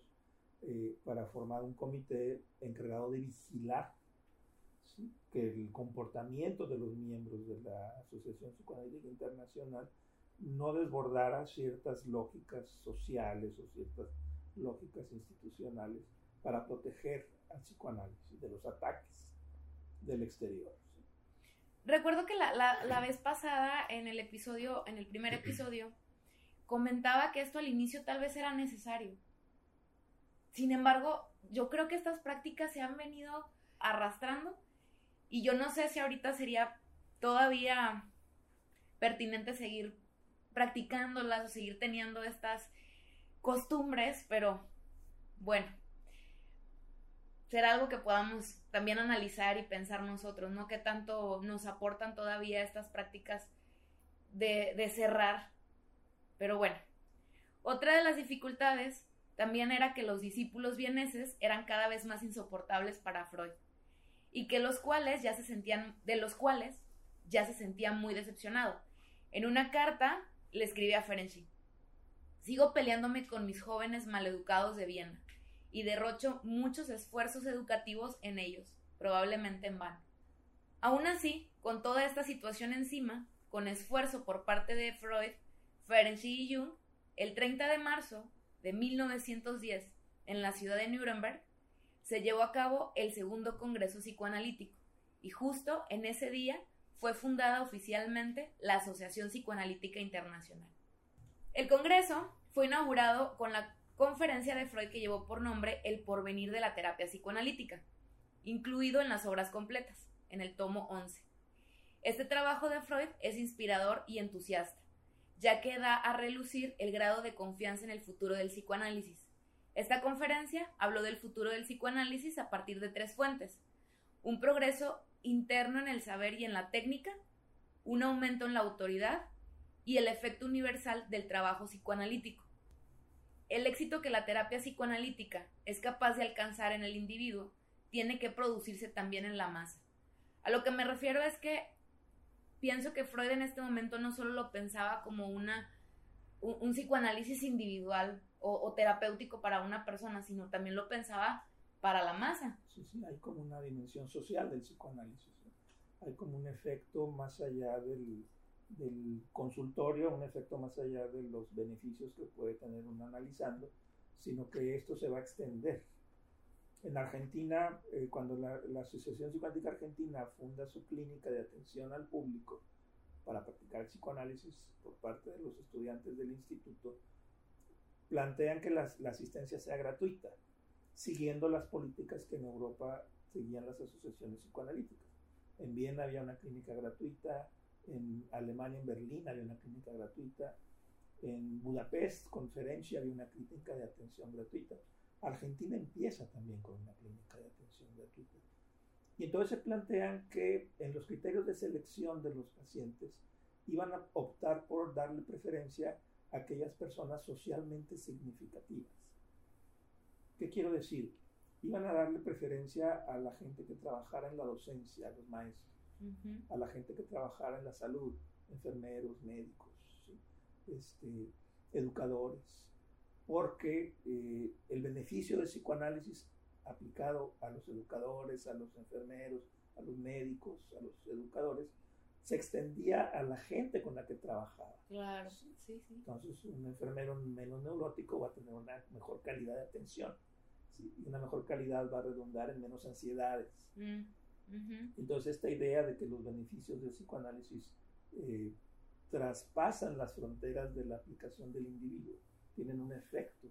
eh, 0.63 0.95
para 1.03 1.25
formar 1.27 1.63
un 1.63 1.73
comité 1.73 2.43
encargado 2.59 3.11
de 3.11 3.19
vigilar 3.19 3.93
que 5.31 5.53
el 5.53 5.71
comportamiento 5.71 6.67
de 6.67 6.77
los 6.77 6.93
miembros 6.95 7.47
de 7.47 7.61
la 7.61 7.99
Asociación 8.01 8.51
Psicoanalítica 8.51 9.07
Internacional 9.07 9.89
no 10.39 10.73
desbordara 10.73 11.45
ciertas 11.45 12.05
lógicas 12.05 12.67
sociales 12.83 13.57
o 13.59 13.67
ciertas 13.73 14.09
lógicas 14.55 15.09
institucionales 15.11 16.03
para 16.43 16.67
proteger 16.67 17.29
al 17.53 17.61
psicoanálisis 17.61 18.41
de 18.41 18.49
los 18.49 18.65
ataques 18.65 19.29
del 20.01 20.23
exterior. 20.23 20.75
Recuerdo 21.85 22.25
que 22.25 22.35
la, 22.35 22.53
la, 22.53 22.83
la 22.85 22.99
vez 22.99 23.17
pasada 23.17 23.85
en 23.89 24.07
el 24.07 24.19
episodio, 24.19 24.83
en 24.87 24.97
el 24.97 25.07
primer 25.07 25.33
episodio, 25.33 25.91
comentaba 26.65 27.31
que 27.31 27.41
esto 27.41 27.59
al 27.59 27.67
inicio 27.67 28.03
tal 28.03 28.19
vez 28.19 28.35
era 28.35 28.53
necesario. 28.53 29.15
Sin 30.51 30.71
embargo, 30.71 31.27
yo 31.49 31.69
creo 31.69 31.87
que 31.87 31.95
estas 31.95 32.19
prácticas 32.19 32.71
se 32.71 32.81
han 32.81 32.97
venido 32.97 33.49
arrastrando 33.79 34.57
y 35.29 35.43
yo 35.43 35.53
no 35.53 35.71
sé 35.71 35.89
si 35.89 35.99
ahorita 35.99 36.33
sería 36.33 36.79
todavía 37.19 38.05
pertinente 38.99 39.53
seguir 39.53 39.97
practicándolas 40.53 41.45
o 41.45 41.47
seguir 41.47 41.79
teniendo 41.79 42.23
estas 42.23 42.69
costumbres, 43.41 44.25
pero 44.29 44.67
bueno, 45.39 45.67
será 47.51 47.73
algo 47.73 47.89
que 47.89 47.97
podamos 47.97 48.55
también 48.71 48.97
analizar 48.97 49.57
y 49.57 49.63
pensar 49.63 50.03
nosotros, 50.03 50.51
¿no? 50.51 50.67
¿Qué 50.67 50.77
tanto 50.77 51.41
nos 51.43 51.65
aportan 51.65 52.15
todavía 52.15 52.63
estas 52.63 52.87
prácticas 52.87 53.45
de, 54.31 54.89
cerrar 54.95 55.51
pero 56.37 56.57
bueno, 56.57 56.75
otra 57.61 57.95
de 57.95 58.03
las 58.03 58.15
dificultades 58.15 59.05
también 59.35 59.71
era 59.71 59.93
que 59.93 60.01
los 60.01 60.21
discípulos 60.21 60.77
vieneses 60.77 61.35
eran 61.39 61.65
cada 61.65 61.87
vez 61.87 62.05
más 62.05 62.23
insoportables 62.23 62.97
para 62.97 63.25
Freud 63.25 63.51
y 64.31 64.47
que 64.47 64.57
los 64.57 64.79
cuales 64.79 65.21
ya 65.21 65.33
se 65.33 65.43
sentían 65.43 65.95
de 66.05 66.15
los 66.15 66.33
cuales 66.33 66.81
ya 67.27 67.45
se 67.45 67.53
sentía 67.53 67.91
muy 67.91 68.15
decepcionado. 68.15 68.81
En 69.31 69.45
una 69.45 69.69
carta 69.69 70.23
le 70.51 70.63
escribe 70.63 70.95
a 70.95 71.03
Ferenczi, 71.03 71.47
sigo 72.41 72.73
peleándome 72.73 73.27
con 73.27 73.45
mis 73.45 73.61
jóvenes 73.61 74.07
maleducados 74.07 74.77
de 74.77 74.85
Viena 74.85 75.21
y 75.71 75.83
derrocho 75.83 76.39
muchos 76.43 76.89
esfuerzos 76.89 77.45
educativos 77.45 78.17
en 78.21 78.39
ellos, 78.39 78.67
probablemente 78.97 79.67
en 79.67 79.79
vano. 79.79 79.99
Aún 80.81 81.07
así, 81.07 81.49
con 81.61 81.81
toda 81.81 82.05
esta 82.05 82.23
situación 82.23 82.73
encima, 82.73 83.27
con 83.49 83.67
esfuerzo 83.67 84.23
por 84.23 84.45
parte 84.45 84.75
de 84.75 84.93
Freud, 84.93 85.31
Ferenczi 85.87 86.41
y 86.41 86.55
Jung, 86.55 86.71
el 87.15 87.35
30 87.35 87.67
de 87.67 87.77
marzo 87.77 88.31
de 88.63 88.73
1910, 88.73 89.91
en 90.27 90.41
la 90.41 90.53
ciudad 90.53 90.77
de 90.77 90.87
Nuremberg, 90.87 91.41
se 92.03 92.21
llevó 92.21 92.43
a 92.43 92.51
cabo 92.51 92.93
el 92.95 93.11
segundo 93.11 93.57
Congreso 93.57 93.99
Psicoanalítico, 93.99 94.75
y 95.21 95.29
justo 95.29 95.85
en 95.89 96.05
ese 96.05 96.29
día 96.29 96.59
fue 96.99 97.13
fundada 97.13 97.61
oficialmente 97.61 98.53
la 98.59 98.75
Asociación 98.75 99.29
Psicoanalítica 99.29 99.99
Internacional. 99.99 100.69
El 101.53 101.67
Congreso 101.67 102.33
fue 102.53 102.67
inaugurado 102.67 103.37
con 103.37 103.51
la 103.51 103.75
conferencia 104.01 104.55
de 104.55 104.65
Freud 104.65 104.89
que 104.89 104.99
llevó 104.99 105.27
por 105.27 105.41
nombre 105.43 105.79
El 105.83 105.99
porvenir 105.99 106.51
de 106.51 106.59
la 106.59 106.73
terapia 106.73 107.05
psicoanalítica, 107.05 107.83
incluido 108.43 108.99
en 108.99 109.09
las 109.09 109.27
obras 109.27 109.51
completas, 109.51 110.09
en 110.29 110.41
el 110.41 110.55
tomo 110.55 110.87
11. 110.87 111.21
Este 112.01 112.25
trabajo 112.25 112.67
de 112.67 112.81
Freud 112.81 113.09
es 113.21 113.37
inspirador 113.37 114.03
y 114.07 114.17
entusiasta, 114.17 114.81
ya 115.37 115.61
que 115.61 115.77
da 115.77 115.93
a 115.93 116.17
relucir 116.17 116.73
el 116.79 116.91
grado 116.91 117.21
de 117.21 117.35
confianza 117.35 117.85
en 117.85 117.91
el 117.91 118.01
futuro 118.01 118.33
del 118.33 118.47
psicoanálisis. 118.47 119.23
Esta 119.75 120.01
conferencia 120.01 120.67
habló 120.79 121.03
del 121.03 121.17
futuro 121.17 121.51
del 121.51 121.65
psicoanálisis 121.65 122.39
a 122.39 122.49
partir 122.49 122.79
de 122.79 122.89
tres 122.89 123.13
fuentes. 123.13 123.61
Un 124.23 124.39
progreso 124.39 124.99
interno 125.21 125.79
en 125.79 125.87
el 125.87 126.01
saber 126.01 126.39
y 126.39 126.45
en 126.45 126.53
la 126.53 126.71
técnica, 126.71 127.11
un 127.83 128.01
aumento 128.01 128.47
en 128.47 128.55
la 128.55 128.61
autoridad 128.61 129.27
y 129.85 129.97
el 129.97 130.07
efecto 130.07 130.47
universal 130.47 131.07
del 131.11 131.27
trabajo 131.27 131.65
psicoanalítico. 131.65 132.50
El 133.51 133.67
éxito 133.67 134.01
que 134.01 134.09
la 134.09 134.23
terapia 134.23 134.59
psicoanalítica 134.59 135.45
es 135.65 135.81
capaz 135.81 136.13
de 136.13 136.23
alcanzar 136.23 136.71
en 136.71 136.85
el 136.85 136.95
individuo 136.95 137.51
tiene 137.89 138.17
que 138.17 138.29
producirse 138.29 138.87
también 138.87 139.25
en 139.25 139.37
la 139.37 139.49
masa. 139.49 139.81
A 140.43 140.51
lo 140.51 140.63
que 140.63 140.71
me 140.71 140.85
refiero 140.85 141.21
es 141.21 141.37
que 141.37 141.67
pienso 142.61 142.93
que 142.93 143.03
Freud 143.03 143.29
en 143.29 143.41
este 143.41 143.61
momento 143.61 143.99
no 143.99 144.13
solo 144.13 144.31
lo 144.31 144.51
pensaba 144.51 145.03
como 145.03 145.27
una, 145.27 145.69
un, 146.39 146.71
psicoanálisis 146.71 147.43
individual 147.43 148.21
o, 148.39 148.71
terapéutico 148.71 149.41
para 149.41 149.63
una 149.63 149.83
persona, 149.83 150.23
sino 150.23 150.49
también 150.49 150.77
lo 150.77 150.87
pensaba 150.87 151.45
para 151.81 152.05
la 152.05 152.13
masa. 152.13 152.57
Sí, 152.69 152.85
sí, 152.85 153.03
hay 153.03 153.17
como 153.17 153.41
una 153.41 153.61
dimensión 153.61 154.09
social 154.09 154.49
del 154.49 154.61
psicoanálisis. 154.61 155.33
Hay 155.99 156.13
como 156.13 156.37
un 156.37 156.47
efecto 156.47 157.07
más 157.07 157.41
allá 157.41 157.77
del, 157.79 158.25
del 158.77 159.23
consultorio, 159.31 160.13
un 160.13 160.23
efecto 160.23 160.57
más 160.57 160.77
allá 160.77 161.07
de 161.07 161.23
los 161.23 161.53
beneficios 161.53 162.13
que 162.13 162.25
puede 162.25 162.55
tener 162.55 162.85
uno 162.85 163.07
analizando, 163.07 163.69
sino 164.19 164.49
que 164.49 164.75
esto 164.75 164.95
se 164.95 165.09
va 165.09 165.17
a 165.17 165.21
extender. 165.21 165.83
En 166.83 166.97
Argentina, 166.97 167.79
eh, 167.93 168.07
cuando 168.09 168.35
la, 168.35 168.61
Asociación 168.81 169.29
Psicoanalítica 169.29 169.71
Argentina 169.71 170.25
funda 170.37 170.65
su 170.67 170.85
clínica 170.87 171.29
de 171.29 171.41
atención 171.41 171.93
al 171.93 172.07
público 172.07 172.61
para 173.23 173.43
practicar 173.43 173.85
psicoanálisis 173.85 174.55
por 174.81 174.95
parte 174.95 175.29
de 175.29 175.37
los 175.43 175.57
estudiantes 175.59 176.17
del 176.17 176.31
instituto, 176.31 176.97
plantean 178.09 178.61
que 178.61 178.71
la, 178.71 178.91
la 178.99 179.11
asistencia 179.11 179.59
sea 179.59 179.77
gratuita, 179.77 180.29
siguiendo 180.95 181.49
las 181.49 181.67
políticas 181.67 182.25
que 182.25 182.37
en 182.37 182.45
Europa 182.45 183.05
seguían 183.31 183.65
las 183.67 183.79
asociaciones 183.79 184.39
psicoanalíticas. 184.39 185.07
En 185.59 185.75
Viena 185.75 186.03
había 186.03 186.23
una 186.23 186.35
clínica 186.35 186.73
gratuita, 186.73 187.49
en 187.87 188.25
Alemania, 188.31 188.79
en 188.79 188.85
Berlín, 188.85 189.27
había 189.27 189.43
una 189.43 189.57
clínica 189.57 189.91
gratuita, 189.91 190.55
en 191.21 191.61
Budapest, 191.61 192.27
conferencia, 192.29 192.99
había 192.99 193.13
una 193.13 193.27
clínica 193.27 193.75
de 193.75 193.83
atención 193.83 194.31
gratuita. 194.31 194.75
Argentina 195.21 195.77
empieza 195.77 196.25
también 196.27 196.61
con 196.61 196.79
una 196.81 196.93
clínica 196.93 197.37
de 197.37 197.45
atención 197.45 197.89
gratuita. 197.95 198.37
Y 199.17 199.25
entonces 199.25 199.49
se 199.51 199.57
plantean 199.57 200.27
que 200.29 200.69
en 200.79 200.93
los 200.93 201.05
criterios 201.05 201.45
de 201.45 201.53
selección 201.53 202.23
de 202.23 202.33
los 202.33 202.47
pacientes 202.47 203.11
iban 203.67 203.93
a 203.93 204.03
optar 204.13 204.65
por 204.65 204.95
darle 204.95 205.21
preferencia 205.21 205.99
a 206.31 206.37
aquellas 206.37 206.73
personas 206.73 207.23
socialmente 207.23 207.97
significativas. 207.97 208.89
¿Qué 210.39 210.49
quiero 210.49 210.71
decir? 210.71 211.13
Iban 211.61 211.85
a 211.85 211.93
darle 211.93 212.17
preferencia 212.17 213.05
a 213.07 213.17
la 213.19 213.35
gente 213.35 213.63
que 213.65 213.75
trabajara 213.75 214.29
en 214.29 214.37
la 214.37 214.45
docencia, 214.45 215.07
a 215.07 215.11
los 215.11 215.29
maestros 215.29 215.70
a 216.49 216.57
la 216.57 216.67
gente 216.67 216.95
que 216.95 217.03
trabajara 217.03 217.59
en 217.59 217.65
la 217.65 217.73
salud, 217.73 218.13
enfermeros, 218.49 219.21
médicos, 219.23 219.71
este, 220.67 221.31
educadores, 221.73 222.67
porque 223.27 223.95
eh, 224.05 224.51
el 224.69 224.81
beneficio 224.81 225.37
del 225.37 225.47
psicoanálisis 225.47 226.27
aplicado 226.65 227.35
a 227.41 227.49
los 227.49 227.67
educadores, 227.69 228.47
a 228.47 228.53
los 228.53 228.75
enfermeros, 228.75 229.41
a 229.75 229.81
los 229.81 229.97
médicos, 229.97 230.59
a 230.77 230.81
los 230.81 231.07
educadores, 231.07 231.67
se 232.23 232.35
extendía 232.35 233.03
a 233.03 233.23
la 233.23 233.37
gente 233.37 233.81
con 233.81 233.95
la 233.95 234.05
que 234.05 234.15
trabajaba. 234.15 234.75
Claro, 234.87 235.31
sí, 235.31 235.55
sí. 235.57 235.81
Entonces, 235.89 236.43
un 236.45 236.65
enfermero 236.65 237.15
menos 237.15 237.63
neurótico 237.63 238.19
va 238.19 238.27
a 238.27 238.33
tener 238.33 238.53
una 238.53 238.83
mejor 238.91 239.21
calidad 239.21 239.55
de 239.55 239.61
atención. 239.61 240.13
Y 240.77 241.07
una 241.07 241.19
mejor 241.19 241.45
calidad 241.45 241.91
va 241.91 241.99
a 241.99 242.03
redundar 242.03 242.49
en 242.49 242.61
menos 242.61 242.85
ansiedades. 242.85 243.47
Mm. 243.75 244.01
Entonces 244.97 245.35
esta 245.35 245.49
idea 245.49 245.83
de 245.83 245.97
que 245.97 246.05
los 246.05 246.23
beneficios 246.23 246.81
del 246.81 246.91
psicoanálisis 246.91 247.71
eh, 248.13 248.53
traspasan 249.09 249.97
las 249.97 250.13
fronteras 250.13 250.73
de 250.75 250.85
la 250.85 250.97
aplicación 250.97 251.51
del 251.51 251.67
individuo, 251.67 252.15
tienen 252.55 252.79
un 252.79 252.93
efecto 252.93 253.47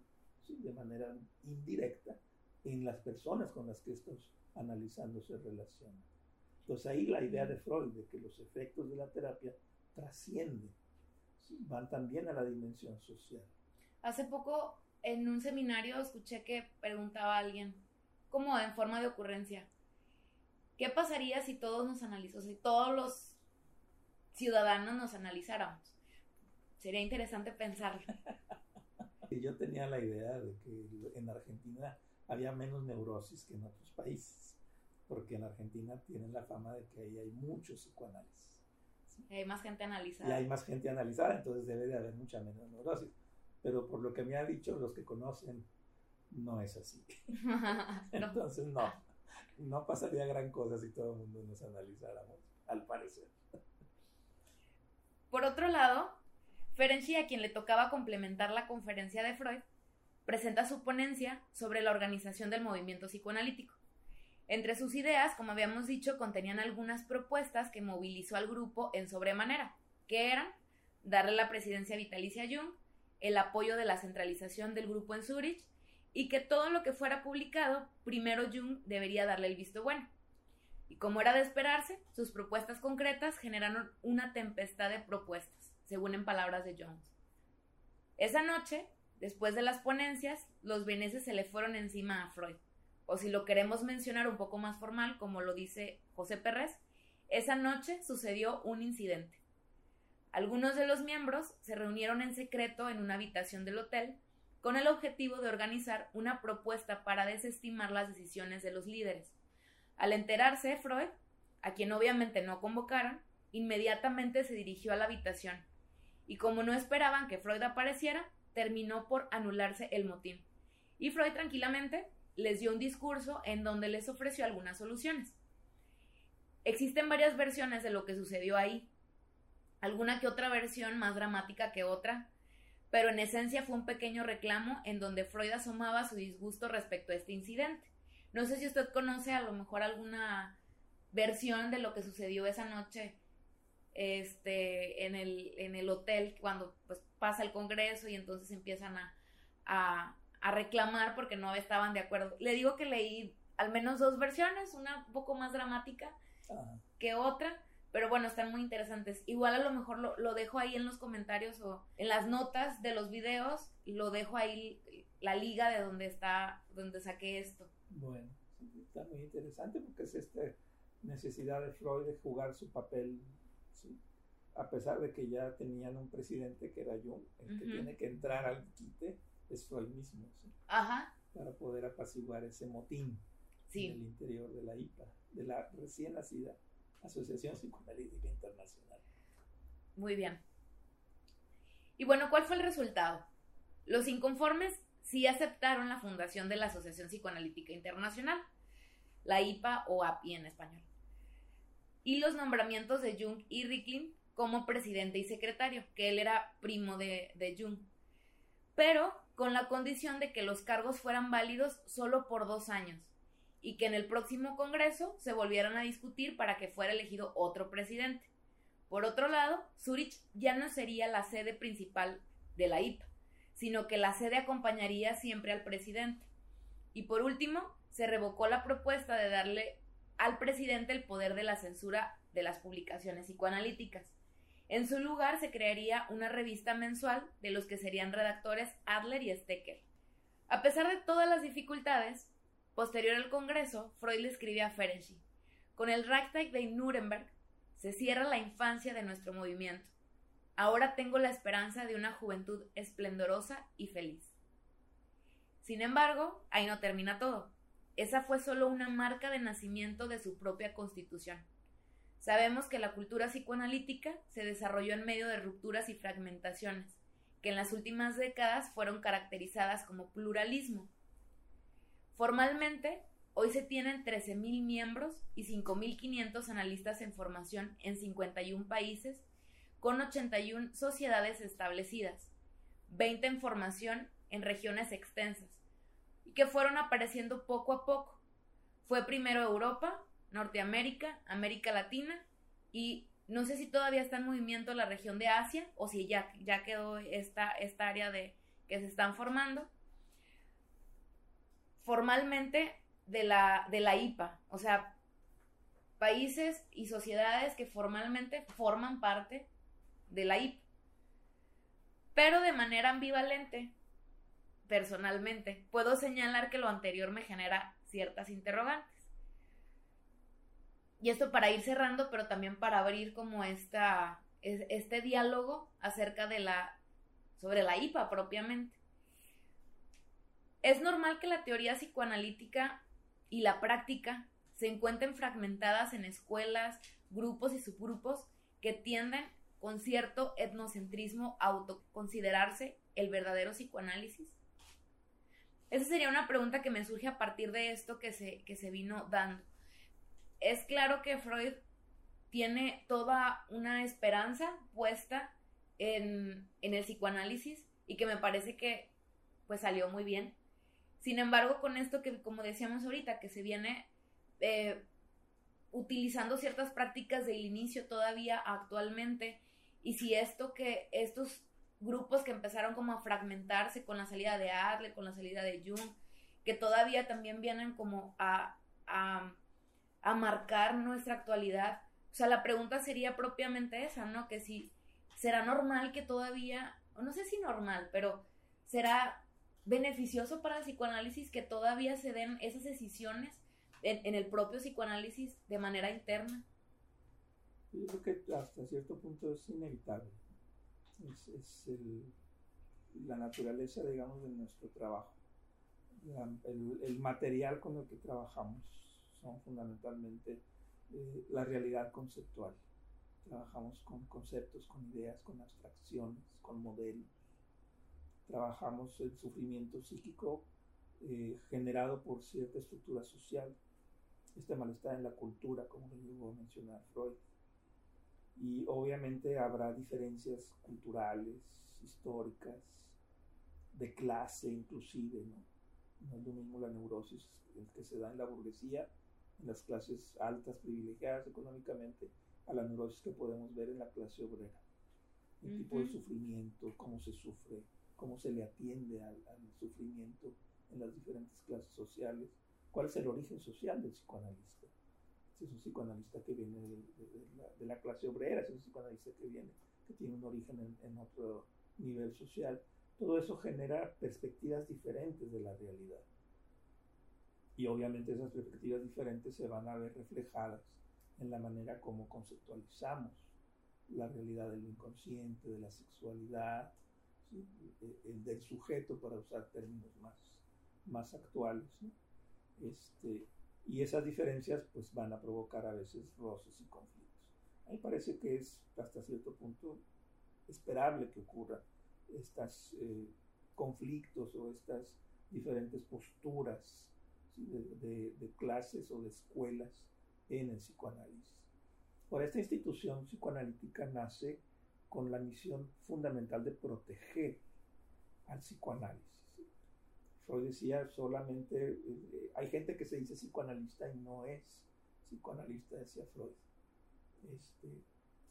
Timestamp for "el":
51.13-51.19, 73.21-73.37, 79.49-79.57, 104.77-104.87, 119.93-120.05, 145.15-145.53, 145.75-145.89, 147.43-147.53, 177.39-177.59, 183.93-184.03, 192.57-192.63, 213.95-214.07, 230.93-231.05, 245.91-246.03, 342.95-343.09, 356.63-356.85, 390.59-390.65, 394.15-394.27, 406.45-406.99, 407.77-407.87, 419.01-419.17, 445.43-445.57, 452.97-453.07, 477.33-478.25, 500.51-500.57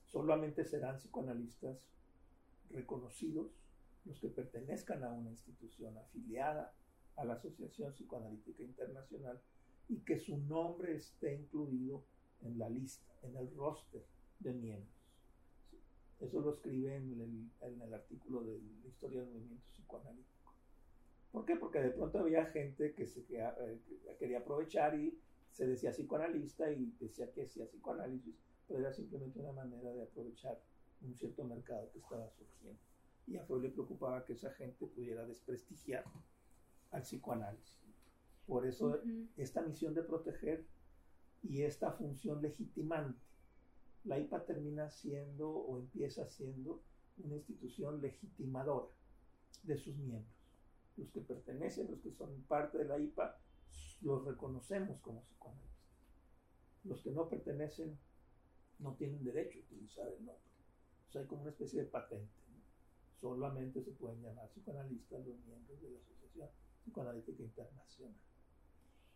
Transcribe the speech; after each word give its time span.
solamente 0.06 0.65
serán 0.65 0.98
psicoanalistas 0.98 1.78
reconocidos 2.72 3.52
los 4.06 4.19
que 4.19 4.28
pertenezcan 4.28 5.04
a 5.04 5.12
una 5.12 5.30
institución 5.30 5.98
afiliada 5.98 6.74
a 7.15 7.26
la 7.26 7.34
Asociación 7.36 7.93
Psicoanalítica 7.93 8.63
Internacional 8.63 9.41
y 9.88 10.00
que 10.00 10.17
su 10.17 10.38
nombre 10.38 10.95
esté 10.95 11.36
incluido 11.36 12.04
en 12.41 12.58
la 12.58 12.69
lista, 12.69 13.13
en 13.24 13.36
el 13.36 13.54
roster 13.56 14.06
de 14.39 14.54
miembros. 14.54 14.98
Eso 16.19 16.41
lo 16.41 16.51
escribe 16.51 16.95
en 16.95 17.51
el, 17.62 17.93
artículo 17.93 18.43
de 18.43 18.60
la 18.60 18.88
historia 18.88 19.21
del 19.21 19.29
movimiento 19.29 19.65
psicoanalítico. 19.71 20.53
¿Por 21.32 21.45
qué? 21.45 21.55
Porque 21.55 21.79
de 21.82 21.91
pronto 21.91 22.19
había 22.19 22.45
gente 22.47 22.93
que 22.93 23.08
se 23.08 23.21
eh, 23.29 23.79
quería 24.17 24.39
aprovechar 24.39 24.99
y 24.99 25.17
se 25.51 25.65
decía 25.65 25.91
psicoanalista 25.91 26.71
y 26.71 26.93
decía 26.99 27.32
que 27.32 27.43
hacía 27.43 27.65
psicoanálisis, 27.67 28.36
pero 28.67 28.79
era 28.79 28.91
simplemente 28.91 29.39
una 29.39 29.53
manera 29.53 29.93
de 29.93 30.03
aprovechar 30.03 30.60
un 31.01 31.15
cierto 31.15 31.43
mercado 31.45 31.89
que 31.91 31.99
estaba 31.99 32.29
surgiendo 32.32 32.79
y 33.29 33.38
a 33.38 33.43
Freud 33.43 33.63
le 33.63 33.69
preocupaba 33.69 34.25
que 34.25 34.34
esa 34.34 34.51
gente 34.51 34.88
pudiera 34.88 35.25
desprestigiar 35.25 36.03
al 36.91 37.01
psicoanálisis. 37.03 37.77
Por 38.47 38.65
eso 38.65 38.99
esta 39.38 39.62
misión 39.62 39.93
de 39.93 40.01
proteger 40.01 40.65
y 41.43 41.62
esta 41.62 41.91
función 41.91 42.41
legitimante, 42.41 43.21
la 44.05 44.19
IPA 44.19 44.45
termina 44.45 44.89
siendo 44.89 45.49
o 45.49 45.77
empieza 45.77 46.27
siendo 46.29 46.81
una 47.17 47.35
institución 47.35 48.01
legitimadora 48.01 48.88
de 49.63 49.77
sus 49.77 49.95
miembros. 49.97 50.35
Los 50.97 51.09
que 51.12 51.21
pertenecen, 51.21 51.91
los 51.91 51.99
que 51.99 52.12
son 52.12 52.43
parte 52.43 52.77
de 52.77 52.85
la 52.85 52.97
IPA, 52.97 53.38
los 54.01 54.25
reconocemos 54.25 54.99
como 55.01 55.21
psicoanalistas. 55.23 55.69
Los 56.83 57.01
que 57.01 57.12
no 57.12 57.27
pertenecen 57.29 57.97
no 58.79 58.95
tienen 58.95 59.23
derecho 59.23 59.59
a 59.59 59.62
utilizar 59.62 60.07
el 60.07 60.25
nombre. 60.25 60.43
Hay 61.15 61.25
como 61.25 61.41
una 61.41 61.51
especie 61.51 61.81
de 61.81 61.88
patente 61.88 62.39
solamente 63.19 63.83
se 63.83 63.91
pueden 63.91 64.21
llamar 64.21 64.49
psicoanalistas 64.49 65.25
los 65.25 65.38
miembros 65.45 65.81
de 65.81 65.89
la 65.91 65.99
Asociación 65.99 66.49
Psicoanalítica 66.83 67.43
Internacional. 67.43 68.15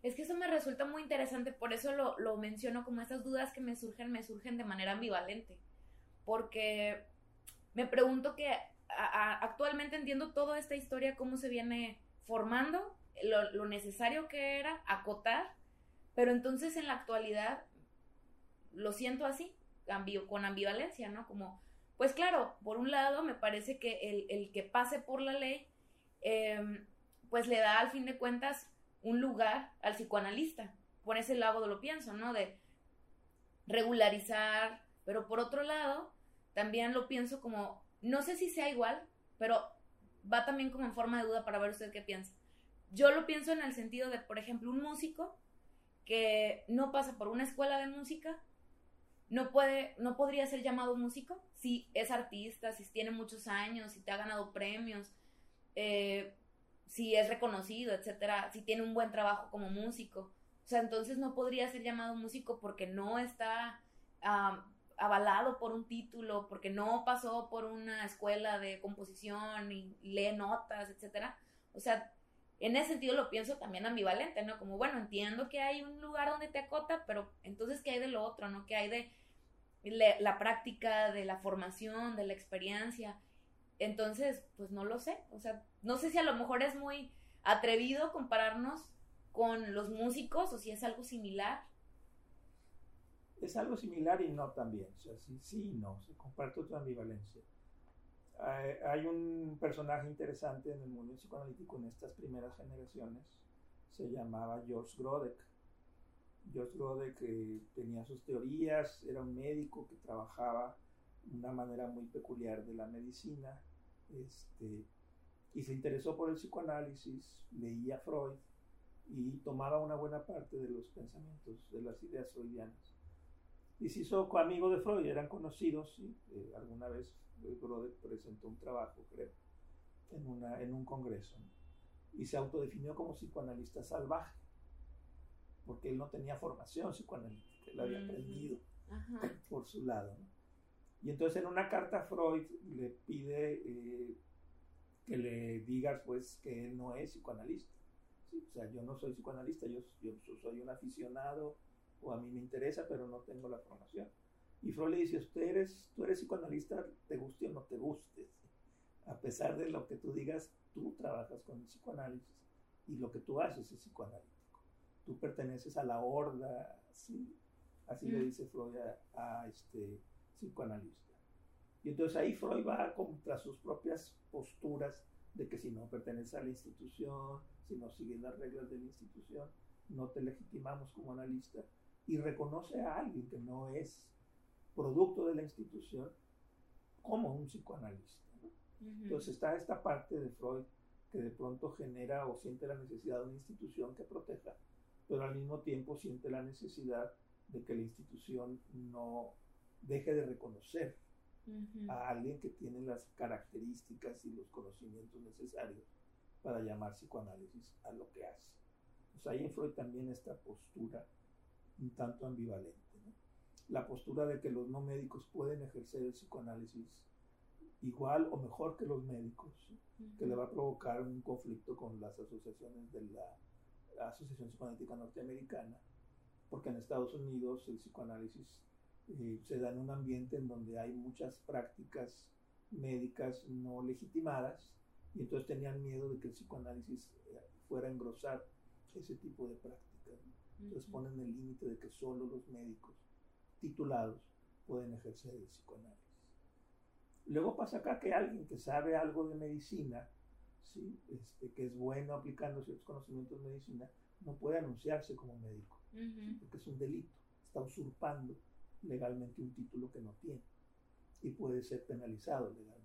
Es 0.04 0.16
que 0.16 0.24
eso 0.24 0.36
me 0.36 0.48
resulta 0.48 0.86
muy 0.86 1.02
interesante, 1.02 1.52
por 1.54 1.74
eso 1.74 1.94
lo, 1.94 2.20
lo 2.20 2.38
menciono 2.38 2.84
como 2.84 3.02
estas 3.02 3.24
dudas 3.24 3.52
que 3.54 3.62
me 3.62 3.76
surgen, 3.76 4.12
me 4.12 4.22
surgen 4.22 4.58
de 4.58 4.66
manera 4.66 4.92
ambivalente, 4.92 5.58
porque 6.26 7.04
me 7.74 7.88
pregunto 7.88 8.36
que 8.36 8.54
actualmente 8.88 9.96
entiendo 9.96 10.34
toda 10.34 10.60
esta 10.60 10.76
historia, 10.76 11.16
cómo 11.16 11.38
se 11.38 11.50
viene 11.50 12.00
formando, 12.28 12.96
lo, 13.24 13.52
lo 13.52 13.66
necesario 13.66 14.28
que 14.28 14.60
era 14.60 14.84
acotar, 14.86 15.56
pero 16.16 16.32
entonces 16.32 16.78
en 16.78 16.88
la 16.88 16.94
actualidad 16.94 17.64
lo 18.74 18.92
siento 18.92 19.26
así, 19.26 19.56
con 20.28 20.46
ambivalencia, 20.46 21.10
¿no? 21.10 21.28
Como 21.28 21.62
pues 21.98 22.14
claro, 22.14 22.56
por 22.64 22.78
un 22.78 22.92
lado 22.92 23.24
me 23.24 23.36
parece 23.36 23.78
que 23.78 24.26
el, 24.30 24.52
que 24.52 24.64
pase 24.64 25.00
por 25.00 25.22
la 25.22 25.34
ley, 25.34 25.68
em, 26.22 26.86
pues 27.30 27.48
le 27.48 27.60
da 27.60 27.80
al 27.80 27.92
fin 27.92 28.06
de 28.06 28.18
cuentas 28.18 28.68
un 29.04 29.22
lugar 29.22 29.72
al 29.82 29.96
psicoanalista. 29.96 30.74
Por 31.04 31.18
ese 31.18 31.36
lado 31.36 31.68
lo 31.68 31.80
pienso, 31.80 32.14
¿no? 32.14 32.34
De 32.34 32.58
regularizar, 33.68 34.82
pero 35.06 35.28
por 35.28 35.40
otro 35.40 35.64
lado, 35.64 36.12
también 36.54 36.94
lo 36.94 37.08
pienso 37.08 37.42
como, 37.42 37.86
no 38.02 38.22
sé 38.22 38.36
si 38.36 38.50
sea 38.50 38.70
igual, 38.70 39.08
pero 39.38 39.62
va 40.32 40.46
también 40.46 40.72
como 40.72 40.86
en 40.86 40.94
forma 40.94 41.22
de 41.22 41.28
duda 41.28 41.46
para 41.46 41.60
ver 41.60 41.72
usted 41.72 41.92
qué 41.92 42.02
piensa. 42.02 42.34
Yo 42.92 43.12
lo 43.12 43.26
pienso 43.26 43.52
en 43.52 43.62
el 43.62 43.74
sentido 43.74 44.10
de, 44.10 44.20
por 44.20 44.40
ejemplo, 44.40 44.70
un 44.70 44.82
músico 44.82 45.38
que 46.06 46.64
no 46.68 46.92
pasa 46.92 47.18
por 47.18 47.28
una 47.28 47.44
escuela 47.44 47.78
de 47.80 47.88
música, 47.88 48.42
no 49.30 49.52
puede, 49.52 49.96
no 49.98 50.16
podría 50.16 50.46
ser 50.48 50.62
llamado 50.62 50.96
músico 50.96 51.44
si 51.56 51.90
es 51.94 52.12
artista, 52.12 52.72
si 52.72 52.86
tiene 52.86 53.12
muchos 53.12 53.48
años, 53.48 53.94
si 53.94 54.02
te 54.02 54.12
ha 54.12 54.18
ganado 54.18 54.54
premios, 54.54 55.12
eh, 55.76 56.36
si 56.88 57.16
es 57.16 57.28
reconocido, 57.28 57.94
etcétera, 57.94 58.52
si 58.52 58.62
tiene 58.62 58.84
un 58.84 58.94
buen 58.94 59.12
trabajo 59.12 59.50
como 59.52 59.70
músico. 59.70 60.32
O 60.64 60.68
sea, 60.68 60.80
entonces 60.80 61.18
no 61.18 61.34
podría 61.36 61.70
ser 61.70 61.84
llamado 61.84 62.16
músico 62.16 62.60
porque 62.60 62.88
no 62.88 63.20
está 63.20 63.82
avalado 64.98 65.60
por 65.60 65.74
un 65.74 65.86
título, 65.86 66.48
porque 66.48 66.70
no 66.70 67.04
pasó 67.06 67.50
por 67.50 67.66
una 67.66 68.06
escuela 68.06 68.60
de 68.60 68.80
composición 68.80 69.72
y 69.72 69.98
lee 70.02 70.32
notas, 70.34 70.90
etcétera. 70.90 71.38
O 71.74 71.80
sea, 71.80 72.14
en 72.60 72.78
ese 72.78 72.92
sentido 72.92 73.16
lo 73.16 73.30
pienso 73.30 73.58
también 73.58 73.86
ambivalente, 73.86 74.44
¿no? 74.44 74.58
Como, 74.58 74.78
bueno, 74.78 75.00
entiendo 75.00 75.50
que 75.50 75.60
hay 75.60 75.82
un 75.82 76.00
lugar 76.00 76.30
donde 76.30 76.48
te 76.48 76.60
acota, 76.60 77.04
pero 77.06 77.30
entonces, 77.44 77.82
¿qué 77.82 77.92
hay 77.92 78.00
de 78.00 78.08
lo 78.08 78.24
otro, 78.24 78.50
no? 78.50 78.66
¿Qué 78.66 78.76
hay 78.76 78.90
de 78.90 79.12
la 79.84 80.38
práctica, 80.38 81.12
de 81.12 81.26
la 81.26 81.38
formación, 81.38 82.16
de 82.16 82.26
la 82.26 82.34
experiencia. 82.34 83.18
Entonces, 83.80 84.42
pues 84.56 84.72
no 84.72 84.86
lo 84.86 85.00
sé. 85.00 85.18
O 85.32 85.40
sea, 85.40 85.64
no 85.84 85.98
sé 85.98 86.10
si 86.10 86.18
a 86.18 86.24
lo 86.24 86.36
mejor 86.36 86.64
es 86.64 86.76
muy 86.76 87.12
atrevido 87.44 88.12
compararnos 88.12 88.82
con 89.32 89.74
los 89.74 89.90
músicos 89.90 90.54
o 90.54 90.58
si 90.58 90.72
es 90.72 90.84
algo 90.84 91.04
similar. 91.04 91.66
Es 93.42 93.58
algo 93.58 93.76
similar 93.76 94.22
y 94.22 94.30
no 94.30 94.52
también. 94.52 94.88
O 94.96 95.00
sea, 95.00 95.18
sí, 95.18 95.40
sí 95.42 95.72
y 95.72 95.76
no. 95.76 96.00
Se 96.02 96.16
comparte 96.16 96.62
otra 96.62 96.80
ambivalencia. 96.80 97.42
Hay, 98.88 99.06
un 99.06 99.58
personaje 99.60 100.08
interesante 100.08 100.72
en 100.72 100.82
el 100.82 100.90
mundo 100.90 101.14
psicoanalítico 101.16 101.78
en 101.78 101.86
estas 101.86 102.12
primeras 102.14 102.56
generaciones. 102.58 103.24
Se 103.92 104.10
llamaba 104.10 104.64
George 104.66 104.96
Grodek 104.98 105.38
George 106.52 106.78
Grodek 106.78 107.16
que 107.16 107.62
tenía 107.76 108.04
sus 108.06 108.22
teorías, 108.24 109.02
era 109.04 109.22
un 109.22 109.36
médico 109.36 109.88
que 109.88 109.96
trabajaba 109.98 110.78
de 111.24 111.38
una 111.38 111.52
manera 111.52 111.88
muy 111.88 112.06
peculiar 112.08 112.66
de 112.66 112.74
la 112.74 112.88
medicina, 112.88 113.62
este, 114.10 114.86
y 115.54 115.64
se 115.64 115.74
interesó 115.74 116.16
por 116.18 116.30
el 116.30 116.36
psicoanálisis, 116.36 117.40
leía 117.52 118.00
Freud 118.00 118.34
y 119.08 119.38
tomaba 119.40 119.84
una 119.84 119.96
buena 119.96 120.26
parte 120.26 120.58
de 120.58 120.70
los 120.70 120.86
pensamientos, 120.88 121.70
de 121.72 121.82
las 121.82 122.02
ideas 122.04 122.30
freudianas. 122.32 122.96
y 123.80 123.90
se 123.90 124.02
hizo 124.02 124.38
amigo 124.38 124.70
de 124.70 124.80
Freud, 124.80 125.06
eran 125.06 125.28
conocidos, 125.28 125.94
¿sí? 125.96 126.16
Eh, 126.32 126.54
alguna 126.56 126.88
vez 126.88 127.14
Freud 127.60 127.92
presentó 128.02 128.48
un 128.48 128.58
trabajo, 128.58 129.06
creo, 129.10 129.30
en, 130.12 130.28
una, 130.28 130.62
en 130.62 130.74
un 130.74 130.86
congreso, 130.86 131.36
y 132.14 132.26
se 132.26 132.38
autodefinió 132.38 132.96
como 132.96 133.16
psicoanalista 133.16 133.84
salvaje, 133.84 134.38
porque 135.66 135.90
él 135.90 135.98
no 135.98 136.08
tenía 136.10 136.38
formación 136.38 136.92
psicoanalítica, 136.92 137.72
él 137.74 137.80
había 137.80 138.04
aprendido 138.04 138.60
por 139.50 139.66
su 139.66 139.84
lado. 139.84 140.16
Y 141.02 141.10
entonces 141.10 141.42
en 141.42 141.48
una 141.48 141.68
carta 141.70 142.04
Freud 142.04 142.48
le 142.64 142.90
pide 143.06 143.62
eh, 143.66 144.18
que 145.06 145.18
le 145.18 145.60
diga 145.62 146.02
pues 146.06 146.40
que 146.44 146.66
él 146.66 146.78
no 146.78 146.96
es 146.96 147.12
psicoanalista. 147.12 147.72
O 148.32 148.52
sea, 148.52 148.70
yo 148.72 148.82
no 148.82 148.96
soy 148.96 149.14
psicoanalista, 149.14 149.68
yo, 149.68 149.82
yo 150.02 150.36
soy 150.38 150.62
un 150.62 150.70
aficionado 150.70 151.56
o 152.02 152.12
a 152.12 152.20
mí 152.20 152.30
me 152.32 152.40
interesa, 152.40 152.86
pero 152.88 153.08
no 153.08 153.20
tengo 153.20 153.48
la 153.48 153.60
formación. 153.60 154.08
Y 154.62 154.72
Freud 154.72 154.92
le 154.92 154.98
dice, 154.98 155.18
usted 155.18 155.42
eres, 155.42 155.90
tú 155.96 156.04
eres 156.04 156.20
psicoanalista, 156.20 156.86
te 157.08 157.18
guste 157.18 157.48
o 157.48 157.54
no 157.54 157.64
te 157.64 157.78
guste. 157.78 158.28
A 159.06 159.20
pesar 159.20 159.58
de 159.58 159.70
lo 159.70 159.86
que 159.88 159.98
tú 159.98 160.14
digas, 160.14 160.52
tú 160.74 160.94
trabajas 160.98 161.42
con 161.44 161.60
el 161.60 161.68
psicoanálisis 161.68 162.34
y 162.88 162.98
lo 162.98 163.12
que 163.12 163.20
tú 163.20 163.42
haces 163.42 163.72
es 163.72 163.80
psicoanalítico. 163.80 164.62
Tú 165.06 165.18
perteneces 165.18 165.76
a 165.78 165.84
la 165.84 166.00
horda, 166.00 166.80
¿sí? 166.94 167.36
así 167.88 168.08
le 168.08 168.20
mm. 168.20 168.24
dice 168.24 168.46
Freud 168.48 168.76
a, 169.16 169.48
este 169.48 170.00
psicoanalista. 170.40 171.13
Y 171.84 171.90
entonces 171.90 172.16
ahí 172.16 172.34
Freud 172.36 172.66
va 172.66 172.94
contra 172.96 173.38
sus 173.40 173.58
propias 173.58 174.16
posturas 174.32 174.96
de 175.34 175.48
que 175.48 175.58
si 175.58 175.72
no 175.72 175.90
perteneces 175.90 176.36
a 176.36 176.44
la 176.44 176.50
institución, 176.50 177.42
si 177.68 177.76
no 177.76 177.90
sigues 177.92 178.20
las 178.22 178.38
reglas 178.40 178.70
de 178.70 178.78
la 178.78 178.86
institución, 178.86 179.50
no 179.90 180.10
te 180.10 180.22
legitimamos 180.22 180.90
como 180.92 181.14
analista 181.14 181.64
y 182.08 182.18
reconoce 182.18 182.80
a 182.82 183.00
alguien 183.00 183.28
que 183.28 183.40
no 183.40 183.74
es 183.76 184.06
producto 184.76 185.28
de 185.28 185.36
la 185.36 185.44
institución 185.44 186.10
como 187.02 187.36
un 187.36 187.48
psicoanalista. 187.48 188.24
Entonces 188.82 189.36
está 189.36 189.56
esta 189.56 189.82
parte 189.82 190.20
de 190.20 190.30
Freud 190.30 190.64
que 191.12 191.22
de 191.22 191.30
pronto 191.30 191.72
genera 191.74 192.28
o 192.28 192.36
siente 192.36 192.66
la 192.68 192.76
necesidad 192.76 193.20
de 193.20 193.26
una 193.26 193.36
institución 193.36 193.96
que 193.96 194.04
proteja, 194.04 194.56
pero 195.08 195.24
al 195.24 195.36
mismo 195.36 195.60
tiempo 195.60 195.96
siente 195.96 196.30
la 196.30 196.42
necesidad 196.42 197.14
de 197.50 197.64
que 197.64 197.76
la 197.76 197.82
institución 197.82 198.60
no 198.74 199.36
deje 199.82 200.14
de 200.14 200.26
reconocer 200.26 200.98
a 201.90 202.10
alguien 202.10 202.40
que 202.40 202.50
tiene 202.50 202.82
las 202.82 203.06
características 203.18 204.24
y 204.24 204.32
los 204.32 204.48
conocimientos 204.50 205.22
necesarios 205.22 205.84
para 206.42 206.62
llamar 206.62 206.94
psicoanálisis 206.96 207.72
a 207.84 207.92
lo 207.92 208.10
que 208.12 208.26
hace. 208.26 208.48
Pues 209.12 209.28
ahí 209.28 209.46
en 209.46 209.54
Freud 209.54 209.72
también 209.72 210.10
esta 210.10 210.36
postura 210.38 211.06
un 211.80 211.90
tanto 211.92 212.28
ambivalente. 212.28 212.78
La 213.70 213.88
postura 213.88 214.26
de 214.26 214.40
que 214.40 214.50
los 214.50 214.70
no 214.70 214.82
médicos 214.82 215.26
pueden 215.32 215.64
ejercer 215.64 216.04
el 216.04 216.14
psicoanálisis 216.14 216.88
igual 217.82 218.28
o 218.32 218.38
mejor 218.38 218.78
que 218.78 218.86
los 218.86 219.04
médicos, 219.04 219.52
que 220.18 220.26
le 220.26 220.36
va 220.36 220.46
a 220.46 220.50
provocar 220.52 221.02
un 221.02 221.22
conflicto 221.22 221.76
con 221.76 222.00
las 222.00 222.18
asociaciones 222.20 222.92
de 222.92 223.02
la 223.02 224.08
Asociación 224.08 224.50
Psicoanalítica 224.50 224.96
Norteamericana, 224.96 225.78
porque 226.50 226.70
en 226.70 226.78
Estados 226.78 227.14
Unidos 227.14 227.68
el 227.68 227.78
psicoanálisis 227.78 228.48
eh, 229.10 229.40
se 229.48 229.58
da 229.60 229.70
en 229.70 229.80
un 229.80 229.90
ambiente 229.90 230.38
en 230.38 230.48
donde 230.48 230.80
hay 230.80 230.94
muchas 230.94 231.40
prácticas 231.40 232.26
médicas 232.72 233.46
no 233.50 233.84
legitimadas 233.84 234.72
y 235.14 235.22
entonces 235.22 235.48
tenían 235.48 235.84
miedo 235.84 236.10
de 236.10 236.20
que 236.20 236.28
el 236.28 236.34
psicoanálisis 236.34 237.12
eh, 237.28 237.40
fuera 237.68 237.88
a 237.88 237.92
engrosar 237.92 238.46
ese 238.96 239.16
tipo 239.16 239.48
de 239.48 239.56
prácticas. 239.56 240.20
Entonces 240.60 240.90
ponen 240.90 241.20
el 241.20 241.36
límite 241.36 241.68
de 241.68 241.78
que 241.78 241.90
solo 241.90 242.26
los 242.26 242.48
médicos 242.48 242.96
titulados 243.60 244.22
pueden 244.66 244.94
ejercer 244.94 245.36
el 245.36 245.44
psicoanálisis. 245.44 246.04
Luego 247.26 247.56
pasa 247.56 247.78
acá 247.78 248.00
que 248.00 248.14
alguien 248.14 248.46
que 248.48 248.58
sabe 248.58 248.96
algo 248.96 249.28
de 249.28 249.36
medicina, 249.36 250.10
¿sí? 250.62 251.00
este, 251.10 251.52
que 251.52 251.68
es 251.68 251.76
bueno 251.76 252.16
aplicando 252.16 252.64
ciertos 252.64 252.86
conocimientos 252.86 253.38
de 253.38 253.50
medicina, 253.50 253.90
no 254.22 254.36
puede 254.36 254.60
anunciarse 254.60 255.16
como 255.16 255.38
médico, 255.40 255.80
porque 256.40 256.58
es 256.58 256.68
un 256.68 256.78
delito, 256.78 257.10
está 257.46 257.62
usurpando 257.62 258.38
legalmente 258.84 259.42
un 259.42 259.54
título 259.54 259.92
que 259.92 260.02
no 260.02 260.14
tiene 260.22 260.42
y 261.22 261.32
puede 261.32 261.64
ser 261.64 261.86
penalizado 261.86 262.50
legalmente. 262.50 262.84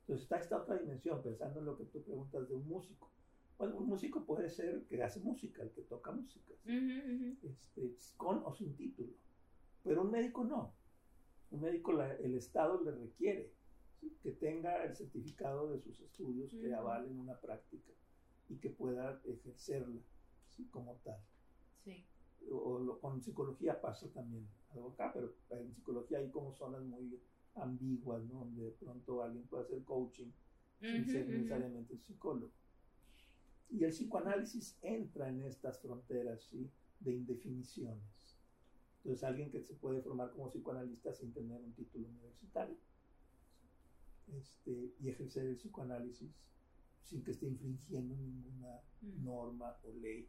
Entonces 0.00 0.24
está 0.24 0.38
esta 0.38 0.58
otra 0.58 0.76
dimensión, 0.78 1.22
pensando 1.22 1.60
en 1.60 1.66
lo 1.66 1.76
que 1.76 1.84
tú 1.84 2.02
preguntas 2.02 2.48
de 2.48 2.54
un 2.54 2.66
músico. 2.68 3.10
Bueno, 3.58 3.76
un 3.76 3.86
músico 3.86 4.24
puede 4.24 4.50
ser 4.50 4.84
que 4.86 5.02
hace 5.02 5.20
música, 5.20 5.62
el 5.62 5.70
que 5.70 5.82
toca 5.82 6.10
música, 6.10 6.52
este, 6.64 7.96
con 8.16 8.42
o 8.44 8.52
sin 8.52 8.74
título, 8.74 9.12
pero 9.82 10.02
un 10.02 10.10
médico 10.10 10.44
no. 10.44 10.74
Un 11.50 11.60
médico 11.60 11.92
el 12.02 12.34
Estado 12.34 12.82
le 12.82 12.92
requiere 12.92 13.52
que 14.22 14.32
tenga 14.32 14.84
el 14.84 14.96
certificado 14.96 15.70
de 15.70 15.78
sus 15.78 16.00
estudios 16.00 16.50
que 16.50 16.74
avalen 16.74 17.18
una 17.18 17.38
práctica 17.38 17.92
y 18.48 18.56
que 18.56 18.70
pueda 18.70 19.20
ejercerla 19.24 20.00
como 20.70 20.96
tal. 21.04 21.20
Sí. 21.84 22.04
O, 22.50 22.98
con 23.00 23.22
psicología 23.22 23.80
pasa 23.80 24.08
también 24.12 24.48
algo 24.74 24.90
acá, 24.90 25.12
pero 25.12 25.34
en 25.50 25.72
psicología 25.72 26.18
hay 26.18 26.30
como 26.30 26.52
zonas 26.52 26.82
muy 26.82 27.20
ambiguas, 27.54 28.24
¿no? 28.24 28.40
Donde 28.40 28.64
de 28.64 28.70
pronto 28.72 29.22
alguien 29.22 29.46
puede 29.46 29.64
hacer 29.64 29.84
coaching 29.84 30.30
sin 30.80 31.06
ser 31.06 31.28
necesariamente 31.28 31.96
psicólogo. 31.96 32.52
Y 33.70 33.84
el 33.84 33.90
psicoanálisis 33.90 34.78
entra 34.82 35.28
en 35.28 35.42
estas 35.42 35.80
fronteras 35.80 36.42
¿sí? 36.42 36.70
de 37.00 37.14
indefiniciones. 37.14 38.36
Entonces, 38.98 39.24
alguien 39.24 39.50
que 39.50 39.62
se 39.62 39.74
puede 39.74 40.02
formar 40.02 40.30
como 40.32 40.50
psicoanalista 40.50 41.12
sin 41.12 41.32
tener 41.32 41.60
un 41.60 41.72
título 41.72 42.08
universitario 42.08 42.76
este, 44.36 44.94
y 45.00 45.08
ejercer 45.08 45.46
el 45.46 45.56
psicoanálisis 45.56 46.30
sin 47.02 47.24
que 47.24 47.32
esté 47.32 47.46
infringiendo 47.46 48.14
ninguna 48.14 48.80
mm. 49.00 49.24
norma 49.24 49.76
o 49.82 49.92
ley, 49.92 50.28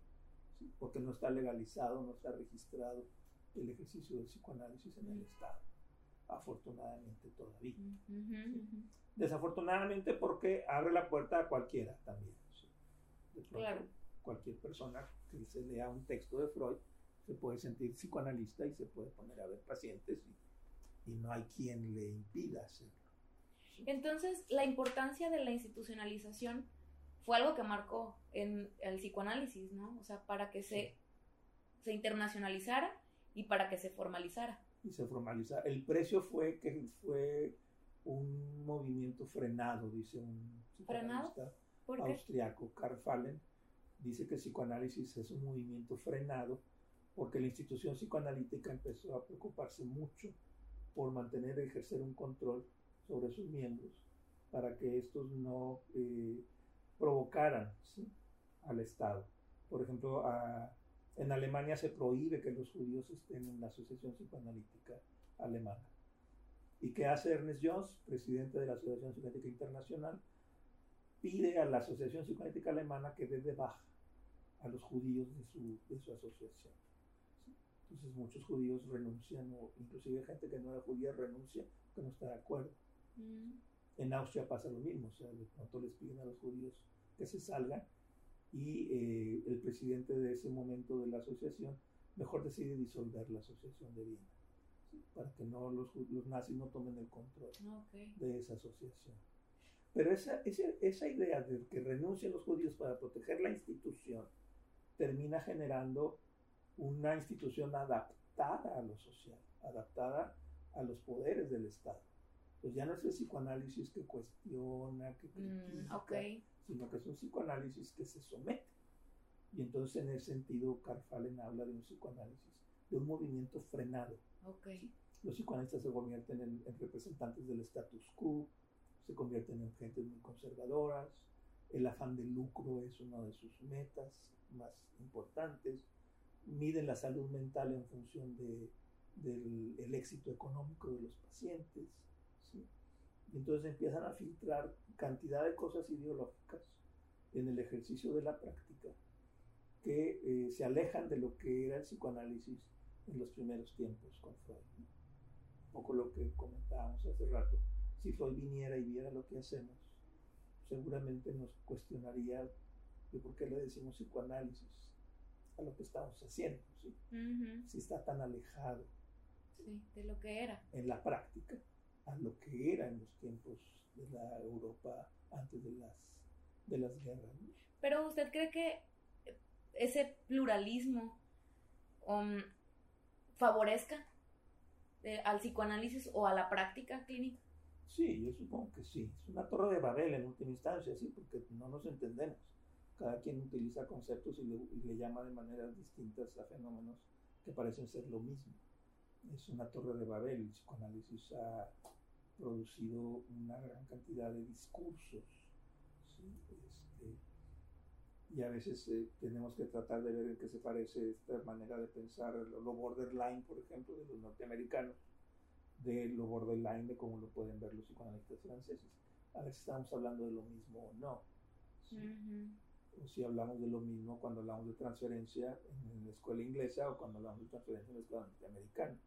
porque 0.79 0.99
no 0.99 1.11
está 1.11 1.29
legalizado, 1.29 2.01
no 2.01 2.11
está 2.11 2.31
registrado 2.31 3.05
el 3.55 3.69
ejercicio 3.69 4.17
del 4.17 4.27
psicoanálisis 4.27 4.97
en 4.97 5.09
el. 5.09 5.21
Estado, 5.21 5.59
afortunadamente 6.27 7.29
todavía. 7.37 7.75
Desafortunadamente 9.15 10.13
porque 10.13 10.65
abre 10.67 10.91
la 10.91 11.07
puerta 11.07 11.39
a 11.39 11.47
cualquiera 11.47 11.95
también 12.03 12.33
claro. 13.51 13.87
cualquier 14.21 14.57
persona 14.57 15.09
que 15.31 15.45
se 15.45 15.61
lea 15.61 15.89
un 15.89 16.05
texto 16.05 16.39
de 16.39 16.47
Freud 16.49 16.77
se 17.25 17.33
puede 17.33 17.57
sentir 17.57 17.95
psicoanalista 17.95 18.65
y 18.65 18.73
se 18.73 18.85
puede 18.85 19.09
poner 19.11 19.39
a 19.39 19.47
ver 19.47 19.59
pacientes 19.61 20.19
y, 20.25 20.35
no 21.05 21.33
hay 21.33 21.43
quien 21.55 21.93
le 21.93 22.05
impida 22.05 22.63
hacerlo. 22.63 22.93
Entonces, 23.85 24.45
la 24.47 24.63
importancia 24.63 25.29
de 25.29 25.43
la 25.43 25.51
institucionalización 25.51 26.65
fue 27.25 27.35
algo 27.35 27.55
que 27.55 27.63
marcó 27.63 28.17
en 28.31 28.73
el 28.79 28.95
psicoanálisis, 28.95 29.73
¿no? 29.73 29.97
O 29.99 30.03
sea, 30.05 30.25
para 30.25 30.49
que 30.49 30.63
se, 30.63 30.97
se 31.83 31.91
internacionalizara 31.91 32.89
y 33.35 33.43
para 33.43 33.69
que 33.69 33.77
se 33.77 33.89
formalizara. 33.89 34.59
Y 34.83 34.91
se 34.91 35.05
formalizara. 35.05 35.61
El 35.63 35.83
precio 35.83 36.23
fue 36.23 36.59
que 36.59 36.89
fue 37.01 37.55
un 38.05 38.65
movimiento 38.65 39.25
frenado, 39.27 39.89
dice 39.89 40.19
un 40.19 40.63
psicoanalista. 40.73 41.51
Austriaco, 41.87 42.73
Karl 42.73 42.97
Fallen, 42.99 43.39
dice 43.99 44.25
que 44.25 44.35
el 44.35 44.39
psicoanálisis 44.39 45.17
es 45.17 45.31
un 45.31 45.43
movimiento 45.43 45.97
frenado 45.97 46.61
porque 47.15 47.39
la 47.39 47.47
institución 47.47 47.95
psicoanalítica 47.95 48.71
empezó 48.71 49.15
a 49.15 49.25
preocuparse 49.25 49.83
mucho 49.83 50.29
por 50.95 51.11
mantener 51.11 51.59
y 51.59 51.67
ejercer 51.67 52.01
un 52.01 52.13
control 52.13 52.65
sobre 53.07 53.31
sus 53.31 53.49
miembros 53.49 53.91
para 54.51 54.75
que 54.77 54.99
estos 54.99 55.29
no 55.31 55.81
eh, 55.95 56.43
provocaran 56.97 57.71
al 58.63 58.79
Estado. 58.79 59.25
Por 59.69 59.81
ejemplo, 59.81 60.23
en 61.15 61.31
Alemania 61.31 61.77
se 61.77 61.89
prohíbe 61.89 62.41
que 62.41 62.51
los 62.51 62.69
judíos 62.71 63.09
estén 63.09 63.47
en 63.47 63.61
la 63.61 63.67
Asociación 63.67 64.13
Psicoanalítica 64.13 64.99
Alemana. 65.37 65.83
¿Y 66.81 66.91
qué 66.91 67.05
hace 67.05 67.33
Ernest 67.33 67.61
Jones, 67.63 67.95
presidente 68.05 68.59
de 68.59 68.65
la 68.65 68.73
Asociación 68.73 69.13
Psicoanalítica 69.13 69.47
Internacional? 69.47 70.21
pide 71.23 71.57
a 71.57 71.63
la 71.63 71.77
Asociación 71.77 72.25
Psicoanalítica 72.25 72.71
Alemana 72.71 73.15
que 73.15 73.25
dé 73.25 73.39
de 73.39 73.53
baja 73.53 73.81
a 74.59 74.67
los 74.67 74.81
judíos 74.81 75.25
de 75.37 75.45
su, 75.45 75.79
de 75.87 75.97
su 75.97 76.11
asociación. 76.11 76.73
Entonces 77.89 78.15
muchos 78.15 78.43
judíos 78.43 78.85
renuncian, 78.89 79.49
o 79.53 79.71
inclusive 79.79 80.25
gente 80.25 80.49
que 80.49 80.59
no 80.59 80.71
era 80.71 80.81
judía 80.81 81.13
renuncia 81.13 81.63
porque 81.85 82.01
no 82.01 82.09
está 82.09 82.25
de 82.25 82.33
acuerdo. 82.33 82.71
Mm. 83.15 83.51
En 83.99 84.13
Austria 84.13 84.45
pasa 84.45 84.69
lo 84.69 84.79
mismo, 84.79 85.07
o 85.07 85.11
sea, 85.11 85.31
de 85.31 85.45
pronto 85.55 85.79
les 85.79 85.93
piden 85.93 86.19
a 86.19 86.25
los 86.25 86.37
judíos 86.39 86.73
que 87.17 87.25
se 87.25 87.39
salgan 87.39 87.81
y 88.53 88.87
eh, 88.91 89.43
el 89.47 89.59
presidente 89.59 90.13
de 90.13 90.33
ese 90.33 90.49
momento 90.49 90.99
de 90.99 91.07
la 91.07 91.17
asociación 91.17 91.75
mejor 92.15 92.43
decide 92.43 92.75
disolver 92.77 93.29
la 93.29 93.39
asociación 93.39 93.93
de 93.95 94.03
Viena, 94.03 94.27
para 95.15 95.33
que 95.33 95.43
no 95.43 95.71
los, 95.71 95.95
los 95.95 96.27
nazis 96.27 96.55
no 96.55 96.67
tomen 96.67 96.97
el 96.97 97.09
control 97.09 97.51
de 98.17 98.39
esa 98.39 98.53
asociación. 98.53 99.15
Pero 99.93 100.11
esa, 100.11 100.41
esa, 100.81 101.07
idea 101.07 101.41
de 101.41 101.65
que 101.67 101.79
renuncien 101.79 102.31
los 102.31 102.43
judíos 102.43 102.73
para 102.73 102.97
proteger 102.97 103.41
la 103.41 103.49
institución 103.49 104.25
termina 104.97 105.41
generando 105.41 106.19
una 106.77 107.15
institución 107.15 107.73
adaptada 107.75 108.77
a 108.77 108.81
lo 108.81 108.95
social, 108.97 109.39
adaptada 109.61 110.35
a 110.73 110.83
los 110.83 110.99
poderes 110.99 111.49
del 111.49 111.65
Estado. 111.65 112.01
Pues 112.61 112.73
ya 112.73 112.85
no 112.85 112.93
es 112.93 113.03
el 113.03 113.11
psicoanálisis 113.11 113.91
que 113.91 114.05
cuestiona, 114.05 115.15
que 115.17 115.27
Mm, 115.27 115.89
critica. 115.89 116.52
Sino 116.65 116.89
que 116.89 116.97
es 116.97 117.05
un 117.05 117.15
psicoanálisis 117.15 117.91
que 117.93 118.05
se 118.05 118.21
somete. 118.21 118.65
Y 119.55 119.61
entonces 119.61 120.03
en 120.03 120.09
ese 120.09 120.25
sentido 120.33 120.81
Carfalen 120.81 121.39
habla 121.39 121.65
de 121.65 121.71
un 121.71 121.81
psicoanálisis, 121.81 122.53
de 122.89 122.97
un 122.97 123.07
movimiento 123.07 123.61
frenado. 123.71 124.17
Ok. 124.45 124.67
Los 125.23 125.35
psicoanalistas 125.35 125.83
se 125.83 125.91
convierten 125.91 126.41
en, 126.41 126.63
en 126.65 126.79
representantes 126.79 127.47
del 127.47 127.61
status 127.61 128.09
quo, 128.15 128.47
se 129.05 129.13
convierten 129.13 129.61
en 129.61 129.71
gentes 129.73 130.05
muy 130.05 130.19
conservadoras, 130.19 131.07
el 131.73 131.87
afán 131.87 132.15
de 132.15 132.23
lucro 132.23 132.83
es 132.85 132.99
una 132.99 133.21
de 133.21 133.33
sus 133.33 133.61
metas 133.63 134.21
más 134.51 134.71
importantes, 134.99 135.79
miden 136.45 136.87
la 136.87 136.95
salud 136.95 137.29
mental 137.29 137.73
en 137.73 137.85
función 137.85 138.35
de, 138.35 138.69
del 139.15 139.75
el 139.79 139.95
éxito 139.95 140.31
económico 140.31 140.91
de 140.91 141.01
los 141.01 141.13
pacientes. 141.15 141.89
¿sí? 142.51 142.65
Entonces 143.33 143.71
empiezan 143.71 144.03
a 144.03 144.13
filtrar 144.13 144.75
cantidad 144.95 145.43
de 145.43 145.55
cosas 145.55 145.89
ideológicas 145.89 146.61
en 147.33 147.47
el 147.47 147.59
ejercicio 147.59 148.13
de 148.13 148.21
la 148.21 148.39
práctica 148.39 148.89
que 149.81 150.19
eh, 150.23 150.51
se 150.51 150.63
alejan 150.63 151.09
de 151.09 151.17
lo 151.17 151.37
que 151.37 151.67
era 151.67 151.77
el 151.77 151.83
psicoanálisis 151.83 152.59
en 153.07 153.19
los 153.19 153.29
primeros 153.31 153.73
tiempos 153.75 154.17
con 154.19 154.35
Freud. 154.45 154.59
¿no? 154.77 154.85
Un 154.85 155.71
poco 155.73 155.93
lo 155.93 156.13
que 156.13 156.31
comentábamos 156.35 157.05
hace 157.05 157.25
rato. 157.27 157.57
Si 158.01 158.13
Freud 158.13 158.37
viniera 158.39 158.77
y 158.77 158.83
viera 158.83 159.11
lo 159.11 159.25
que 159.27 159.39
hacemos, 159.39 159.75
seguramente 160.69 161.33
nos 161.33 161.49
cuestionaría 161.65 162.41
de 163.11 163.19
por 163.19 163.35
qué 163.35 163.45
le 163.47 163.59
decimos 163.61 163.95
psicoanálisis 163.95 164.69
a 165.57 165.61
lo 165.63 165.75
que 165.75 165.83
estamos 165.83 166.21
haciendo, 166.23 166.61
si 167.67 167.77
está 167.77 168.03
tan 168.05 168.21
alejado 168.21 168.85
Sí, 169.57 169.81
de 169.95 170.03
lo 170.03 170.17
que 170.19 170.43
era. 170.43 170.61
en 170.71 170.87
la 170.87 171.01
práctica 171.03 171.57
a 172.05 172.15
lo 172.17 172.37
que 172.39 172.73
era 172.73 172.87
en 172.87 172.99
los 172.99 173.09
tiempos 173.19 173.57
de 173.95 174.09
la 174.09 174.39
Europa 174.39 175.07
antes 175.31 175.63
de 175.63 175.71
las, 175.71 175.93
de 176.67 176.77
las 176.77 177.03
guerras. 177.03 177.41
¿no? 177.41 177.49
Pero 177.81 178.07
usted 178.07 178.31
cree 178.31 178.49
que 178.49 178.79
ese 179.73 180.17
pluralismo 180.27 181.19
um, 182.05 182.41
favorezca 183.37 184.05
eh, 185.03 185.21
al 185.25 185.39
psicoanálisis 185.39 186.09
o 186.13 186.27
a 186.27 186.33
la 186.33 186.49
práctica 186.49 187.05
clínica? 187.05 187.41
Sí, 187.89 188.23
yo 188.23 188.31
supongo 188.31 188.71
que 188.73 188.83
sí. 188.83 189.11
Es 189.21 189.29
una 189.29 189.47
torre 189.47 189.75
de 189.75 189.81
Babel 189.81 190.13
en 190.13 190.25
última 190.25 190.51
instancia, 190.51 190.95
sí, 190.97 191.13
porque 191.15 191.45
no 191.51 191.67
nos 191.67 191.85
entendemos. 191.85 192.37
Cada 192.97 193.21
quien 193.21 193.41
utiliza 193.41 193.85
conceptos 193.87 194.39
y 194.39 194.43
le, 194.43 194.55
y 194.55 194.81
le 194.85 194.97
llama 194.97 195.23
de 195.23 195.31
maneras 195.31 195.75
distintas 195.75 196.37
a 196.37 196.43
fenómenos 196.45 196.95
que 197.43 197.51
parecen 197.51 197.87
ser 197.89 198.07
lo 198.07 198.19
mismo. 198.19 198.53
Es 199.31 199.49
una 199.49 199.65
torre 199.69 199.97
de 199.97 200.05
Babel. 200.05 200.41
El 200.41 200.49
psicoanálisis 200.49 201.31
ha 201.33 201.69
producido 202.37 203.23
una 203.29 203.59
gran 203.61 203.85
cantidad 203.85 204.31
de 204.31 204.45
discursos. 204.45 205.23
¿sí? 206.07 206.23
Este, 206.49 207.17
y 208.35 208.41
a 208.41 208.49
veces 208.49 208.87
eh, 208.87 209.09
tenemos 209.19 209.53
que 209.55 209.65
tratar 209.65 210.01
de 210.01 210.11
ver 210.11 210.25
en 210.25 210.37
qué 210.37 210.49
se 210.49 210.59
parece 210.59 211.11
esta 211.11 211.41
manera 211.43 211.77
de 211.77 211.87
pensar, 211.87 212.33
lo, 212.33 212.61
lo 212.61 212.73
borderline, 212.73 213.43
por 213.43 213.57
ejemplo, 213.59 213.95
de 213.95 214.05
los 214.05 214.19
norteamericanos, 214.19 214.95
de 215.79 216.09
lo 216.09 216.25
borderline 216.25 216.87
de 216.87 216.95
cómo 216.95 217.17
lo 217.17 217.27
pueden 217.27 217.59
ver 217.59 217.73
los 217.73 217.85
psicoanalistas 217.85 218.39
franceses. 218.41 218.91
A 219.33 219.41
ver 219.41 219.53
si 219.53 219.59
estamos 219.59 219.91
hablando 219.93 220.25
de 220.25 220.31
lo 220.31 220.43
mismo 220.43 220.89
o 220.89 220.93
no. 220.93 221.21
O 223.01 223.07
si 223.07 223.23
hablamos 223.23 223.59
de 223.59 223.67
lo 223.67 223.79
mismo 223.81 224.19
cuando 224.19 224.41
hablamos 224.41 224.67
de 224.67 224.73
transferencia 224.73 225.59
en 225.91 226.05
la 226.05 226.11
escuela 226.11 226.41
inglesa 226.41 226.89
o 226.89 226.97
cuando 226.97 227.17
hablamos 227.17 227.41
de 227.41 227.47
transferencia 227.47 227.91
en 227.91 227.95
la 227.97 228.01
escuela 228.01 228.27
norteamericana. 228.27 228.99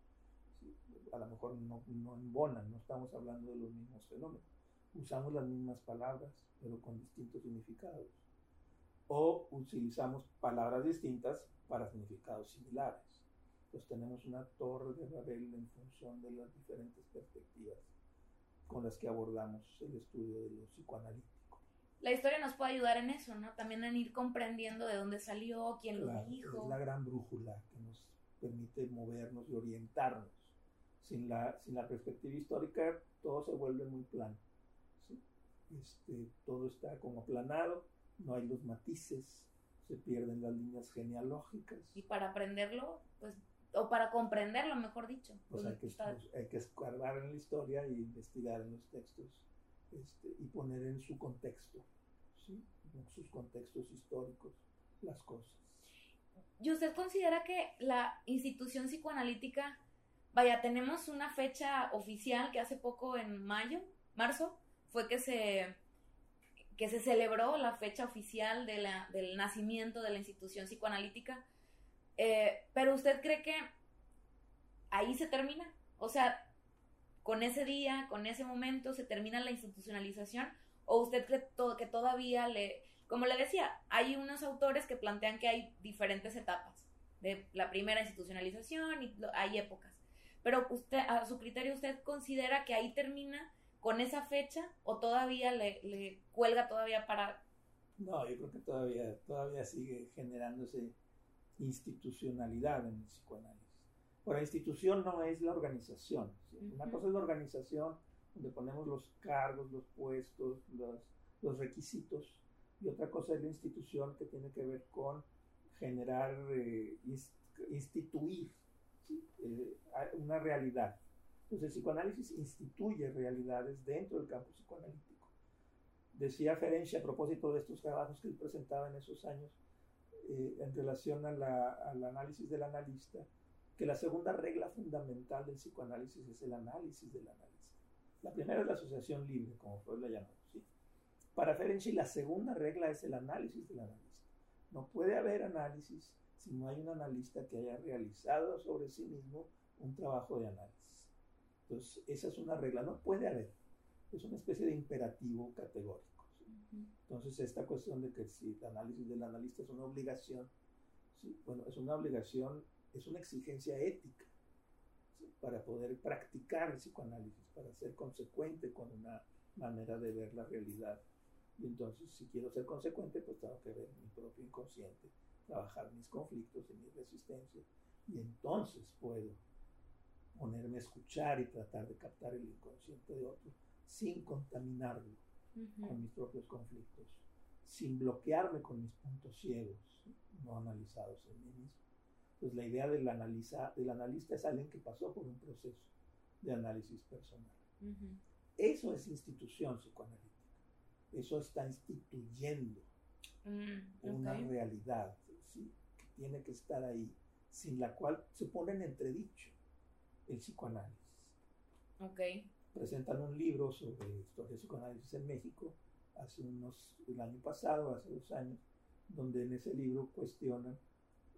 A 1.13 1.19
lo 1.19 1.27
mejor 1.27 1.57
no, 1.57 1.83
no 1.87 2.15
embonan, 2.15 2.71
no 2.71 2.77
estamos 2.77 3.13
hablando 3.15 3.51
de 3.51 3.57
los 3.57 3.71
mismos 3.73 4.03
fenómenos. 4.09 4.43
Usamos 4.95 5.33
las 5.33 5.47
mismas 5.47 5.79
palabras, 5.81 6.31
pero 6.61 6.81
con 6.81 6.99
distintos 6.99 7.43
significados. 7.43 8.09
O 9.09 9.47
utilizamos 9.51 10.25
palabras 10.41 10.85
distintas 10.85 11.41
para 11.69 11.89
significados 11.89 12.51
similares. 12.51 13.23
Pues 13.71 13.85
tenemos 13.87 14.25
una 14.25 14.45
torre 14.59 14.95
de 14.95 15.07
Babel 15.07 15.55
en 15.55 15.69
función 15.69 16.21
de 16.23 16.31
las 16.33 16.53
diferentes 16.55 17.05
perspectivas 17.13 17.79
con 18.67 18.83
las 18.85 18.97
que 18.97 19.09
abordamos 19.09 19.63
el 19.81 19.97
estudio 19.97 20.43
de 20.43 20.51
lo 20.51 20.65
psicoanalítico. 20.67 21.37
La 22.01 22.13
historia 22.13 22.39
nos 22.39 22.55
puede 22.55 22.73
ayudar 22.73 22.99
en 22.99 23.11
eso, 23.11 23.35
¿no? 23.35 23.53
También 23.55 23.85
en 23.85 23.97
ir 23.97 24.13
comprendiendo 24.13 24.87
de 24.87 24.97
dónde 24.97 25.19
salió, 25.19 25.79
quién 25.81 26.01
lo 26.01 26.07
Claro, 26.07 26.29
dijo. 26.29 26.63
Es 26.63 26.69
la 26.69 26.79
gran 26.79 27.05
brújula 27.05 27.63
que 27.71 27.79
nos 27.81 28.05
permite 28.41 28.87
movernos 28.87 29.49
y 29.49 29.55
orientarnos. 29.55 30.29
Sin 31.09 31.29
la, 31.29 31.59
sin 31.65 31.75
la 31.75 31.87
perspectiva 31.87 32.35
histórica, 32.35 33.01
todo 33.23 33.45
se 33.45 33.53
vuelve 33.53 33.85
muy 33.85 34.03
plano. 34.05 34.37
¿sí? 35.07 35.21
Este, 35.81 36.29
todo 36.45 36.67
está 36.67 36.99
como 36.99 37.21
aplanado, 37.21 37.85
no 38.19 38.35
hay 38.35 38.47
los 38.47 38.65
matices, 38.65 39.47
se 39.87 39.97
pierden 39.97 40.43
las 40.43 40.53
líneas 40.53 40.93
genealógicas. 40.93 41.79
Y 41.95 42.03
para 42.03 42.31
aprenderlo, 42.31 43.01
pues, 43.21 43.35
o 43.73 43.89
para 43.89 44.11
comprenderlo, 44.11 44.75
mejor 44.77 45.07
dicho. 45.07 45.39
Pues 45.49 45.65
hay 45.65 45.77
que, 45.77 45.89
pues, 45.89 46.35
hay 46.35 46.47
que 46.49 46.57
escarbar 46.57 47.19
en 47.19 47.29
la 47.29 47.35
historia 47.35 47.85
e 47.85 47.93
investigar 47.93 48.61
en 48.61 48.73
los 48.73 48.85
textos 48.89 49.27
este, 49.93 50.29
y 50.39 50.47
poner 50.47 50.83
en 50.83 51.03
su 51.03 51.17
contexto, 51.19 51.85
¿sí? 52.45 52.65
en 52.95 53.07
sus 53.15 53.29
contextos 53.29 53.91
históricos, 53.91 54.53
las 55.03 55.23
cosas. 55.23 55.53
¿Y 56.59 56.73
usted 56.73 56.95
considera 56.95 57.45
que 57.45 57.73
la 57.81 58.15
institución 58.25 58.87
psicoanalítica, 58.87 59.79
vaya, 60.37 60.61
tenemos 60.61 61.09
una 61.09 61.31
fecha 61.31 61.91
oficial 61.93 62.51
que 62.53 62.61
hace 62.61 62.77
poco 62.77 63.17
en 63.17 63.43
mayo, 63.43 63.81
marzo, 64.15 64.57
fue 64.93 65.09
que 65.09 65.19
se 65.19 65.75
que 66.77 66.91
se 66.91 67.01
celebró 67.01 67.57
la 67.57 67.73
fecha 67.79 68.05
oficial 68.05 68.67
de 68.67 68.77
del 69.15 69.37
nacimiento 69.37 70.03
de 70.03 70.11
la 70.11 70.19
institución 70.19 70.67
psicoanalítica, 70.67 71.35
Eh, 72.19 72.51
pero 72.73 72.95
usted 72.95 73.21
cree 73.21 73.43
que 73.43 73.55
ahí 74.91 75.15
se 75.15 75.27
termina, 75.27 75.67
o 75.99 76.09
sea, 76.09 76.29
con 77.23 77.43
ese 77.43 77.65
día, 77.65 78.07
con 78.09 78.27
ese 78.27 78.45
momento 78.45 78.95
se 78.95 79.05
termina 79.05 79.41
la 79.41 79.51
institucionalización, 79.51 80.47
o 80.87 80.95
usted 81.05 81.27
cree 81.27 81.43
to- 81.57 81.77
que 81.77 81.87
todavía 81.87 82.49
le, 82.49 82.65
como 83.09 83.27
le 83.27 83.37
decía, 83.37 83.67
hay 83.91 84.17
unos 84.17 84.43
autores 84.43 84.87
que 84.87 84.97
plantean 84.97 85.39
que 85.39 85.49
hay 85.49 85.75
diferentes 85.83 86.37
etapas 86.37 86.77
de 87.21 87.47
la 87.53 87.69
primera 87.71 88.01
institucionalización 88.01 89.03
y 89.03 89.15
hay 89.35 89.59
épocas. 89.59 89.93
Pero 90.47 90.65
usted, 90.71 90.99
a 90.99 91.27
su 91.27 91.39
criterio, 91.41 91.75
¿usted 91.75 92.01
considera 92.05 92.65
que 92.65 92.73
ahí 92.73 92.95
termina 92.95 93.53
con 93.81 94.01
esa 94.01 94.27
fecha 94.27 94.65
o 94.85 94.99
todavía 94.99 95.51
le, 95.51 95.81
le 95.83 96.21
cuelga 96.31 96.69
todavía 96.69 97.05
para... 97.05 97.43
No, 97.99 98.29
yo 98.29 98.37
creo 98.37 98.53
que 98.53 98.61
todavía, 98.61 99.19
todavía 99.27 99.65
sigue 99.65 100.09
generándose 100.15 100.93
institucionalidad 101.59 102.87
en 102.87 102.95
el 102.95 103.05
psicoanálisis. 103.07 103.67
Ahora, 104.25 104.41
institución 104.41 105.03
no 105.05 105.21
es 105.25 105.41
la 105.41 105.51
organización. 105.51 106.31
¿sí? 106.49 106.59
Una 106.73 106.89
cosa 106.93 107.09
es 107.09 107.13
la 107.13 107.19
organización, 107.19 107.97
donde 108.37 108.51
ponemos 108.51 108.87
los 108.87 109.09
cargos, 109.19 109.73
los 109.73 109.85
puestos, 109.97 110.61
los, 110.75 111.01
los 111.43 111.59
requisitos, 111.59 112.37
y 112.81 112.87
otra 112.87 113.11
cosa 113.11 113.35
es 113.35 113.41
la 113.43 113.49
institución 113.49 114.15
que 114.17 114.27
tiene 114.27 114.53
que 114.53 114.63
ver 114.63 114.87
con 114.93 115.25
generar, 115.81 116.37
eh, 116.51 116.99
ins- 117.05 117.33
instituir. 117.71 118.49
Eh, 119.09 119.77
una 120.15 120.39
realidad. 120.39 120.97
Entonces, 121.45 121.69
el 121.69 121.73
psicoanálisis 121.73 122.33
instituye 122.33 123.11
realidades 123.11 123.85
dentro 123.85 124.19
del 124.19 124.29
campo 124.29 124.51
psicoanalítico. 124.51 125.29
Decía 126.15 126.57
Ferenczi 126.57 126.97
a 126.97 127.03
propósito 127.03 127.53
de 127.53 127.61
estos 127.61 127.81
trabajos 127.81 128.21
que 128.21 128.29
él 128.29 128.35
presentaba 128.35 128.89
en 128.89 128.97
esos 128.97 129.25
años, 129.25 129.53
eh, 130.29 130.57
en 130.61 130.75
relación 130.75 131.25
a 131.25 131.33
la- 131.33 131.73
al 131.73 132.03
análisis 132.03 132.49
del 132.51 132.63
analista, 132.63 133.25
que 133.77 133.87
la 133.87 133.95
segunda 133.95 134.33
regla 134.33 134.69
fundamental 134.71 135.45
del 135.45 135.57
psicoanálisis 135.57 136.27
es 136.29 136.43
el 136.43 136.55
análisis 136.55 137.13
del 137.13 137.29
analista. 137.29 137.57
La 138.23 138.33
primera 138.33 138.63
es 138.63 138.67
la 138.67 138.73
asociación 138.73 139.29
libre, 139.29 139.55
como 139.59 139.79
Freud 139.81 140.01
la 140.01 140.09
llamó. 140.09 140.31
¿sí? 140.53 140.65
Para 141.35 141.55
Ferenczi, 141.55 141.93
la 141.93 142.07
segunda 142.07 142.55
regla 142.55 142.91
es 142.91 143.05
el 143.05 143.15
análisis 143.15 143.69
del 143.69 143.81
analista. 143.81 144.25
No 144.73 144.89
puede 144.89 145.17
haber 145.17 145.43
análisis 145.43 146.11
si 146.47 146.55
no 146.55 146.69
hay 146.69 146.81
un 146.81 146.89
analista 146.89 147.45
que 147.49 147.59
haya 147.59 147.77
realizado 147.79 148.59
sobre 148.61 148.89
sí 148.89 149.05
mismo 149.05 149.49
un 149.79 149.95
trabajo 149.97 150.39
de 150.39 150.47
análisis. 150.47 151.11
Entonces, 151.63 152.05
esa 152.07 152.29
es 152.29 152.39
una 152.39 152.55
regla, 152.55 152.83
no 152.83 152.99
puede 153.01 153.27
haber. 153.27 153.53
Es 154.13 154.25
una 154.25 154.37
especie 154.37 154.67
de 154.67 154.73
imperativo 154.73 155.53
categórico. 155.55 156.25
¿sí? 156.71 156.87
Entonces, 157.03 157.41
esta 157.41 157.67
cuestión 157.67 158.01
de 158.01 158.13
que 158.13 158.27
si 158.29 158.57
el 158.61 158.65
análisis 158.65 159.09
del 159.09 159.25
analista 159.25 159.63
es 159.63 159.71
una 159.71 159.85
obligación, 159.85 160.49
¿sí? 161.21 161.37
bueno, 161.45 161.65
es 161.67 161.77
una 161.77 161.97
obligación, 161.97 162.63
es 162.95 163.09
una 163.09 163.19
exigencia 163.19 163.77
ética 163.81 164.25
¿sí? 165.19 165.35
para 165.41 165.65
poder 165.65 165.97
practicar 165.97 166.71
el 166.71 166.77
psicoanálisis, 166.77 167.45
para 167.55 167.73
ser 167.75 167.97
consecuente 167.97 168.73
con 168.73 168.93
una 168.93 169.21
manera 169.57 169.99
de 169.99 170.13
ver 170.13 170.33
la 170.35 170.45
realidad. 170.45 171.01
Y 171.59 171.67
entonces, 171.67 172.09
si 172.15 172.27
quiero 172.27 172.51
ser 172.51 172.65
consecuente, 172.65 173.21
pues 173.21 173.41
tengo 173.41 173.61
que 173.63 173.73
ver 173.73 173.89
mi 174.01 174.09
propio 174.11 174.45
inconsciente, 174.45 175.11
trabajar 175.47 175.91
mis 175.93 176.09
conflictos 176.09 176.69
y 176.71 176.75
mis 176.75 176.95
resistencias 176.95 177.65
Y 178.09 178.21
entonces 178.21 178.85
puedo 179.01 179.31
ponerme 180.39 180.77
a 180.77 180.81
escuchar 180.81 181.41
y 181.41 181.47
tratar 181.47 181.89
de 181.89 181.97
captar 181.97 182.35
el 182.35 182.45
inconsciente 182.45 183.15
de 183.15 183.27
otro 183.27 183.51
sin 183.87 184.23
contaminarlo 184.23 185.17
con 185.81 186.03
mis 186.03 186.11
propios 186.11 186.45
conflictos, 186.45 187.07
sin 187.67 187.99
bloquearme 187.99 188.61
con 188.61 188.83
mis 188.83 188.93
puntos 188.93 189.35
ciegos 189.39 189.79
no 190.45 190.59
analizados 190.59 191.19
en 191.27 191.41
mí 191.41 191.53
mismo. 191.53 191.71
Pues 192.39 192.55
la 192.55 192.67
idea 192.67 192.87
del, 192.87 193.09
analiza, 193.09 193.73
del 193.75 193.89
analista 193.89 194.35
es 194.35 194.45
alguien 194.45 194.69
que 194.69 194.79
pasó 194.79 195.13
por 195.15 195.25
un 195.25 195.39
proceso 195.39 195.83
de 196.43 196.53
análisis 196.53 197.01
personal. 197.05 197.51
Eso 198.59 198.93
es 198.95 199.07
institución 199.07 199.79
psicoanalítica. 199.79 200.27
Eso 201.13 201.39
está 201.39 201.67
instituyendo 201.67 202.83
mm, 203.45 204.09
una 204.09 204.35
realidad 204.35 205.17
tiene 206.17 206.43
que 206.43 206.53
estar 206.53 206.83
ahí, 206.83 207.11
sin 207.51 207.79
la 207.79 207.95
cual 207.95 208.25
se 208.33 208.47
pone 208.47 208.73
en 208.73 208.83
entredicho 208.83 209.51
el 210.29 210.39
psicoanálisis. 210.39 211.07
Okay. 211.99 212.51
Presentan 212.75 213.21
un 213.21 213.39
libro 213.39 213.73
sobre 213.73 214.21
historia 214.21 214.53
de 214.53 214.59
psicoanálisis 214.59 215.15
en 215.15 215.27
México 215.27 215.75
hace 216.17 216.43
unos, 216.43 216.89
el 217.07 217.21
año 217.21 217.41
pasado, 217.41 217.95
hace 217.95 218.11
dos 218.11 218.31
años, 218.33 218.59
donde 219.09 219.45
en 219.45 219.55
ese 219.55 219.73
libro 219.75 220.11
cuestionan 220.15 220.77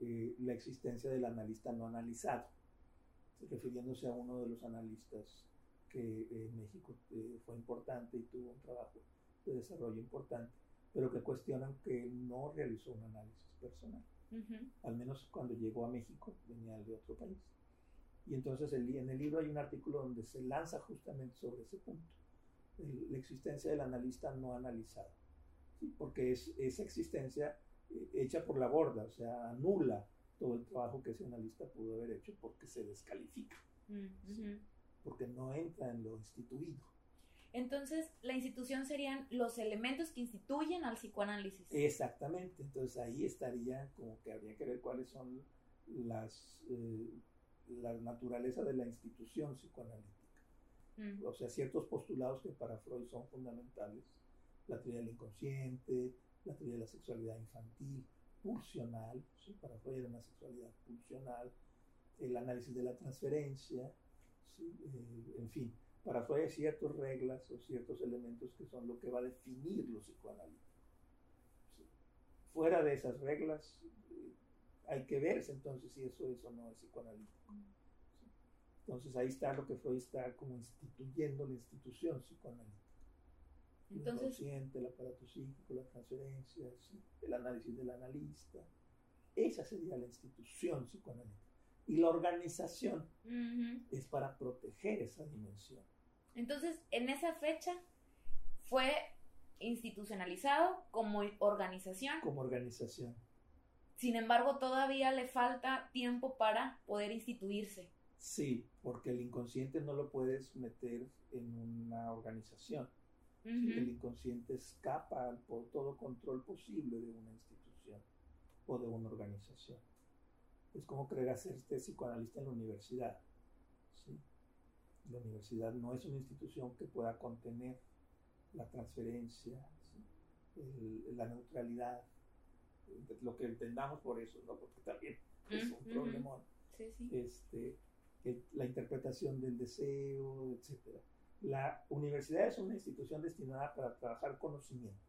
eh, 0.01 0.35
la 0.41 0.55
existencia 0.55 1.11
del 1.11 1.25
analista 1.25 1.73
no 1.73 1.87
analizado, 1.87 2.47
refiriéndose 3.51 4.07
a 4.07 4.13
uno 4.13 4.39
de 4.39 4.49
los 4.49 4.63
analistas 4.63 5.45
que 5.89 6.01
en 6.31 6.57
México 6.57 6.95
eh, 7.11 7.41
fue 7.45 7.57
importante 7.57 8.17
y 8.17 8.23
tuvo 8.23 8.51
un 8.51 8.61
trabajo 8.61 9.01
de 9.45 9.55
desarrollo 9.55 9.99
importante, 9.99 10.53
pero 10.93 11.11
que 11.11 11.21
cuestionan 11.21 11.75
que 11.85 12.09
no 12.11 12.53
realizó 12.53 12.93
un 12.93 13.05
análisis 13.05 13.49
personal. 13.61 14.03
Al 14.83 14.97
menos 14.97 15.27
cuando 15.31 15.55
llegó 15.55 15.87
a 15.87 15.91
México 15.91 16.37
venía 16.47 16.79
de 16.79 16.95
otro 16.95 17.15
país. 17.17 17.39
Y 18.27 18.35
entonces 18.35 18.73
el, 18.73 18.95
en 18.95 19.09
el 19.09 19.19
libro 19.19 19.41
hay 19.41 19.49
un 19.49 19.57
artículo 19.57 20.03
donde 20.03 20.23
se 20.23 20.43
lanza 20.43 20.79
justamente 20.81 21.35
sobre 21.37 21.63
ese 21.63 21.79
punto, 21.79 22.07
la 23.11 23.19
existencia 23.19 23.71
del 23.71 23.81
analista 23.81 24.35
no 24.35 24.55
analizado, 24.55 25.11
porque 25.97 26.33
es 26.33 26.49
esa 26.59 26.83
existencia 26.83 27.59
eh, 27.91 28.11
hecha 28.15 28.45
por 28.45 28.59
la 28.59 28.69
borda, 28.69 29.05
o 29.05 29.11
sea, 29.11 29.51
anula 29.51 30.07
todo 30.39 30.57
el 30.57 30.65
trabajo 30.67 31.03
que 31.03 31.13
ese 31.13 31.25
analista 31.25 31.67
pudo 31.73 31.97
haber 31.97 32.13
hecho 32.13 32.35
porque 32.41 32.67
se 32.67 32.85
descalifica, 32.85 33.57
porque 35.03 35.27
no 35.27 35.55
entra 35.55 35.91
en 35.91 36.03
lo 36.05 36.17
instituido. 36.19 36.77
Entonces, 37.53 38.11
la 38.23 38.35
institución 38.35 38.85
serían 38.85 39.27
los 39.31 39.59
elementos 39.59 40.11
que 40.11 40.21
instituyen 40.21 40.85
al 40.85 40.97
psicoanálisis. 40.97 41.67
Exactamente, 41.71 42.63
entonces 42.63 42.99
ahí 42.99 43.25
estaría 43.25 43.91
como 43.97 44.21
que 44.23 44.33
habría 44.33 44.55
que 44.57 44.65
ver 44.65 44.81
cuáles 44.81 45.09
son 45.09 45.43
las, 45.87 46.63
eh, 46.69 47.09
la 47.69 47.95
naturaleza 47.95 48.63
de 48.63 48.75
la 48.75 48.87
institución 48.87 49.57
psicoanalítica. 49.57 50.19
Mm. 50.99 51.25
O 51.25 51.33
sea, 51.33 51.49
ciertos 51.49 51.87
postulados 51.87 52.43
que 52.43 52.51
para 52.51 52.79
Freud 52.79 53.09
son 53.09 53.27
fundamentales, 53.29 54.05
la 54.67 54.81
teoría 54.83 55.01
del 55.01 55.11
inconsciente, 55.11 56.13
la 56.45 56.55
teoría 56.55 56.75
de 56.75 56.81
la 56.81 56.87
sexualidad 56.87 57.39
infantil, 57.39 58.05
pulsional, 58.43 59.23
para 59.61 59.79
Freud 59.79 59.99
era 59.99 60.09
una 60.09 60.23
sexualidad 60.23 60.71
pulsional, 60.87 61.51
el 62.21 62.37
análisis 62.37 62.75
de 62.75 62.83
la 62.83 62.97
transferencia, 62.97 63.91
eh, 64.59 65.35
en 65.39 65.51
fin, 65.51 65.73
para 66.09 66.23
Freud 66.23 66.45
hay 66.45 66.49
ciertas 66.49 66.97
reglas 66.97 67.51
o 67.51 67.59
ciertos 67.59 68.01
elementos 68.01 68.51
que 68.55 68.65
son 68.65 68.89
lo 68.89 68.99
que 68.99 69.11
va 69.11 69.19
a 69.19 69.23
definir 69.25 69.87
lo 69.91 70.01
psicoanalítico. 70.01 70.65
Fuera 72.55 72.83
de 72.83 72.95
esas 72.95 73.21
reglas, 73.21 73.79
eh, 74.11 74.33
hay 74.87 75.05
que 75.05 75.21
verse 75.21 75.53
entonces 75.53 75.93
si 75.93 76.05
eso 76.05 76.27
es 76.27 76.43
o 76.45 76.51
no 76.51 76.71
es 76.71 76.79
psicoanalítico. 76.79 77.55
Entonces 78.81 79.15
ahí 79.17 79.29
está 79.29 79.53
lo 79.53 79.67
que 79.67 79.77
Freud 79.77 79.99
está 79.99 80.35
como 80.35 80.57
instituyendo 80.57 81.47
la 81.47 81.53
institución 81.53 82.23
psicoanalítica. 82.23 82.89
Entonces, 83.91 84.15
el 84.15 84.29
consciente, 84.29 84.79
el 84.79 84.87
aparato 84.87 85.27
psíquico, 85.27 85.75
la 85.75 85.85
transferencia, 85.85 86.71
el 87.21 87.33
análisis 87.35 87.77
del 87.77 87.91
analista. 87.91 88.61
Esa 89.37 89.63
sería 89.63 89.99
la 89.99 90.07
institución 90.07 90.87
psicoanalítica. 90.87 91.49
Y 91.87 91.99
la 91.99 92.09
organización 92.09 93.07
es 93.91 94.07
para 94.07 94.39
proteger 94.39 95.03
esa 95.03 95.27
dimensión. 95.27 95.85
Entonces, 96.39 96.81
en 96.93 97.09
esa 97.09 97.35
fecha 97.35 97.73
fue 98.67 98.93
institucionalizado 99.59 100.85
como 100.93 101.25
organización. 101.41 102.21
Como 102.21 102.43
organización. 102.43 103.17
Sin 103.97 104.15
embargo, 104.15 104.59
todavía 104.59 105.11
le 105.11 105.27
falta 105.27 105.91
tiempo 105.93 106.37
para 106.37 106.81
poder 106.87 107.11
instituirse. 107.11 107.91
Sí, 108.19 108.71
porque 108.83 109.11
el 109.11 109.21
inconsciente 109.21 109.81
no 109.81 109.95
lo 109.95 110.11
puedes 110.13 110.55
meter 110.55 111.09
en 111.33 111.59
una 111.59 112.13
organización. 112.13 112.89
El 113.45 113.89
inconsciente 113.89 114.55
escapa 114.55 115.37
por 115.49 115.69
todo 115.71 115.97
control 115.97 116.45
posible 116.45 117.01
de 117.01 117.11
una 117.11 117.33
institución 117.33 118.01
o 118.67 118.79
de 118.79 118.87
una 118.87 119.09
organización. 119.09 119.79
Es 120.73 120.85
como 120.85 121.09
creer 121.09 121.31
hacerte 121.31 121.79
psicoanalista 121.79 122.39
en 122.39 122.47
la 122.47 122.53
universidad. 122.53 123.19
La 125.11 125.19
universidad 125.19 125.73
no 125.73 125.95
es 125.95 126.05
una 126.05 126.17
institución 126.17 126.75
que 126.77 126.85
pueda 126.87 127.19
contener 127.19 127.79
la 128.55 128.67
transferencia, 128.67 129.67
la 131.15 131.27
neutralidad, 131.27 132.03
lo 133.23 133.37
que 133.37 133.45
entendamos 133.45 134.01
por 134.01 134.21
eso, 134.21 134.39
¿no? 134.47 134.57
porque 134.57 134.81
también 134.83 135.19
es 135.51 135.71
un 135.71 135.85
problema. 135.93 136.43
Este, 137.11 137.77
la 138.53 138.67
interpretación 138.67 139.41
del 139.41 139.59
deseo, 139.59 140.53
etc. 140.53 141.01
La 141.41 141.85
universidad 141.89 142.49
es 142.49 142.59
una 142.59 142.75
institución 142.75 143.23
destinada 143.23 143.75
para 143.75 143.97
trabajar 143.97 144.39
conocimiento 144.39 145.09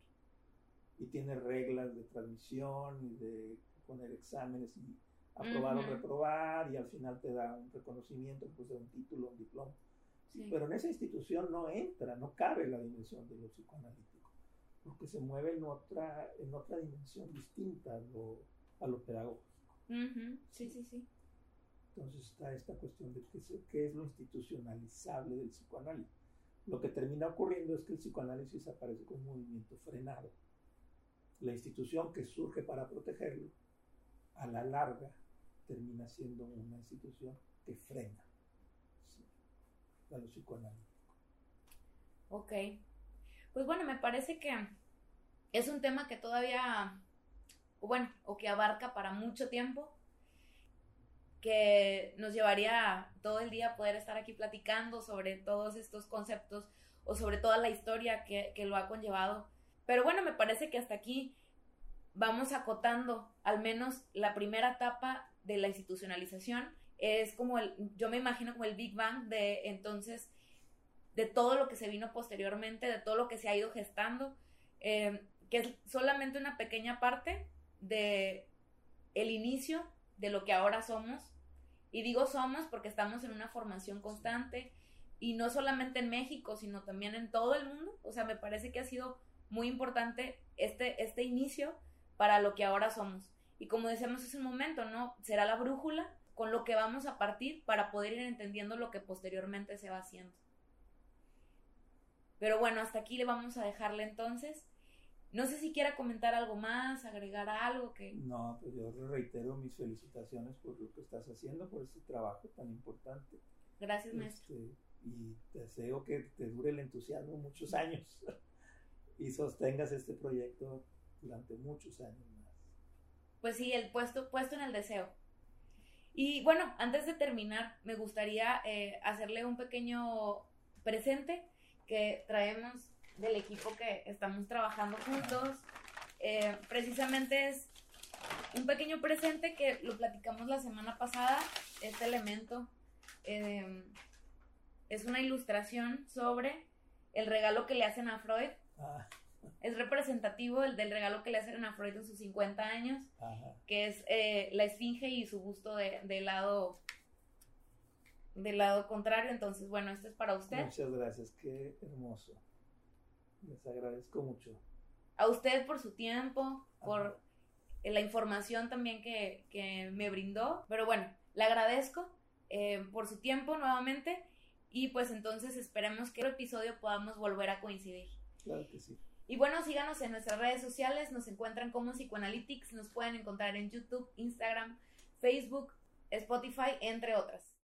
y 1.00 1.06
tiene 1.08 1.36
reglas 1.36 1.96
de 1.96 2.04
transmisión 2.04 3.04
y 3.04 3.16
de 3.16 3.58
poner 3.88 4.12
exámenes 4.12 4.76
y 4.78 4.98
aprobar 5.40 5.78
o 5.78 5.82
reprobar 5.82 6.72
y 6.72 6.78
al 6.78 6.88
final 6.90 7.20
te 7.22 7.34
da 7.34 7.56
un 7.56 7.72
reconocimiento, 7.72 8.48
pues 8.56 8.68
de 8.68 8.76
un 8.76 8.88
título, 8.90 9.30
un 9.30 9.38
diploma. 9.38 9.74
Pero 10.50 10.66
en 10.68 10.74
esa 10.74 10.88
institución 10.88 11.52
no 11.52 11.70
entra, 11.70 12.16
no 12.16 12.36
cabe 12.36 12.68
la 12.68 12.80
dimensión 12.80 13.28
de 13.28 13.38
lo 13.38 13.48
psicoanalítico, 13.48 14.30
porque 14.84 15.08
se 15.08 15.20
mueve 15.20 15.56
en 15.56 15.64
otra, 15.64 16.30
en 16.40 16.54
otra 16.54 16.78
dimensión 16.78 17.32
distinta 17.32 17.96
a 17.96 18.00
lo, 18.00 18.44
a 18.80 18.88
lo 18.88 19.02
pedagógico. 19.02 19.50
Sí, 20.50 20.70
sí, 20.70 20.84
sí. 20.84 21.08
Entonces 21.96 22.32
está 22.32 22.54
esta 22.54 22.76
cuestión 22.76 23.14
de 23.14 23.26
qué, 23.72 23.86
es 23.88 23.96
lo 23.96 24.04
institucionalizable 24.04 25.36
del 25.36 25.50
psicoanálisis. 25.50 26.14
Lo 26.68 26.80
que 26.80 26.90
termina 26.90 27.28
ocurriendo 27.28 27.74
es 27.74 27.82
que 27.82 27.94
el 27.94 27.98
psicoanálisis 27.98 28.68
aparece 28.68 29.04
como 29.04 29.20
un 29.20 29.26
movimiento 29.26 29.78
frenado. 29.80 30.32
La 31.40 31.54
institución 31.54 32.14
que 32.14 32.26
surge 32.26 32.62
para 32.62 32.88
protegerlo, 32.88 33.50
a 34.36 34.46
la 34.48 34.64
larga, 34.64 35.12
termina 35.70 36.10
siendo 36.10 36.46
una 36.46 36.78
institución 36.78 37.38
que 37.64 37.76
frena 37.88 38.20
a 40.12 40.18
lo 40.18 40.28
psicoanalítico. 40.28 40.90
Ok. 42.30 42.52
Pues 43.54 43.66
bueno, 43.68 43.84
me 43.86 43.96
parece 43.96 44.40
que 44.40 44.52
es 45.54 45.70
un 45.70 45.80
tema 45.80 46.08
que 46.08 46.18
todavía, 46.18 47.00
bueno, 47.82 48.12
o 48.24 48.36
que 48.36 48.48
abarca 48.48 48.96
para 48.96 49.14
mucho 49.14 49.48
tiempo 49.48 49.96
que 51.40 52.16
nos 52.18 52.34
llevaría 52.34 53.14
todo 53.22 53.40
el 53.40 53.52
día 53.52 53.76
poder 53.78 53.96
estar 53.96 54.18
aquí 54.18 54.34
platicando 54.34 55.02
sobre 55.02 55.38
todos 55.38 55.76
estos 55.76 56.08
conceptos 56.08 56.68
o 57.06 57.16
sobre 57.16 57.38
toda 57.38 57.58
la 57.58 57.70
historia 57.70 58.24
que, 58.26 58.54
lo 58.66 58.76
ha 58.76 58.88
conllevado. 58.88 59.48
Pero 59.86 60.04
bueno, 60.04 60.24
me 60.24 60.34
parece 60.34 60.70
que 60.70 60.80
hasta 60.80 60.96
aquí 60.96 61.38
vamos 62.14 62.54
acotando 62.54 63.32
al 63.44 63.62
menos 63.62 64.04
la 64.14 64.34
primera 64.34 64.74
etapa 64.74 65.29
de 65.50 65.58
la 65.58 65.68
institucionalización. 65.68 66.70
Es 67.00 67.34
como 67.34 67.58
el, 67.58 67.74
yo 67.98 68.10
me 68.10 68.18
imagino 68.18 68.54
como 68.54 68.66
el 68.66 68.76
Big 68.76 68.94
Bang 68.94 69.28
de 69.30 69.68
entonces, 69.68 70.30
de 71.16 71.26
todo 71.26 71.56
lo 71.56 71.68
que 71.68 71.76
se 71.76 71.90
vino 71.90 72.14
posteriormente, 72.14 72.88
de 72.88 73.00
todo 73.00 73.16
lo 73.16 73.28
que 73.28 73.38
se 73.38 73.50
ha 73.50 73.56
ido 73.56 73.72
gestando, 73.72 74.36
eh, 74.80 75.22
que 75.50 75.58
es 75.58 75.70
solamente 75.86 76.38
una 76.38 76.56
pequeña 76.56 77.00
parte 77.00 77.48
de 77.82 78.48
el 79.16 79.32
inicio 79.32 79.84
de 80.18 80.30
lo 80.30 80.46
que 80.46 80.54
ahora 80.54 80.84
somos. 80.84 81.34
Y 81.92 82.04
digo 82.04 82.28
somos 82.28 82.68
porque 82.68 82.88
estamos 82.88 83.24
en 83.24 83.32
una 83.32 83.48
formación 83.48 84.02
constante 84.02 84.72
y 85.20 85.34
no 85.34 85.50
solamente 85.50 86.00
en 86.00 86.12
México, 86.12 86.58
sino 86.58 86.84
también 86.84 87.16
en 87.16 87.32
todo 87.32 87.56
el 87.56 87.66
mundo. 87.66 87.98
O 88.04 88.12
sea, 88.12 88.24
me 88.24 88.36
parece 88.36 88.72
que 88.72 88.80
ha 88.80 88.86
sido 88.86 89.20
muy 89.50 89.68
importante 89.68 90.38
este, 90.58 91.02
este 91.04 91.24
inicio 91.24 91.74
para 92.18 92.40
lo 92.40 92.54
que 92.54 92.66
ahora 92.66 92.92
somos. 92.92 93.32
Y 93.60 93.68
como 93.68 93.90
decíamos 93.90 94.24
hace 94.24 94.38
un 94.38 94.44
momento, 94.44 94.86
¿no? 94.86 95.16
Será 95.22 95.46
la 95.46 95.58
brújula 95.58 96.12
con 96.34 96.52
lo 96.52 96.64
que 96.64 96.76
vamos 96.76 97.06
a 97.06 97.18
partir 97.18 97.64
para 97.66 97.92
poder 97.92 98.14
ir 98.14 98.20
entendiendo 98.20 98.78
lo 98.78 98.92
que 98.92 99.02
posteriormente 99.02 99.78
se 99.78 99.90
va 99.90 99.98
haciendo. 99.98 100.34
Pero 102.40 102.58
bueno, 102.58 102.80
hasta 102.80 103.00
aquí 103.00 103.18
le 103.18 103.26
vamos 103.26 103.58
a 103.58 103.66
dejarle 103.66 104.04
entonces. 104.04 104.66
No 105.34 105.46
sé 105.46 105.60
si 105.60 105.74
quiera 105.74 105.98
comentar 105.98 106.34
algo 106.34 106.56
más, 106.56 107.04
agregar 107.06 107.50
algo 107.50 107.94
que... 107.94 108.14
No, 108.14 108.58
pues 108.62 108.74
yo 108.74 108.92
reitero 109.10 109.58
mis 109.58 109.76
felicitaciones 109.76 110.56
por 110.58 110.80
lo 110.80 110.92
que 110.94 111.02
estás 111.02 111.28
haciendo, 111.28 111.70
por 111.70 111.84
este 111.84 112.00
trabajo 112.00 112.48
tan 112.56 112.70
importante. 112.70 113.38
Gracias, 113.80 114.14
maestro. 114.16 114.56
Este, 114.56 114.76
y 115.06 115.36
deseo 115.54 116.04
que 116.04 116.32
te 116.38 116.50
dure 116.50 116.72
el 116.72 116.80
entusiasmo 116.80 117.38
muchos 117.38 117.74
años 117.74 118.20
y 119.20 119.32
sostengas 119.32 119.92
este 119.92 120.14
proyecto 120.14 120.84
durante 121.22 121.56
muchos 121.58 122.00
años. 122.02 122.39
Pues 123.42 123.58
sí, 123.58 123.72
el 123.72 123.90
puesto, 123.90 124.30
puesto 124.30 124.56
en 124.56 124.62
el 124.62 124.74
deseo. 124.74 125.10
Y 126.14 126.44
bueno, 126.44 126.74
antes 126.78 127.06
de 127.06 127.14
terminar, 127.14 127.78
me 127.84 127.96
gustaría 127.96 128.62
eh, 128.66 129.00
hacerle 129.04 129.46
un 129.46 129.56
pequeño 129.56 130.40
presente 130.84 131.44
que 131.88 132.26
traemos 132.28 132.74
del 133.18 133.36
equipo 133.36 133.76
que 133.76 134.04
estamos 134.06 134.48
trabajando 134.48 134.98
juntos. 135.06 135.58
Eh, 136.20 136.58
precisamente 136.68 137.50
es 137.50 137.70
un 138.56 138.66
pequeño 138.66 139.00
presente 139.00 139.56
que 139.56 139.80
lo 139.84 139.98
platicamos 139.98 140.48
la 140.48 140.60
semana 140.60 140.98
pasada. 140.98 141.40
Este 141.82 142.06
elemento 142.06 142.68
eh, 143.24 143.84
es 144.90 145.06
una 145.06 145.22
ilustración 145.22 146.06
sobre 146.08 146.66
el 147.14 147.28
regalo 147.28 147.66
que 147.66 147.76
le 147.76 147.86
hacen 147.86 148.10
a 148.10 148.20
Freud. 148.20 148.50
Ah. 148.78 149.08
Es 149.62 149.78
representativo 149.78 150.62
del, 150.62 150.76
del, 150.76 150.92
regalo 150.92 151.22
que 151.24 151.32
le 151.32 151.38
hacen 151.38 151.64
a 151.66 151.74
Freud 151.74 151.96
en 151.96 152.06
sus 152.06 152.20
50 152.20 152.64
años, 152.64 153.04
que 153.66 153.88
es 153.88 154.04
eh, 154.08 154.50
la 154.54 154.64
esfinge 154.64 155.10
y 155.10 155.26
su 155.26 155.40
busto 155.42 155.76
de, 155.76 156.00
de 156.04 156.22
lado 156.22 156.82
del 158.36 158.58
lado 158.58 158.88
contrario. 158.88 159.32
Entonces, 159.32 159.70
bueno, 159.70 159.92
esto 159.92 160.08
es 160.08 160.14
para 160.14 160.36
usted. 160.36 160.66
Muchas 160.66 160.92
gracias, 160.92 161.32
qué 161.32 161.78
hermoso. 161.82 162.34
Les 163.42 163.66
agradezco 163.66 164.22
mucho. 164.22 164.60
A 165.18 165.28
usted 165.28 165.66
por 165.66 165.80
su 165.80 165.92
tiempo, 165.92 166.66
por 166.80 167.20
la 167.84 168.00
información 168.00 168.70
también 168.70 169.02
que, 169.02 169.46
que, 169.50 169.90
me 169.92 170.10
brindó. 170.10 170.66
Pero 170.68 170.86
bueno, 170.86 171.06
le 171.34 171.44
agradezco 171.44 172.10
eh, 172.50 172.86
por 172.92 173.08
su 173.08 173.20
tiempo 173.20 173.58
nuevamente. 173.58 174.26
Y 174.72 174.90
pues 174.90 175.12
entonces 175.12 175.58
esperemos 175.58 176.12
que 176.12 176.22
el 176.22 176.28
episodio 176.28 176.80
podamos 176.80 177.18
volver 177.18 177.50
a 177.50 177.60
coincidir. 177.60 178.08
Claro 178.44 178.68
que 178.70 178.80
sí. 178.80 179.00
Y 179.30 179.38
bueno, 179.38 179.62
síganos 179.64 180.02
en 180.02 180.10
nuestras 180.10 180.40
redes 180.40 180.60
sociales, 180.60 181.12
nos 181.12 181.28
encuentran 181.28 181.72
como 181.72 181.94
Psicoanalytics, 181.94 182.74
nos 182.74 182.90
pueden 182.90 183.14
encontrar 183.16 183.56
en 183.56 183.70
YouTube, 183.70 184.10
Instagram, 184.16 184.80
Facebook, 185.22 185.72
Spotify, 186.10 186.72
entre 186.82 187.16
otras. 187.16 187.56